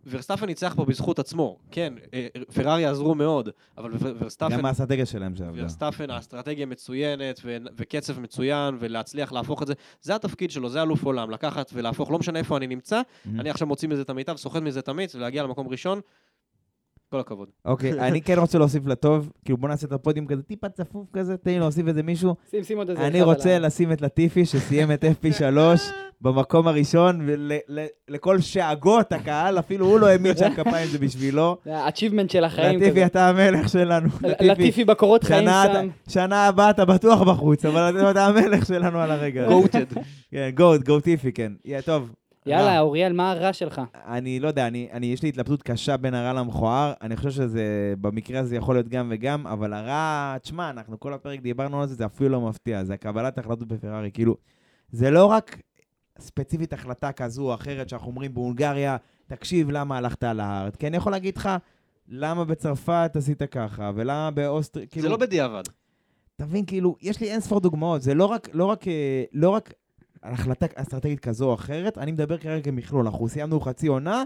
ורסטאפן 0.09 0.45
ניצח 0.45 0.73
פה 0.75 0.85
בזכות 0.85 1.19
עצמו, 1.19 1.57
כן, 1.71 1.93
אה, 2.13 2.27
פרארי 2.53 2.85
עזרו 2.85 3.15
מאוד, 3.15 3.49
אבל 3.77 3.91
ור- 3.93 4.13
ורסטאפן... 4.19 4.57
גם 4.57 4.65
האסטרטגיה 4.65 5.05
שלהם 5.05 5.35
שעבדה. 5.35 5.61
ורסטאפן, 5.63 6.09
האסטרטגיה 6.09 6.65
מצוינת 6.65 7.39
ו- 7.45 7.57
וקצב 7.77 8.19
מצוין, 8.19 8.77
ולהצליח 8.79 9.31
להפוך 9.31 9.61
את 9.61 9.67
זה, 9.67 9.73
זה 10.01 10.15
התפקיד 10.15 10.51
שלו, 10.51 10.69
זה 10.69 10.81
אלוף 10.81 11.03
עולם, 11.03 11.29
לקחת 11.31 11.71
ולהפוך, 11.73 12.11
לא 12.11 12.19
משנה 12.19 12.39
איפה 12.39 12.57
אני 12.57 12.67
נמצא, 12.67 13.01
Mhm. 13.01 13.29
אני 13.39 13.49
עכשיו 13.49 13.67
מוציא 13.67 13.89
מזה 13.89 14.01
את 14.01 14.09
המיטב, 14.09 14.35
סוחט 14.35 14.61
מזה 14.61 14.79
את 14.79 14.89
המיץ, 14.89 15.15
ולהגיע 15.15 15.43
למקום 15.43 15.67
ראשון, 15.67 16.01
כל 17.11 17.19
הכבוד. 17.19 17.47
אוקיי, 17.65 17.99
אני 18.07 18.21
כן 18.21 18.37
רוצה 18.39 18.57
להוסיף 18.57 18.85
לטוב, 18.87 19.31
כאילו 19.45 19.57
בוא 19.57 19.69
נעשה 19.69 19.87
את 19.87 19.91
הפודיום 19.91 20.27
כזה 20.27 20.41
טיפה 20.43 20.69
צפוף 20.69 21.07
כזה, 21.13 21.37
תן 21.37 21.51
לי 21.51 21.59
להוסיף 21.59 21.87
איזה 21.87 22.03
מישהו. 22.03 22.35
שים, 22.51 22.63
שים 22.63 22.77
עוד 22.77 22.89
איזה 22.89 23.07
אני 23.07 23.21
רוצה 23.21 23.59
לשים 23.59 23.91
את 23.91 24.01
לטיפי 24.01 24.45
שסיים 24.45 24.91
את 24.91 25.03
FP3 25.03 25.57
במקום 26.21 26.67
הראשון, 26.67 27.27
ולכל 28.09 28.39
שאגות 28.39 29.11
הקהל, 29.11 29.59
אפילו 29.59 29.85
הוא 29.85 29.99
לא 29.99 30.07
האמין 30.07 30.37
שהכפיים 30.37 30.87
זה 30.87 30.97
בשבילו. 30.99 31.57
זה 31.65 31.77
ה-achievement 31.77 32.31
של 32.31 32.43
החיים 32.43 32.75
כזה. 32.79 32.85
לטיפי, 32.85 33.05
אתה 33.05 33.29
המלך 33.29 33.69
שלנו. 33.69 34.09
לטיפי 34.41 34.83
בקורות 34.85 35.23
חיים 35.23 35.41
שנה 35.41 35.63
שם. 35.65 35.71
אתה- 35.71 36.11
שנה 36.11 36.47
הבאה 36.47 36.69
אתה 36.69 36.85
בטוח 36.85 37.21
בחוץ, 37.21 37.65
אבל 37.65 38.09
אתה- 38.11 38.25
המלך 38.25 38.65
שלנו 38.65 38.99
על 38.99 39.11
הרגע. 39.11 39.47
גוטד. 39.47 39.85
כן, 40.31 40.49
גוט, 40.55 40.83
גוטיפי, 40.85 41.31
כן. 41.31 41.51
יא, 41.65 41.81
טוב. 41.81 42.11
יאללה, 42.45 42.73
רע. 42.73 42.79
אוריאל, 42.79 43.13
מה 43.13 43.31
הרע 43.31 43.53
שלך? 43.53 43.81
אני 43.95 44.39
לא 44.39 44.47
יודע, 44.47 44.67
אני, 44.67 44.89
אני, 44.91 45.05
יש 45.05 45.23
לי 45.23 45.29
התלבטות 45.29 45.63
קשה 45.63 45.97
בין 45.97 46.13
הרע 46.13 46.33
למכוער. 46.33 46.93
אני 47.01 47.15
חושב 47.15 47.31
שזה, 47.31 47.93
במקרה 48.01 48.39
הזה 48.39 48.55
יכול 48.55 48.75
להיות 48.75 48.87
גם 48.87 49.07
וגם, 49.11 49.47
אבל 49.47 49.73
הרע, 49.73 50.37
תשמע, 50.41 50.69
אנחנו 50.69 50.99
כל 50.99 51.13
הפרק 51.13 51.39
דיברנו 51.39 51.81
על 51.81 51.87
זה, 51.87 51.95
זה 51.95 52.05
אפילו 52.05 52.29
לא 52.29 52.41
מפתיע. 52.41 52.83
זה 52.83 52.93
הקבלת 52.93 53.37
החלטות 53.37 53.67
בפרארי. 53.67 54.11
כאילו, 54.11 54.35
זה 54.91 55.11
לא 55.11 55.25
רק 55.25 55.61
ספציפית 56.19 56.73
החלטה 56.73 57.11
כזו 57.11 57.43
או 57.43 57.53
אחרת 57.53 57.89
שאנחנו 57.89 58.07
אומרים 58.07 58.33
בהונגריה, 58.33 58.97
תקשיב, 59.27 59.71
למה 59.71 59.97
הלכת 59.97 60.23
על 60.23 60.39
ההארד? 60.39 60.75
כי 60.75 60.87
אני 60.87 60.97
יכול 60.97 61.11
להגיד 61.11 61.37
לך, 61.37 61.49
למה 62.07 62.45
בצרפת 62.45 63.11
עשית 63.15 63.43
ככה, 63.43 63.91
ולמה 63.95 64.31
באוסטריה, 64.31 64.85
כאילו... 64.85 65.03
זה 65.03 65.09
לא 65.09 65.17
בדיעבד. 65.17 65.63
אתה 66.35 66.45
מבין, 66.45 66.65
כאילו, 66.65 66.95
יש 67.01 67.21
לי 67.21 67.31
אין 67.31 67.39
ספור 67.39 67.59
דוגמאות, 67.59 68.01
זה 68.01 68.13
לא 68.13 68.25
רק, 68.25 68.49
לא 68.53 68.65
רק, 68.65 68.85
לא 69.33 69.49
רק 69.49 69.73
החלטה 70.33 70.65
אסטרטגית 70.75 71.19
כזו 71.19 71.49
או 71.49 71.53
אחרת, 71.53 71.97
אני 71.97 72.11
מדבר 72.11 72.37
כרגע 72.37 72.63
כמכלול, 72.63 73.05
אנחנו 73.05 73.27
סיימנו 73.27 73.59
חצי 73.59 73.87
עונה, 73.87 74.23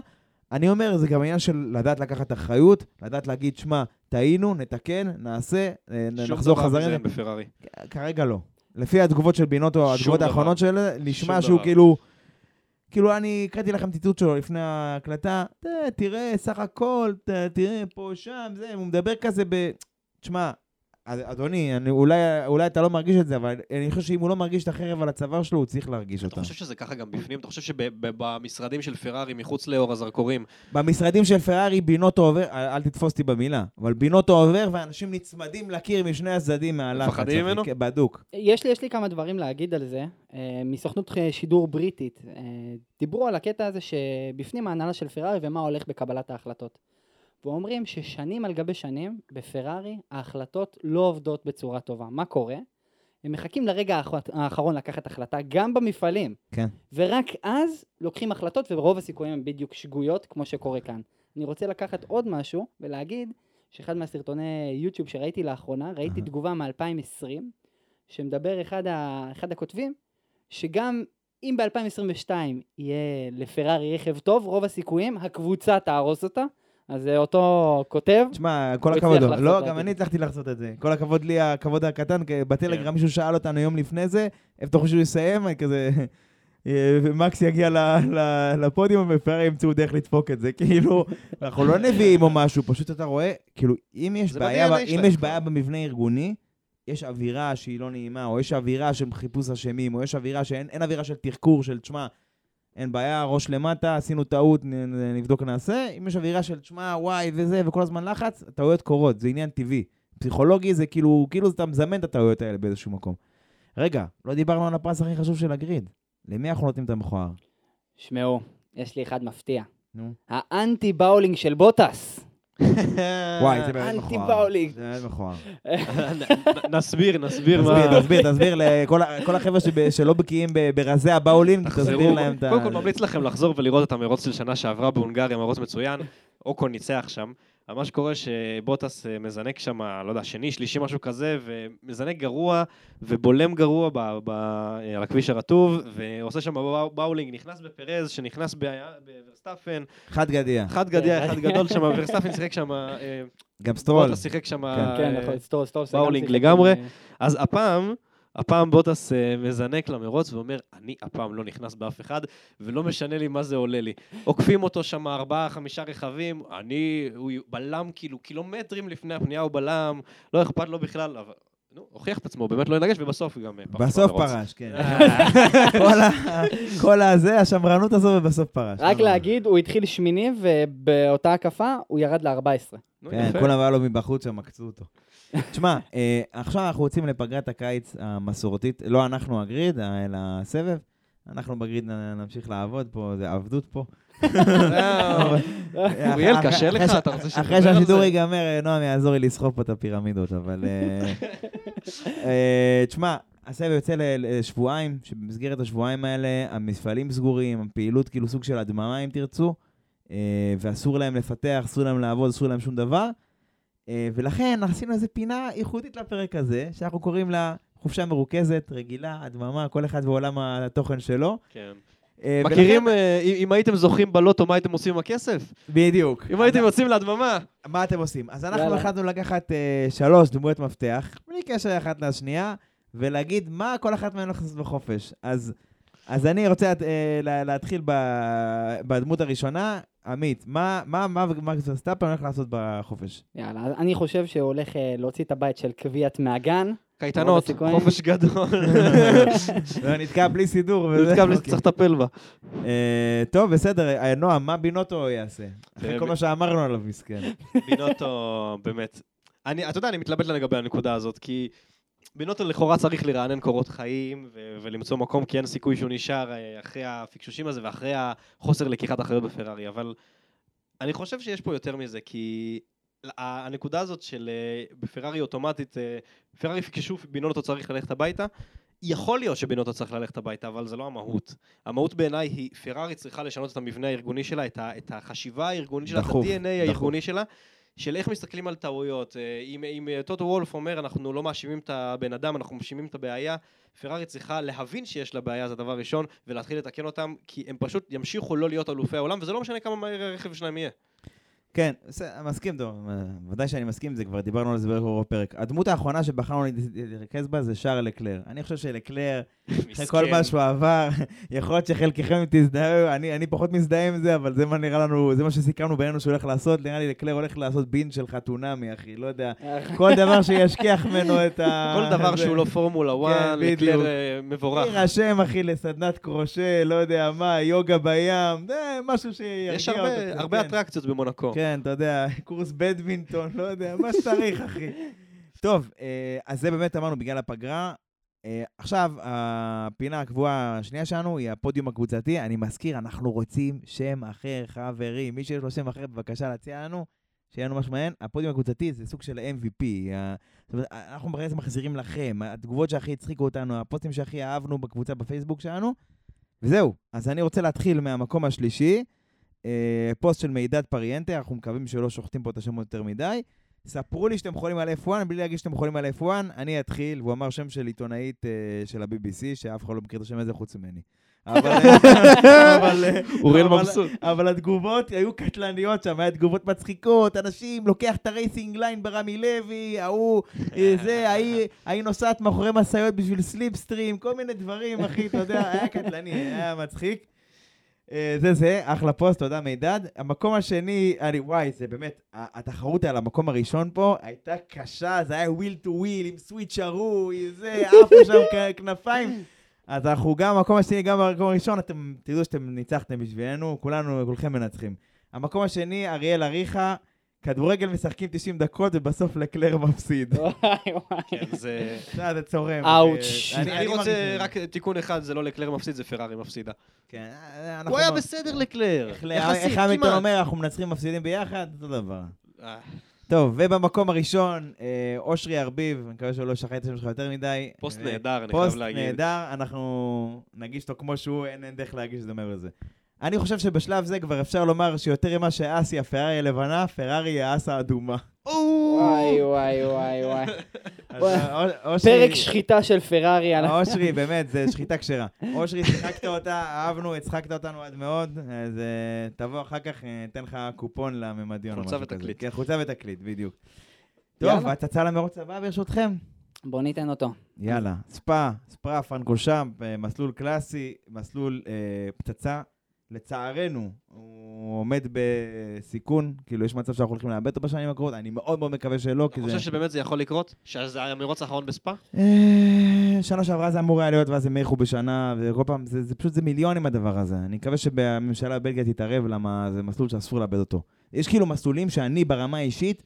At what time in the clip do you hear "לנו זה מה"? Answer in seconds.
314.78-315.30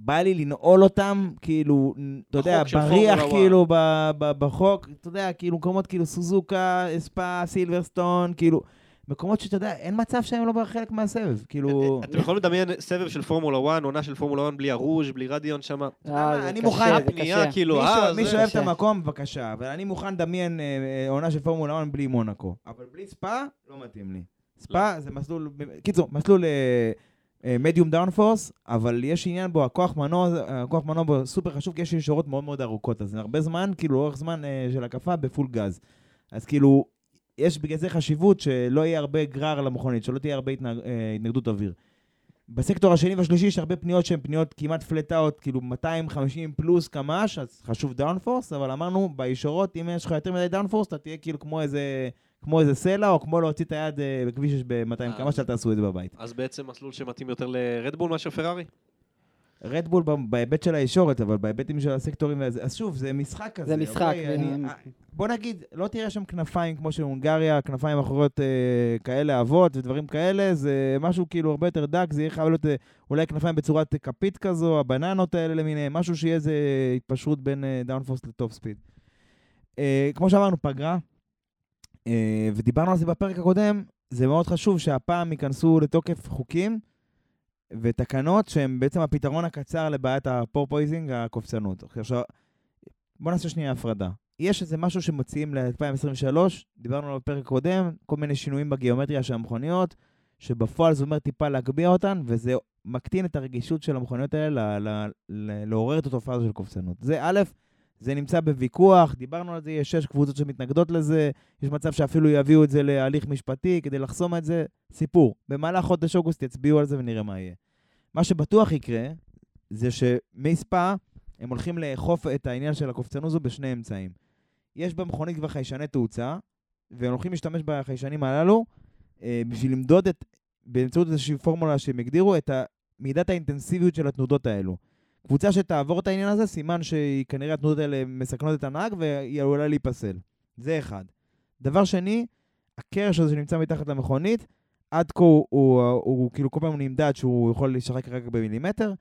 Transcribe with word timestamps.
בא 0.00 0.18
לי 0.18 0.34
לנעול 0.34 0.82
אותם, 0.82 1.30
כאילו, 1.42 1.94
אתה 2.30 2.38
יודע, 2.38 2.62
בריח, 2.72 3.20
כאילו, 3.30 3.66
ב, 3.68 3.74
ב, 4.18 4.32
בחוק, 4.38 4.88
אתה 5.00 5.08
יודע, 5.08 5.32
כאילו, 5.32 5.56
מקומות 5.56 5.86
כאילו 5.86 6.06
סוזוקה, 6.06 6.86
אספה, 6.96 7.42
סילברסטון, 7.46 8.32
כאילו, 8.36 8.60
מקומות 9.08 9.40
שאתה 9.40 9.56
יודע, 9.56 9.72
אין 9.72 9.94
מצב 10.00 10.22
שהם 10.22 10.46
לא 10.46 10.64
חלק 10.64 10.90
מהסבב, 10.90 11.38
כאילו... 11.48 12.00
אתם 12.04 12.18
יכולים 12.18 12.36
לדמיין 12.36 12.68
סבב 12.80 13.08
של 13.08 13.22
פורמולה 13.22 13.74
1, 13.76 13.82
עונה 13.82 14.02
של 14.02 14.14
פורמולה 14.14 14.48
1 14.48 14.56
בלי 14.56 14.70
הרוז', 14.70 15.10
בלי 15.10 15.26
רדיון 15.26 15.62
שם? 15.62 15.82
אה, 16.08 16.48
אני 16.48 16.60
מוכן, 16.60 17.06
פנייה, 17.06 17.36
קשה. 17.36 17.52
כאילו, 17.52 17.74
מי 18.16 18.22
אה, 18.22 18.30
שאוהב 18.30 18.48
את. 18.48 18.56
המקום, 18.56 19.02
בבקשה, 19.02 19.52
אבל 19.52 19.66
אני 19.66 19.84
מוכן 19.84 20.14
לדמיין 20.14 20.60
אה, 20.60 20.64
אה, 20.64 21.10
עונה 21.10 21.30
של 21.30 21.40
פורמולה 21.40 21.82
1 21.82 21.88
בלי 21.92 22.06
מונאקו. 22.06 22.56
אבל 22.66 22.84
בלי 22.92 23.06
ספא, 23.06 23.44
לא 23.70 23.84
מתאים 23.84 24.12
לי. 24.12 24.22
ספא 24.58 25.00
זה 25.00 25.10
מסלול, 25.10 25.50
קיצור, 25.82 26.08
מסלול 26.12 26.44
medium 27.60 27.90
downforce, 27.90 28.52
אבל 28.68 29.04
יש 29.04 29.26
עניין 29.26 29.52
בו, 29.52 29.64
הכוח 29.64 29.96
מנוע, 29.96 30.28
הכוח 30.46 30.84
מנוע 30.84 31.02
בו 31.02 31.26
סופר 31.26 31.50
חשוב, 31.50 31.74
כי 31.74 31.82
יש 31.82 31.92
ישורות 31.92 32.28
מאוד 32.28 32.44
מאוד 32.44 32.60
ארוכות, 32.60 33.02
אז 33.02 33.10
זה 33.10 33.18
הרבה 33.18 33.40
זמן, 33.40 33.70
כאילו, 33.78 33.98
אורך 33.98 34.16
זמן 34.16 34.44
אה, 34.44 34.68
של 34.72 34.84
הקפה 34.84 35.16
בפול 35.16 35.46
גז. 35.50 35.80
אז 36.32 36.44
כאילו, 36.44 36.84
יש 37.38 37.58
בגלל 37.58 37.78
זה 37.78 37.88
חשיבות 37.88 38.40
שלא 38.40 38.86
יהיה 38.86 38.98
הרבה 38.98 39.24
גרר 39.24 39.60
למכונית, 39.60 40.04
שלא 40.04 40.18
תהיה 40.18 40.34
הרבה 40.34 40.52
התנג- 40.52 40.80
אה, 40.84 41.14
התנגדות 41.16 41.48
אוויר. 41.48 41.72
בסקטור 42.48 42.92
השני 42.92 43.14
והשלישי 43.14 43.46
יש 43.46 43.58
הרבה 43.58 43.76
פניות 43.76 44.06
שהן 44.06 44.20
פניות 44.22 44.54
כמעט 44.54 44.82
flat 44.82 45.12
out, 45.12 45.38
כאילו 45.40 45.60
250 45.60 46.52
פלוס 46.56 46.88
קמ"ש, 46.88 47.38
אז 47.38 47.62
חשוב 47.66 47.94
downforce, 47.94 48.52
אבל 48.52 48.70
אמרנו, 48.70 49.08
בישורות, 49.16 49.76
אם 49.76 49.88
יש 49.96 50.04
לך 50.04 50.10
יותר 50.10 50.32
מדי 50.32 50.48
downforce, 50.48 50.88
אתה 50.88 50.98
תהיה 50.98 51.16
כאילו 51.16 51.38
כמו 51.38 51.60
איזה, 51.60 52.08
כמו 52.44 52.60
איזה 52.60 52.74
סלע, 52.74 53.08
או 53.10 53.20
כמו 53.20 53.40
להוציא 53.40 53.64
את 53.64 53.72
היד 53.72 54.00
אה, 54.00 54.24
בכביש 54.26 54.52
6 54.52 54.62
ב-200 54.66 55.00
אה. 55.02 55.12
קמ"ש, 55.18 55.38
אל 55.38 55.44
תעשו 55.44 55.72
את 55.72 55.76
זה 55.76 55.82
בבית. 55.82 56.14
אז 56.18 56.32
בעצם 56.32 56.66
מסלול 56.66 56.92
שמתאים 56.92 57.28
יותר 57.28 57.46
לרדבול 57.46 58.10
מאשר 58.10 58.30
פרארי? 58.30 58.64
רדבול 59.64 60.02
בהיבט 60.28 60.62
של 60.62 60.74
הישורת, 60.74 61.20
אבל 61.20 61.36
בהיבטים 61.36 61.80
של 61.80 61.90
הסקטורים, 61.90 62.42
אז 62.42 62.74
שוב, 62.76 62.96
זה 62.96 63.12
משחק 63.12 63.50
כזה. 63.54 63.68
זה 63.68 63.76
משחק, 63.76 64.02
אוקיי? 64.02 64.34
אני- 64.34 64.68
אה, 64.68 64.74
בוא 65.12 65.28
נגיד, 65.28 65.64
לא 65.72 65.88
תראה 65.88 66.10
שם 66.10 66.24
כנפיים 66.24 66.76
כמו 66.76 66.92
של 66.92 67.02
הונגריה, 67.02 67.62
כנפיים 67.62 67.98
אחרות 67.98 68.40
אה, 68.40 68.44
כאלה 69.04 69.40
עבות 69.40 69.76
ודברים 69.76 70.06
כאלה, 70.06 70.54
זה 70.54 70.96
משהו 71.00 71.28
כאילו 71.30 71.50
הרבה 71.50 71.66
יותר 71.66 71.86
דק, 71.86 72.06
זה 72.12 72.22
יהיה 72.22 72.30
חייב 72.30 72.48
להיות 72.48 72.66
אה, 72.66 72.74
אולי 73.10 73.26
כנפיים 73.26 73.54
בצורת 73.54 73.94
כפית 74.02 74.38
כזו, 74.38 74.80
הבננות 74.80 75.34
האלה 75.34 75.54
למיניהם, 75.54 75.92
משהו 75.92 76.16
שיהיה 76.16 76.34
איזה 76.34 76.52
התפשרות 76.96 77.40
בין 77.42 77.64
אה, 77.64 77.82
downforce 77.84 78.20
ל 78.26 78.32
top 78.32 78.52
speed. 78.52 78.76
אה, 79.78 80.10
כמו 80.14 80.30
שאמרנו, 80.30 80.56
פגרה, 80.62 80.98
אה, 82.06 82.48
ודיברנו 82.54 82.90
על 82.90 82.96
זה 82.96 83.06
בפרק 83.06 83.38
הקודם, 83.38 83.82
זה 84.10 84.26
מאוד 84.26 84.46
חשוב 84.46 84.78
שהפעם 84.78 85.32
ייכנסו 85.32 85.80
לתוקף 85.80 86.28
חוקים 86.28 86.78
ותקנות 87.80 88.48
שהם 88.48 88.80
בעצם 88.80 89.00
הפתרון 89.00 89.44
הקצר 89.44 89.88
לבעיית 89.88 90.26
ה 90.26 90.33
porpoising, 90.33 91.10
הקופצנות. 91.10 91.82
עכשיו, 91.96 92.22
בוא 93.20 93.32
נעשה 93.32 93.48
שנייה 93.48 93.72
הפרדה. 93.72 94.10
יש 94.40 94.62
איזה 94.62 94.76
משהו 94.76 95.02
שמציעים 95.02 95.54
ל-2023, 95.54 96.36
דיברנו 96.78 97.06
עליו 97.06 97.20
בפרק 97.20 97.44
הקודם, 97.44 97.90
כל 98.06 98.16
מיני 98.16 98.34
שינויים 98.36 98.70
בגיאומטריה 98.70 99.22
של 99.22 99.34
המכוניות, 99.34 99.96
שבפועל 100.38 100.94
זה 100.94 101.04
אומר 101.04 101.18
טיפה 101.18 101.48
להגביה 101.48 101.88
אותן, 101.88 102.22
וזה 102.24 102.54
מקטין 102.84 103.24
את 103.24 103.36
הרגישות 103.36 103.82
של 103.82 103.96
המכוניות 103.96 104.34
האלה 104.34 104.78
ל- 104.78 104.88
ל- 104.88 105.10
ל- 105.28 105.64
לעורר 105.64 105.98
את 105.98 106.06
התופעה 106.06 106.34
הזו 106.34 106.46
של 106.46 106.52
קופצנות. 106.52 106.96
זה 107.00 107.18
א', 107.22 107.40
זה 108.00 108.14
נמצא 108.14 108.40
בוויכוח, 108.40 109.14
דיברנו 109.14 109.54
על 109.54 109.62
זה, 109.62 109.70
יש 109.70 109.90
שש 109.90 110.06
קבוצות 110.06 110.36
שמתנגדות 110.36 110.90
לזה, 110.90 111.30
יש 111.62 111.70
מצב 111.70 111.92
שאפילו 111.92 112.28
יביאו 112.28 112.64
את 112.64 112.70
זה 112.70 112.82
להליך 112.82 113.26
משפטי 113.26 113.80
כדי 113.82 113.98
לחסום 113.98 114.34
את 114.34 114.44
זה, 114.44 114.64
סיפור. 114.92 115.34
במהלך 115.48 115.84
חודש 115.84 116.16
אוגוסט 116.16 116.42
יצביעו 116.42 116.78
על 116.78 116.84
זה 116.84 116.98
ונראה 116.98 117.22
מה 117.22 117.40
יהיה. 117.40 117.54
מה 118.14 118.24
שבטוח 118.24 118.72
יקרה, 118.72 119.08
זה 119.70 119.88
שמספא, 119.90 120.94
הם 121.38 121.48
הולכים 121.48 121.78
לאכוף 121.78 122.26
את 122.26 122.46
העניין 122.46 122.74
של 122.74 122.90
הקופצנות 122.90 123.24
הזו 123.24 123.40
בשני 123.40 123.72
אמצעים. 123.72 124.10
יש 124.76 124.94
במכונית 124.94 125.36
כבר 125.36 125.48
חיישני 125.48 125.86
תאוצה, 125.86 126.38
והם 126.90 127.10
הולכים 127.10 127.32
להשתמש 127.32 127.62
בחיישנים 127.64 128.24
הללו 128.24 128.64
אה, 129.22 129.42
בשביל 129.48 129.72
למדוד 129.72 130.08
את, 130.08 130.24
באמצעות 130.66 131.08
איזושהי 131.08 131.38
פורמולה 131.38 131.78
שהם 131.78 131.98
הגדירו, 131.98 132.36
את 132.36 132.50
מידת 133.00 133.30
האינטנסיביות 133.30 133.94
של 133.94 134.06
התנודות 134.06 134.46
האלו. 134.46 134.76
קבוצה 135.26 135.52
שתעבור 135.52 136.00
את 136.00 136.06
העניין 136.06 136.28
הזה, 136.28 136.46
סימן 136.46 136.80
שכנראה 136.82 137.54
התנודות 137.54 137.78
האלה 137.78 138.04
מסכנות 138.06 138.58
את 138.58 138.64
הנהג 138.64 138.94
והיא 138.98 139.40
עלולה 139.40 139.68
להיפסל. 139.68 140.18
זה 140.56 140.78
אחד. 140.78 141.04
דבר 141.60 141.84
שני, 141.84 142.26
הקרש 142.78 143.20
הזה 143.20 143.34
שנמצא 143.34 143.58
מתחת 143.58 143.88
למכונית, 143.88 144.46
עד 144.92 145.12
כה 145.12 145.24
הוא, 145.24 145.46
הוא, 145.50 145.82
הוא, 145.82 146.02
הוא 146.04 146.30
כאילו 146.30 146.50
כל 146.50 146.60
פעם 146.60 146.80
נמדד 146.80 147.12
שהוא 147.16 147.50
יכול 147.50 147.76
לשחק 147.76 148.08
רק 148.08 148.22
במילימטר. 148.26 148.92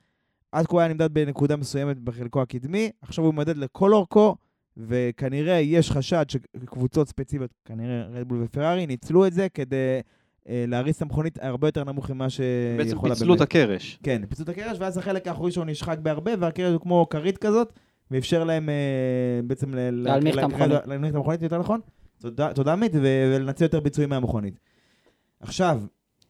עד 0.51 0.65
כה 0.65 0.71
הוא 0.71 0.79
היה 0.79 0.89
נמדד 0.89 1.13
בנקודה 1.13 1.55
מסוימת 1.55 1.97
בחלקו 1.97 2.41
הקדמי, 2.41 2.91
עכשיו 3.01 3.25
הוא 3.25 3.33
מדד 3.33 3.57
לכל 3.57 3.93
אורכו, 3.93 4.35
וכנראה 4.77 5.53
יש 5.53 5.91
חשד 5.91 6.25
שקבוצות 6.29 7.07
ספציפיות, 7.07 7.51
כנראה 7.65 8.03
רדבול 8.03 8.43
ופרארי, 8.43 8.87
ניצלו 8.87 9.27
את 9.27 9.33
זה 9.33 9.47
כדי 9.53 9.99
אה, 10.49 10.65
להריץ 10.67 10.95
את 10.95 11.01
המכונית 11.01 11.39
הרבה 11.41 11.67
יותר 11.67 11.83
נמוך 11.83 12.11
ממה 12.11 12.29
שיכולה 12.29 12.77
בעצם 12.77 13.01
פיצלו 13.01 13.35
את 13.35 13.41
הקרש. 13.41 13.99
כן, 14.03 14.21
פיצלו 14.29 14.43
את 14.43 14.49
הקרש, 14.49 14.77
ואז 14.79 14.97
החלק 14.97 15.27
האחורי 15.27 15.51
שלו 15.51 15.65
נשחק 15.65 15.97
בהרבה, 15.99 16.31
והקרש 16.39 16.73
הוא 16.73 16.81
כמו 16.81 17.07
כרית 17.09 17.37
כזאת, 17.37 17.73
ואפשר 18.11 18.43
להם 18.43 18.69
אה, 18.69 19.41
בעצם 19.43 19.73
להנמיך 19.73 20.37
את 20.37 20.43
המכונית. 20.43 20.87
להנמיך 20.87 21.11
את 21.11 21.15
המכונית 21.15 21.41
יותר 21.41 21.59
נכון. 21.59 21.79
תודה, 22.19 22.53
תודה 22.53 22.73
עמית, 22.73 22.91
ולנצל 22.93 23.63
יותר 23.63 23.79
ביצועים 23.79 24.09
מהמכונית. 24.09 24.70
עכשיו, 25.41 25.81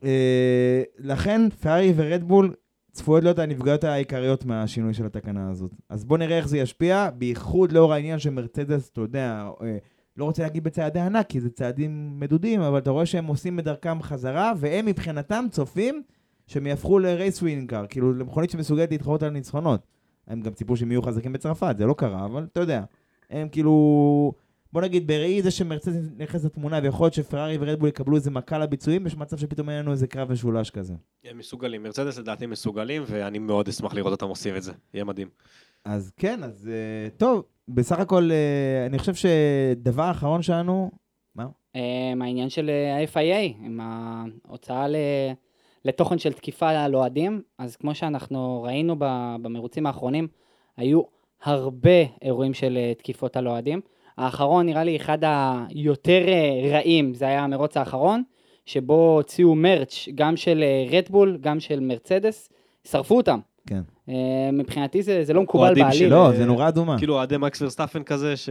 אה, 0.04 0.84
לכן 0.98 1.50
פרארי 1.50 1.94
ורדבול 1.96 2.54
צפויות 2.92 3.24
להיות 3.24 3.40
הנפגעות 3.40 3.84
העיקריות 3.84 4.46
מהשינוי 4.46 4.94
של 4.94 5.06
התקנה 5.06 5.50
הזאת. 5.50 5.72
אז 5.90 6.06
בואו 6.06 6.20
נראה 6.20 6.38
איך 6.38 6.48
זה 6.48 6.58
ישפיע, 6.58 7.10
בייחוד 7.18 7.72
לאור 7.72 7.94
העניין 7.94 8.20
שמרצדס, 8.20 8.90
אתה 8.90 9.02
יודע, 9.02 9.50
אה, 9.62 9.78
לא 10.18 10.26
רוצה 10.26 10.44
להגיד 10.44 10.64
בצעדי 10.64 11.00
ענק, 11.00 11.28
כי 11.28 11.40
זה 11.40 11.50
צעדים 11.50 12.20
מדודים, 12.20 12.62
אבל 12.62 12.78
אתה 12.78 12.92
רואה 12.92 13.06
שהם 13.06 13.26
עושים 13.26 13.60
את 13.60 13.64
דרכם 13.64 14.02
חזרה, 14.02 14.54
והם 14.58 14.86
מבחינתם 14.86 15.46
צופים 15.52 16.04
שהם 16.48 16.68
יהפכו 16.68 17.00
לרייס 17.00 17.42
ווינקר, 17.42 17.86
כאילו 17.90 18.14
למכונית 18.14 18.50
שמסוגלת 18.50 18.92
להתחרות 18.92 19.24
על 19.24 19.30
ניצחונות. 19.30 19.88
הם 20.28 20.42
גם 20.42 20.54
ציפו 20.54 20.78
שהם 20.78 20.92
יהיו 20.92 21.02
חזקים 21.02 21.34
בצרפת, 21.34 21.76
זה 21.78 21.86
לא 21.86 21.94
קרה, 21.94 22.26
אבל 22.26 22.48
אתה 22.52 22.60
יודע. 22.60 22.84
הם 23.30 23.50
כאילו... 23.50 24.34
בוא 24.74 24.82
נגיד, 24.82 25.08
בראי 25.08 25.42
זה 25.42 25.52
שמרצדס 25.52 25.96
נכנס 26.18 26.46
לתמונה, 26.46 26.80
ויכול 26.84 27.06
להיות 27.06 27.14
שפרארי 27.14 27.58
ורדבול 27.60 27.90
יקבלו 27.90 28.16
איזה 28.16 28.32
מכה 28.32 28.58
לביצועים, 28.58 29.08
יש 29.08 29.16
מצב 29.18 29.38
שפתאום 29.38 29.70
יהיה 29.70 29.82
לנו 29.82 29.92
איזה 29.92 30.08
קרב 30.08 30.32
משולש 30.32 30.70
כזה. 30.70 30.94
הם 31.26 31.38
מסוגלים, 31.38 31.84
מרצדס 31.84 32.18
לדעתי 32.18 32.46
מסוגלים, 32.46 33.04
ואני 33.06 33.40
מאוד 33.40 33.68
אשמח 33.68 33.94
לראות 33.94 34.12
אותם 34.12 34.28
עושים 34.28 34.56
את 34.56 34.64
זה. 34.64 34.72
יהיה 34.94 35.04
מדהים. 35.04 35.30
אז 35.86 36.12
כן, 36.18 36.44
אז 36.44 36.70
אה, 36.72 37.10
טוב, 37.18 37.44
בסך 37.68 38.00
הכל, 38.00 38.30
אה, 38.32 38.86
אני 38.86 39.00
חושב 39.00 39.14
שדבר 39.16 40.12
אחרון 40.12 40.42
שלנו, 40.42 40.92
אמ, 41.76 42.22
העניין 42.22 42.50
של 42.50 42.70
ה-FIA, 42.70 43.66
עם 43.66 43.80
ההוצאה 43.82 44.88
ל- 44.88 44.96
לתוכן 45.86 46.18
של 46.18 46.34
תקיפה 46.34 46.70
על 46.70 46.96
אוהדים, 46.96 47.42
אז 47.58 47.76
כמו 47.76 47.96
שאנחנו 47.96 48.64
ראינו 48.64 48.96
ב- 49.00 49.36
במרוצים 49.42 49.86
האחרונים, 49.86 50.28
היו 50.78 51.02
הרבה 51.44 51.90
אירועים 52.22 52.54
של 52.54 52.78
תקיפות 52.98 53.38
על 53.38 53.48
אוהדים. 53.48 53.82
האחרון 54.18 54.66
נראה 54.66 54.84
לי 54.84 54.96
אחד 54.96 55.18
היותר 55.24 56.22
אה, 56.28 56.70
רעים, 56.72 57.14
זה 57.14 57.26
היה 57.26 57.44
המרוץ 57.44 57.78
האחרון, 57.78 58.24
שבו 58.66 59.16
הוציאו 59.16 59.56
מרץ' 59.56 60.08
גם 60.16 60.38
של 60.38 60.64
רדבול, 60.92 61.38
גם 61.42 61.60
של 61.60 61.80
מרצדס, 61.80 62.50
שרפו 62.88 63.18
אותם. 63.18 63.40
כן. 63.68 63.82
אה, 64.10 64.14
מבחינתי 64.54 65.02
זה, 65.04 65.24
זה 65.24 65.34
לא 65.34 65.42
מקובל 65.42 65.74
בעליל. 65.76 65.92
של- 65.92 66.08
לא, 66.10 66.32
זה 66.32 66.46
נורא 66.46 66.68
אדומה. 66.68 66.98
כאילו 66.98 67.14
אוהדי 67.14 67.38
מקס 67.38 67.62
ורסטאפן 67.62 68.04
כזה, 68.04 68.38
ש... 68.38 68.50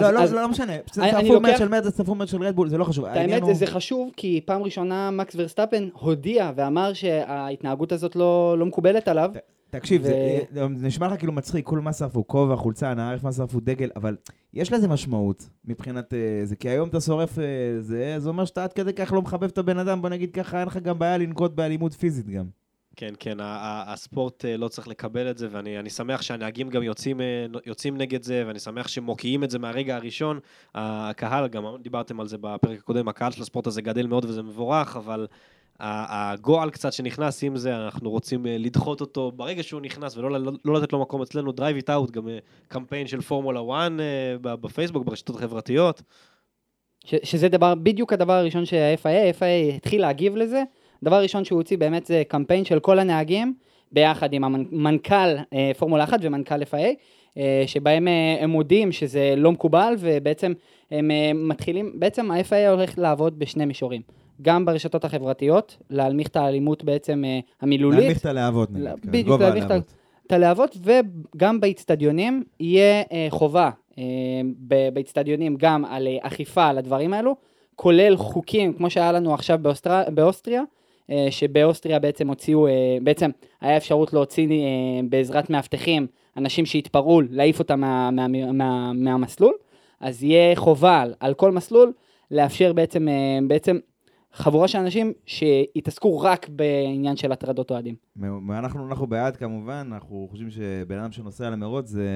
לא, 0.00 0.10
לא, 0.10 0.20
אז- 0.22 0.34
לא, 0.34 0.48
משנה, 0.48 0.72
צפו 0.90 1.40
מרץ 1.40 1.58
של 1.58 1.68
מרץ, 1.68 1.86
צפו 1.86 2.14
מרץ 2.14 2.30
של 2.30 2.42
רדבול, 2.42 2.68
זה 2.68 2.78
לא 2.78 2.84
חשוב. 2.84 3.04
האמת, 3.04 3.42
זה 3.52 3.66
חשוב, 3.66 4.10
כי 4.16 4.40
פעם 4.44 4.62
ראשונה 4.62 5.10
מקס 5.10 5.34
ורסטאפן 5.38 5.88
הודיע 5.92 6.50
ואמר 6.56 6.92
שההתנהגות 6.92 7.92
הזאת 7.92 8.16
לא, 8.16 8.56
לא 8.58 8.66
מקובלת 8.66 9.08
עליו. 9.08 9.30
תקשיב, 9.78 10.02
ו- 10.02 10.06
זה 10.06 10.60
זה 10.74 10.86
נשמע 10.86 11.08
לך 11.08 11.18
כאילו 11.18 11.32
מצחיק, 11.32 11.66
כול 11.66 11.80
מה 11.80 11.92
שרפו, 11.92 12.26
כובע, 12.26 12.56
חולצה, 12.56 12.94
נערך 12.94 13.24
מה 13.24 13.32
שרפו, 13.32 13.60
דגל, 13.60 13.90
אבל 13.96 14.16
יש 14.54 14.72
לזה 14.72 14.88
משמעות 14.88 15.48
מבחינת 15.64 16.14
אה, 16.14 16.40
זה, 16.44 16.56
כי 16.56 16.68
היום 16.68 16.88
אתה 16.88 17.00
שורף 17.00 17.38
אה, 17.38 17.44
זה, 17.80 18.14
זה 18.18 18.28
אומר 18.28 18.44
שאתה 18.44 18.64
עד 18.64 18.72
כדי 18.72 18.92
כך 18.92 19.12
לא 19.12 19.22
מחבב 19.22 19.48
את 19.48 19.58
הבן 19.58 19.78
אדם, 19.78 20.02
בוא 20.02 20.08
נגיד 20.08 20.30
ככה, 20.32 20.60
אין 20.60 20.68
לך 20.68 20.76
גם 20.76 20.98
בעיה 20.98 21.18
לנקוט 21.18 21.52
באלימות 21.52 21.92
פיזית 21.92 22.28
גם. 22.28 22.44
כן, 22.96 23.14
כן, 23.20 23.40
ה- 23.40 23.44
ה- 23.44 23.92
הספורט 23.92 24.44
אה, 24.44 24.56
לא 24.56 24.68
צריך 24.68 24.88
לקבל 24.88 25.30
את 25.30 25.38
זה, 25.38 25.48
ואני 25.50 25.78
אני 25.78 25.90
שמח 25.90 26.22
שהנהגים 26.22 26.68
גם 26.68 26.82
יוצאים, 26.82 27.20
אה, 27.20 27.46
יוצאים 27.66 27.96
נגד 27.96 28.22
זה, 28.22 28.44
ואני 28.46 28.58
שמח 28.58 28.88
שמוקיעים 28.88 29.44
את 29.44 29.50
זה 29.50 29.58
מהרגע 29.58 29.96
הראשון. 29.96 30.40
הקהל, 30.74 31.48
גם 31.48 31.64
דיברתם 31.82 32.20
על 32.20 32.28
זה 32.28 32.36
בפרק 32.40 32.78
הקודם, 32.78 33.08
הקהל 33.08 33.32
של 33.32 33.42
הספורט 33.42 33.66
הזה 33.66 33.82
גדל 33.82 34.06
מאוד 34.06 34.24
וזה 34.24 34.42
מבורך, 34.42 34.96
אבל 34.96 35.26
הגועל 35.80 36.70
קצת 36.70 36.92
שנכנס 36.92 37.44
עם 37.44 37.56
זה, 37.56 37.76
אנחנו 37.76 38.10
רוצים 38.10 38.46
אה, 38.46 38.56
לדחות 38.58 39.00
אותו 39.00 39.32
ברגע 39.32 39.62
שהוא 39.62 39.80
נכנס 39.80 40.16
ולא 40.16 40.30
לא, 40.30 40.52
לא 40.64 40.74
לתת 40.74 40.92
לו 40.92 41.00
מקום 41.00 41.22
אצלנו, 41.22 41.50
Drive 41.50 41.82
It 41.82 41.88
Out, 41.88 42.10
גם 42.10 42.28
אה, 42.28 42.38
קמפיין 42.68 43.06
של 43.06 43.20
פורמולה 43.20 43.60
1 43.60 43.92
אה, 44.00 44.36
ב- 44.40 44.54
בפייסבוק, 44.54 45.04
ברשתות 45.04 45.36
החברתיות. 45.36 46.02
ש, 47.04 47.14
שזה 47.22 47.48
דבר, 47.48 47.74
בדיוק 47.74 48.12
הדבר 48.12 48.32
הראשון 48.32 48.64
שה-FIA, 48.64 49.08
ה-FIA 49.08 49.74
התחיל 49.76 50.00
להגיב 50.00 50.36
לזה. 50.36 50.62
דבר 51.02 51.22
ראשון 51.22 51.44
שהוא 51.44 51.58
הוציא 51.58 51.78
באמת 51.78 52.06
זה 52.06 52.22
קמפיין 52.28 52.64
של 52.64 52.80
כל 52.80 52.98
הנהגים, 52.98 53.54
ביחד 53.92 54.32
עם 54.32 54.44
המנכ"ל 54.44 55.36
אה, 55.52 55.72
פורמולה 55.78 56.04
1 56.04 56.18
ומנכ"ל 56.22 56.62
FIA, 56.62 56.94
אה, 57.38 57.64
שבהם 57.66 58.08
אה, 58.08 58.36
הם 58.40 58.50
מודים 58.50 58.92
שזה 58.92 59.34
לא 59.36 59.52
מקובל, 59.52 59.94
ובעצם 59.98 60.52
הם 60.90 61.10
אה, 61.10 61.30
מתחילים, 61.34 61.92
בעצם 61.94 62.30
ה-FIA 62.30 62.70
הולך 62.70 62.98
לעבוד 62.98 63.38
בשני 63.38 63.64
מישורים. 63.64 64.02
גם 64.42 64.64
ברשתות 64.64 65.04
החברתיות, 65.04 65.76
להנמיך 65.90 66.28
את 66.28 66.36
האלימות 66.36 66.84
בעצם 66.84 67.24
אה, 67.24 67.38
המילולית. 67.60 68.00
להנמיך 68.00 68.20
את 68.20 68.26
הלהבות, 68.26 68.70
נגיד. 68.70 68.88
כן, 69.02 69.10
בדיוק, 69.10 69.40
להנמיך 69.40 69.64
את 70.26 70.32
הלהבות. 70.32 70.76
וגם 70.82 71.60
באיצטדיונים 71.60 72.44
יהיה 72.60 73.02
אה, 73.12 73.26
חובה 73.30 73.70
אה, 73.98 74.04
באיצטדיונים 74.92 75.56
גם 75.56 75.84
על 75.84 76.08
אכיפה 76.20 76.66
על 76.66 76.78
הדברים 76.78 77.12
האלו, 77.12 77.36
כולל 77.76 78.16
חוקים, 78.16 78.72
כמו 78.72 78.90
שהיה 78.90 79.12
לנו 79.12 79.34
עכשיו 79.34 79.58
באוסטר... 79.62 80.02
באוסטריה, 80.14 80.62
שבאוסטריה 81.30 81.98
בעצם 81.98 82.28
הוציאו, 82.28 82.66
בעצם 83.02 83.30
היה 83.60 83.76
אפשרות 83.76 84.12
להוציא 84.12 84.48
בעזרת 85.08 85.50
מאבטחים 85.50 86.06
אנשים 86.36 86.66
שהתפרעו, 86.66 87.20
להעיף 87.30 87.58
אותם 87.58 87.80
מה, 87.80 88.10
מה, 88.10 88.28
מה, 88.28 88.92
מהמסלול, 88.92 89.54
אז 90.00 90.22
יהיה 90.22 90.56
חובה 90.56 91.04
על, 91.20 91.34
כל 91.34 91.52
מסלול 91.52 91.92
לאפשר 92.30 92.72
בעצם, 92.72 93.08
בעצם 93.48 93.78
חבורה 94.36 94.68
של 94.68 94.78
אנשים 94.78 95.12
שיתעסקו 95.26 96.20
רק 96.20 96.48
בעניין 96.48 97.16
של 97.16 97.32
הטרדות 97.32 97.70
אוהדים. 97.70 97.94
אנחנו, 98.50 98.88
אנחנו 98.88 99.06
בעד 99.06 99.36
כמובן, 99.36 99.90
אנחנו 99.92 100.28
חושבים 100.30 100.50
שבן 100.50 100.98
אדם 100.98 101.12
שנוסע 101.12 101.50
למרוץ 101.50 101.88
זה... 101.88 102.08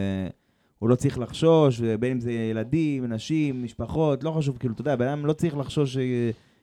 הוא 0.79 0.89
לא 0.89 0.95
צריך 0.95 1.19
לחשוש, 1.19 1.81
בין 1.81 2.13
אם 2.13 2.21
זה 2.21 2.33
ילדים, 2.33 3.05
נשים, 3.05 3.63
משפחות, 3.63 4.25
לא 4.25 4.31
חשוב, 4.31 4.59
כאילו, 4.59 4.75
אתה 4.75 4.81
יודע, 4.81 4.97
בן 4.97 5.09
אדם 5.09 5.27
לא 5.27 5.33
צריך 5.33 5.57
לחשוש 5.57 5.97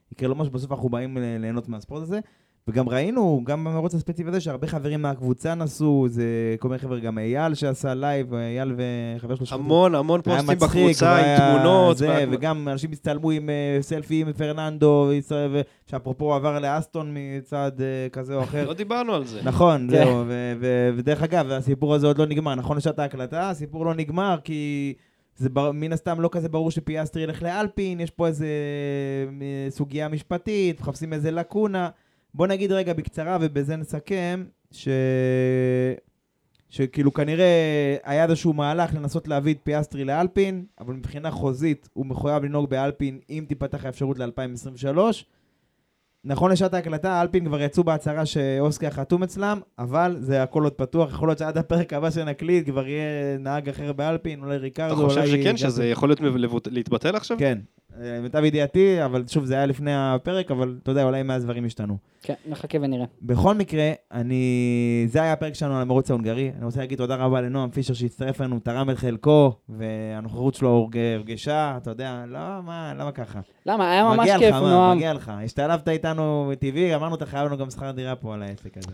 שיקרה 0.10 0.30
לו 0.30 0.36
משהו, 0.36 0.54
בסוף 0.54 0.72
אנחנו 0.72 0.90
באים 0.90 1.18
ליהנות 1.40 1.70
מהספורט 1.70 2.02
הזה. 2.02 2.20
וגם 2.68 2.90
ראינו, 2.90 3.42
גם 3.46 3.64
במרוץ 3.64 3.96
הספציפי 3.96 4.30
הזה, 4.30 4.40
שהרבה 4.42 4.68
חברים 4.68 5.02
מהקבוצה 5.02 5.56
נסעו, 5.56 6.06
זה 6.10 6.24
כל 6.60 6.68
מיני 6.68 6.80
חבר'ה, 6.80 7.00
גם 7.00 7.18
אייל 7.18 7.54
שעשה 7.54 7.94
לייב, 7.94 8.34
אייל 8.34 8.76
וחבר 9.18 9.36
שלו. 9.36 9.58
המון 9.58 9.96
המון 9.96 10.22
פוסטים 10.22 10.48
מצחיק, 10.52 10.70
בקבוצה 10.86 11.18
עם 11.18 11.38
תמונות. 11.38 11.98
זה, 11.98 12.08
וה- 12.08 12.24
וגם 12.32 12.68
אנשים 12.68 12.92
הצטלמו 12.92 13.32
עם 13.32 13.50
אה, 13.50 13.78
סלפי 13.82 14.22
עם 14.22 14.34
פרננדו, 14.34 15.10
ו- 15.32 15.62
שאפרופו 15.86 16.34
עבר 16.34 16.60
לאסטון 16.60 17.14
מצד 17.16 17.72
אה, 17.80 18.10
כזה 18.10 18.36
או 18.36 18.44
אחר. 18.44 18.68
לא 18.68 18.74
דיברנו 18.74 19.14
על 19.14 19.26
זה. 19.26 19.40
נכון, 19.44 19.88
כן. 19.92 19.98
זהו, 19.98 20.24
ו- 20.28 20.54
ו- 20.60 20.90
ודרך 20.98 21.24
אגב, 21.24 21.52
הסיפור 21.52 21.96
הזה 21.96 22.08
עוד 22.08 22.18
לא 22.18 22.26
נגמר, 22.26 22.56
נכון 22.56 22.78
לשעת 22.78 23.00
ההקלטה, 23.00 23.50
הסיפור 23.50 23.86
לא 23.86 23.94
נגמר 23.94 24.38
כי 24.44 24.94
זה 25.36 25.50
בר- 25.50 25.72
מן 25.72 25.94
הסתם 25.94 26.22
לא 26.22 26.30
כזה 26.32 26.50
ברור 26.50 26.72
שפיאסטרי 26.72 27.24
ילך 27.24 27.44
לאלפין, 27.44 28.00
יש 28.00 28.12
פה 28.12 28.28
איזה 28.28 28.48
אה, 29.42 29.72
סוגיה 29.72 30.08
משפטית, 30.10 30.82
מחפשים 30.82 31.14
איזה 31.14 31.32
לקונה. 31.32 31.90
בוא 32.34 32.48
נגיד 32.48 32.72
רגע 32.72 32.94
בקצרה 32.94 33.38
ובזה 33.42 33.76
נסכם, 33.76 34.44
ש... 34.72 34.88
שכאילו 36.70 37.14
כנראה 37.14 37.98
היה 38.04 38.24
איזשהו 38.24 38.54
מהלך 38.54 38.94
לנסות 38.94 39.28
להביא 39.28 39.54
את 39.54 39.60
פיאסטרי 39.64 40.06
לאלפין, 40.06 40.66
אבל 40.80 40.94
מבחינה 40.94 41.32
חוזית 41.32 41.90
הוא 41.94 42.06
מחויב 42.06 42.44
לנהוג 42.44 42.70
באלפין 42.70 43.20
אם 43.30 43.46
תיפתח 43.48 43.86
האפשרות 43.86 44.20
ל-2023. 44.20 44.98
נכון 46.24 46.52
לשעת 46.52 46.74
ההקלטה, 46.74 47.22
אלפין 47.22 47.46
כבר 47.46 47.62
יצאו 47.62 47.84
בהצהרה 47.84 48.26
שאוסקר 48.26 48.90
חתום 48.90 49.24
אצלם, 49.24 49.60
אבל 49.80 50.16
זה 50.20 50.44
הכל 50.44 50.64
עוד 50.64 50.74
פתוח, 50.74 51.12
יכול 51.12 51.28
להיות 51.30 51.40
שעד 51.40 51.58
הפרק 51.58 51.94
הבא 51.94 52.12
שנקליט 52.12 52.70
כבר 52.70 52.88
יהיה 52.88 53.38
נהג 53.40 53.70
אחר 53.70 53.94
באלפין, 53.94 54.40
אולי 54.40 54.56
אתה 54.56 54.62
ריקרדו, 54.64 55.08
חושב 55.08 55.18
אולי... 55.20 55.42
שכן, 55.42 55.58
שזה 55.58 55.88
יכול 55.88 56.10
להיות 56.10 56.68
להתבטל 56.68 57.16
עכשיו? 57.16 57.38
כן, 57.38 57.58
למיטב 58.02 58.44
ידיעתי, 58.44 59.06
אבל 59.06 59.24
שוב, 59.28 59.46
זה 59.46 59.54
היה 59.56 59.66
לפני 59.66 59.92
הפרק, 59.96 60.52
אבל 60.52 60.76
אתה 60.84 60.92
יודע, 60.92 61.04
אולי 61.04 61.24
מאז 61.24 61.44
דברים 61.44 61.66
השתנו. 61.66 61.98
כן, 62.24 62.34
נחכה 62.50 62.78
ונראה. 62.82 63.06
בכל 63.22 63.54
מקרה, 63.56 63.92
אני... 64.14 64.44
זה 65.08 65.22
היה 65.22 65.34
הפרק 65.34 65.54
שלנו 65.54 65.76
על 65.76 65.82
המרוץ 65.82 66.10
ההונגרי. 66.12 66.52
אני 66.58 66.66
רוצה 66.66 66.80
להגיד 66.80 66.98
תודה 66.98 67.16
רבה 67.16 67.42
לנועם 67.42 67.70
פישר 67.70 67.94
שהצטרף 67.94 68.42
אלינו, 68.42 68.60
תרם 68.60 68.90
את 68.90 68.98
חלקו, 68.98 69.52
והנוכחות 69.70 70.56
שלו 70.56 70.70
הורג- 70.70 70.98
הורגשה, 71.18 71.78
אתה 71.78 71.92
יודע, 71.92 72.24
לא, 72.28 72.40
מה, 72.66 72.94
למה 72.98 73.12
ככה? 73.12 73.40
למה? 73.66 73.92
היה 73.92 74.04
ממש 74.04 74.20
מגיע 74.20 74.38
כיף, 74.40 74.56
לך, 74.56 74.62
נועם. 74.62 74.98
מגיע 74.98 75.14
לך. 75.14 75.32
השתלבת 75.46 75.90
איתנו 75.90 76.52
טבעי, 76.60 76.96
אמרנו, 76.96 77.16
אתה 77.16 77.26
חייב 77.26 77.46
לנו 77.48 77.58
גם 77.58 77.70
שכר 77.70 77.92
דירה 77.92 78.16
פה 78.16 78.34
על 78.34 78.44
העסק 78.44 78.78
הזה. 78.78 78.92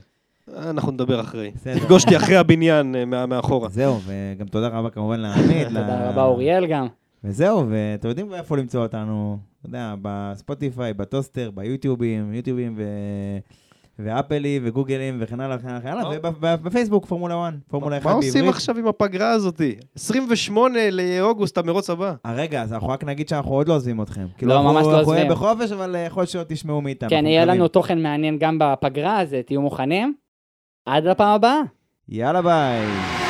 אה, 0.57 0.69
אנחנו 0.69 0.91
נדבר 0.91 1.21
אחרי. 1.21 1.51
תפגוש 1.75 2.03
אותי 2.03 2.17
אחרי 2.17 2.35
הבניין, 2.37 2.95
אה, 2.95 3.05
מה- 3.05 3.25
מאחורה. 3.25 3.69
זהו, 3.69 3.99
וגם 4.05 4.47
תודה 4.47 4.67
רבה 4.67 4.89
כמובן 4.89 5.19
לעמית. 5.19 5.67
תודה 5.73 6.09
רבה, 6.09 6.23
אוריאל 6.23 6.65
גם. 6.67 6.87
וזהו, 7.23 7.65
ואתם 7.69 8.07
יודעים 8.09 8.33
איפה 8.33 8.57
למצוא 8.57 8.83
אותנו, 8.83 9.37
אתה 9.59 9.67
יודע, 9.69 9.95
בספוטיפיי, 10.01 10.93
בטוסטר, 10.93 11.51
ביוטיובים, 11.51 12.33
יוטיובים 12.33 12.73
ו... 12.77 12.83
ואפלים 13.99 14.61
וגוגלים 14.65 15.17
וכן 15.21 15.39
הלאה 15.39 15.57
וכן 15.59 15.67
הלאה 15.69 16.03
מה? 16.23 16.29
ובפייסבוק 16.39 17.05
פורמולה 17.05 17.47
1, 17.47 17.53
פורמולה 17.67 17.97
1 17.97 18.05
מה 18.05 18.11
בעברית. 18.11 18.29
עושים 18.35 18.49
עכשיו 18.49 18.77
עם 18.77 18.87
הפגרה 18.87 19.31
הזאתי? 19.31 19.75
28 19.95 20.79
לאוגוסט, 20.91 21.57
המרוץ 21.57 21.89
הבא. 21.89 22.13
אה, 22.25 22.33
רגע, 22.33 22.61
אז 22.61 22.73
אנחנו 22.73 22.87
רק 22.87 23.03
נגיד 23.03 23.29
שאנחנו 23.29 23.51
עוד 23.51 23.67
לא 23.67 23.73
עוזבים 23.75 24.01
אתכם. 24.01 24.25
כאילו, 24.37 24.51
לא, 24.51 24.57
אנחנו- 24.57 24.73
ממש 24.73 24.85
לא 24.85 24.99
אנחנו 24.99 25.11
עוזבים. 25.11 25.31
בחופש, 25.31 25.71
אבל 25.71 25.95
אה, 25.95 26.01
יכול 26.01 26.21
להיות 26.21 26.29
שעוד 26.29 26.45
תשמעו 26.49 26.81
מאיתנו. 26.81 27.09
כן, 27.09 27.15
אנחנו 27.15 27.29
יהיה. 27.29 27.45
לנו 27.45 27.67
תוכן 27.67 28.03
מעניין 28.03 28.37
גם 28.39 28.57
בפגרה, 28.61 29.21
אז 29.21 29.35
תהיו 29.45 29.61
מוכנים. 29.61 30.13
עד 30.85 31.03
לפעם 31.03 31.35
הבאה. 31.35 31.59
יאללה 32.09 32.41
ביי. 32.41 33.22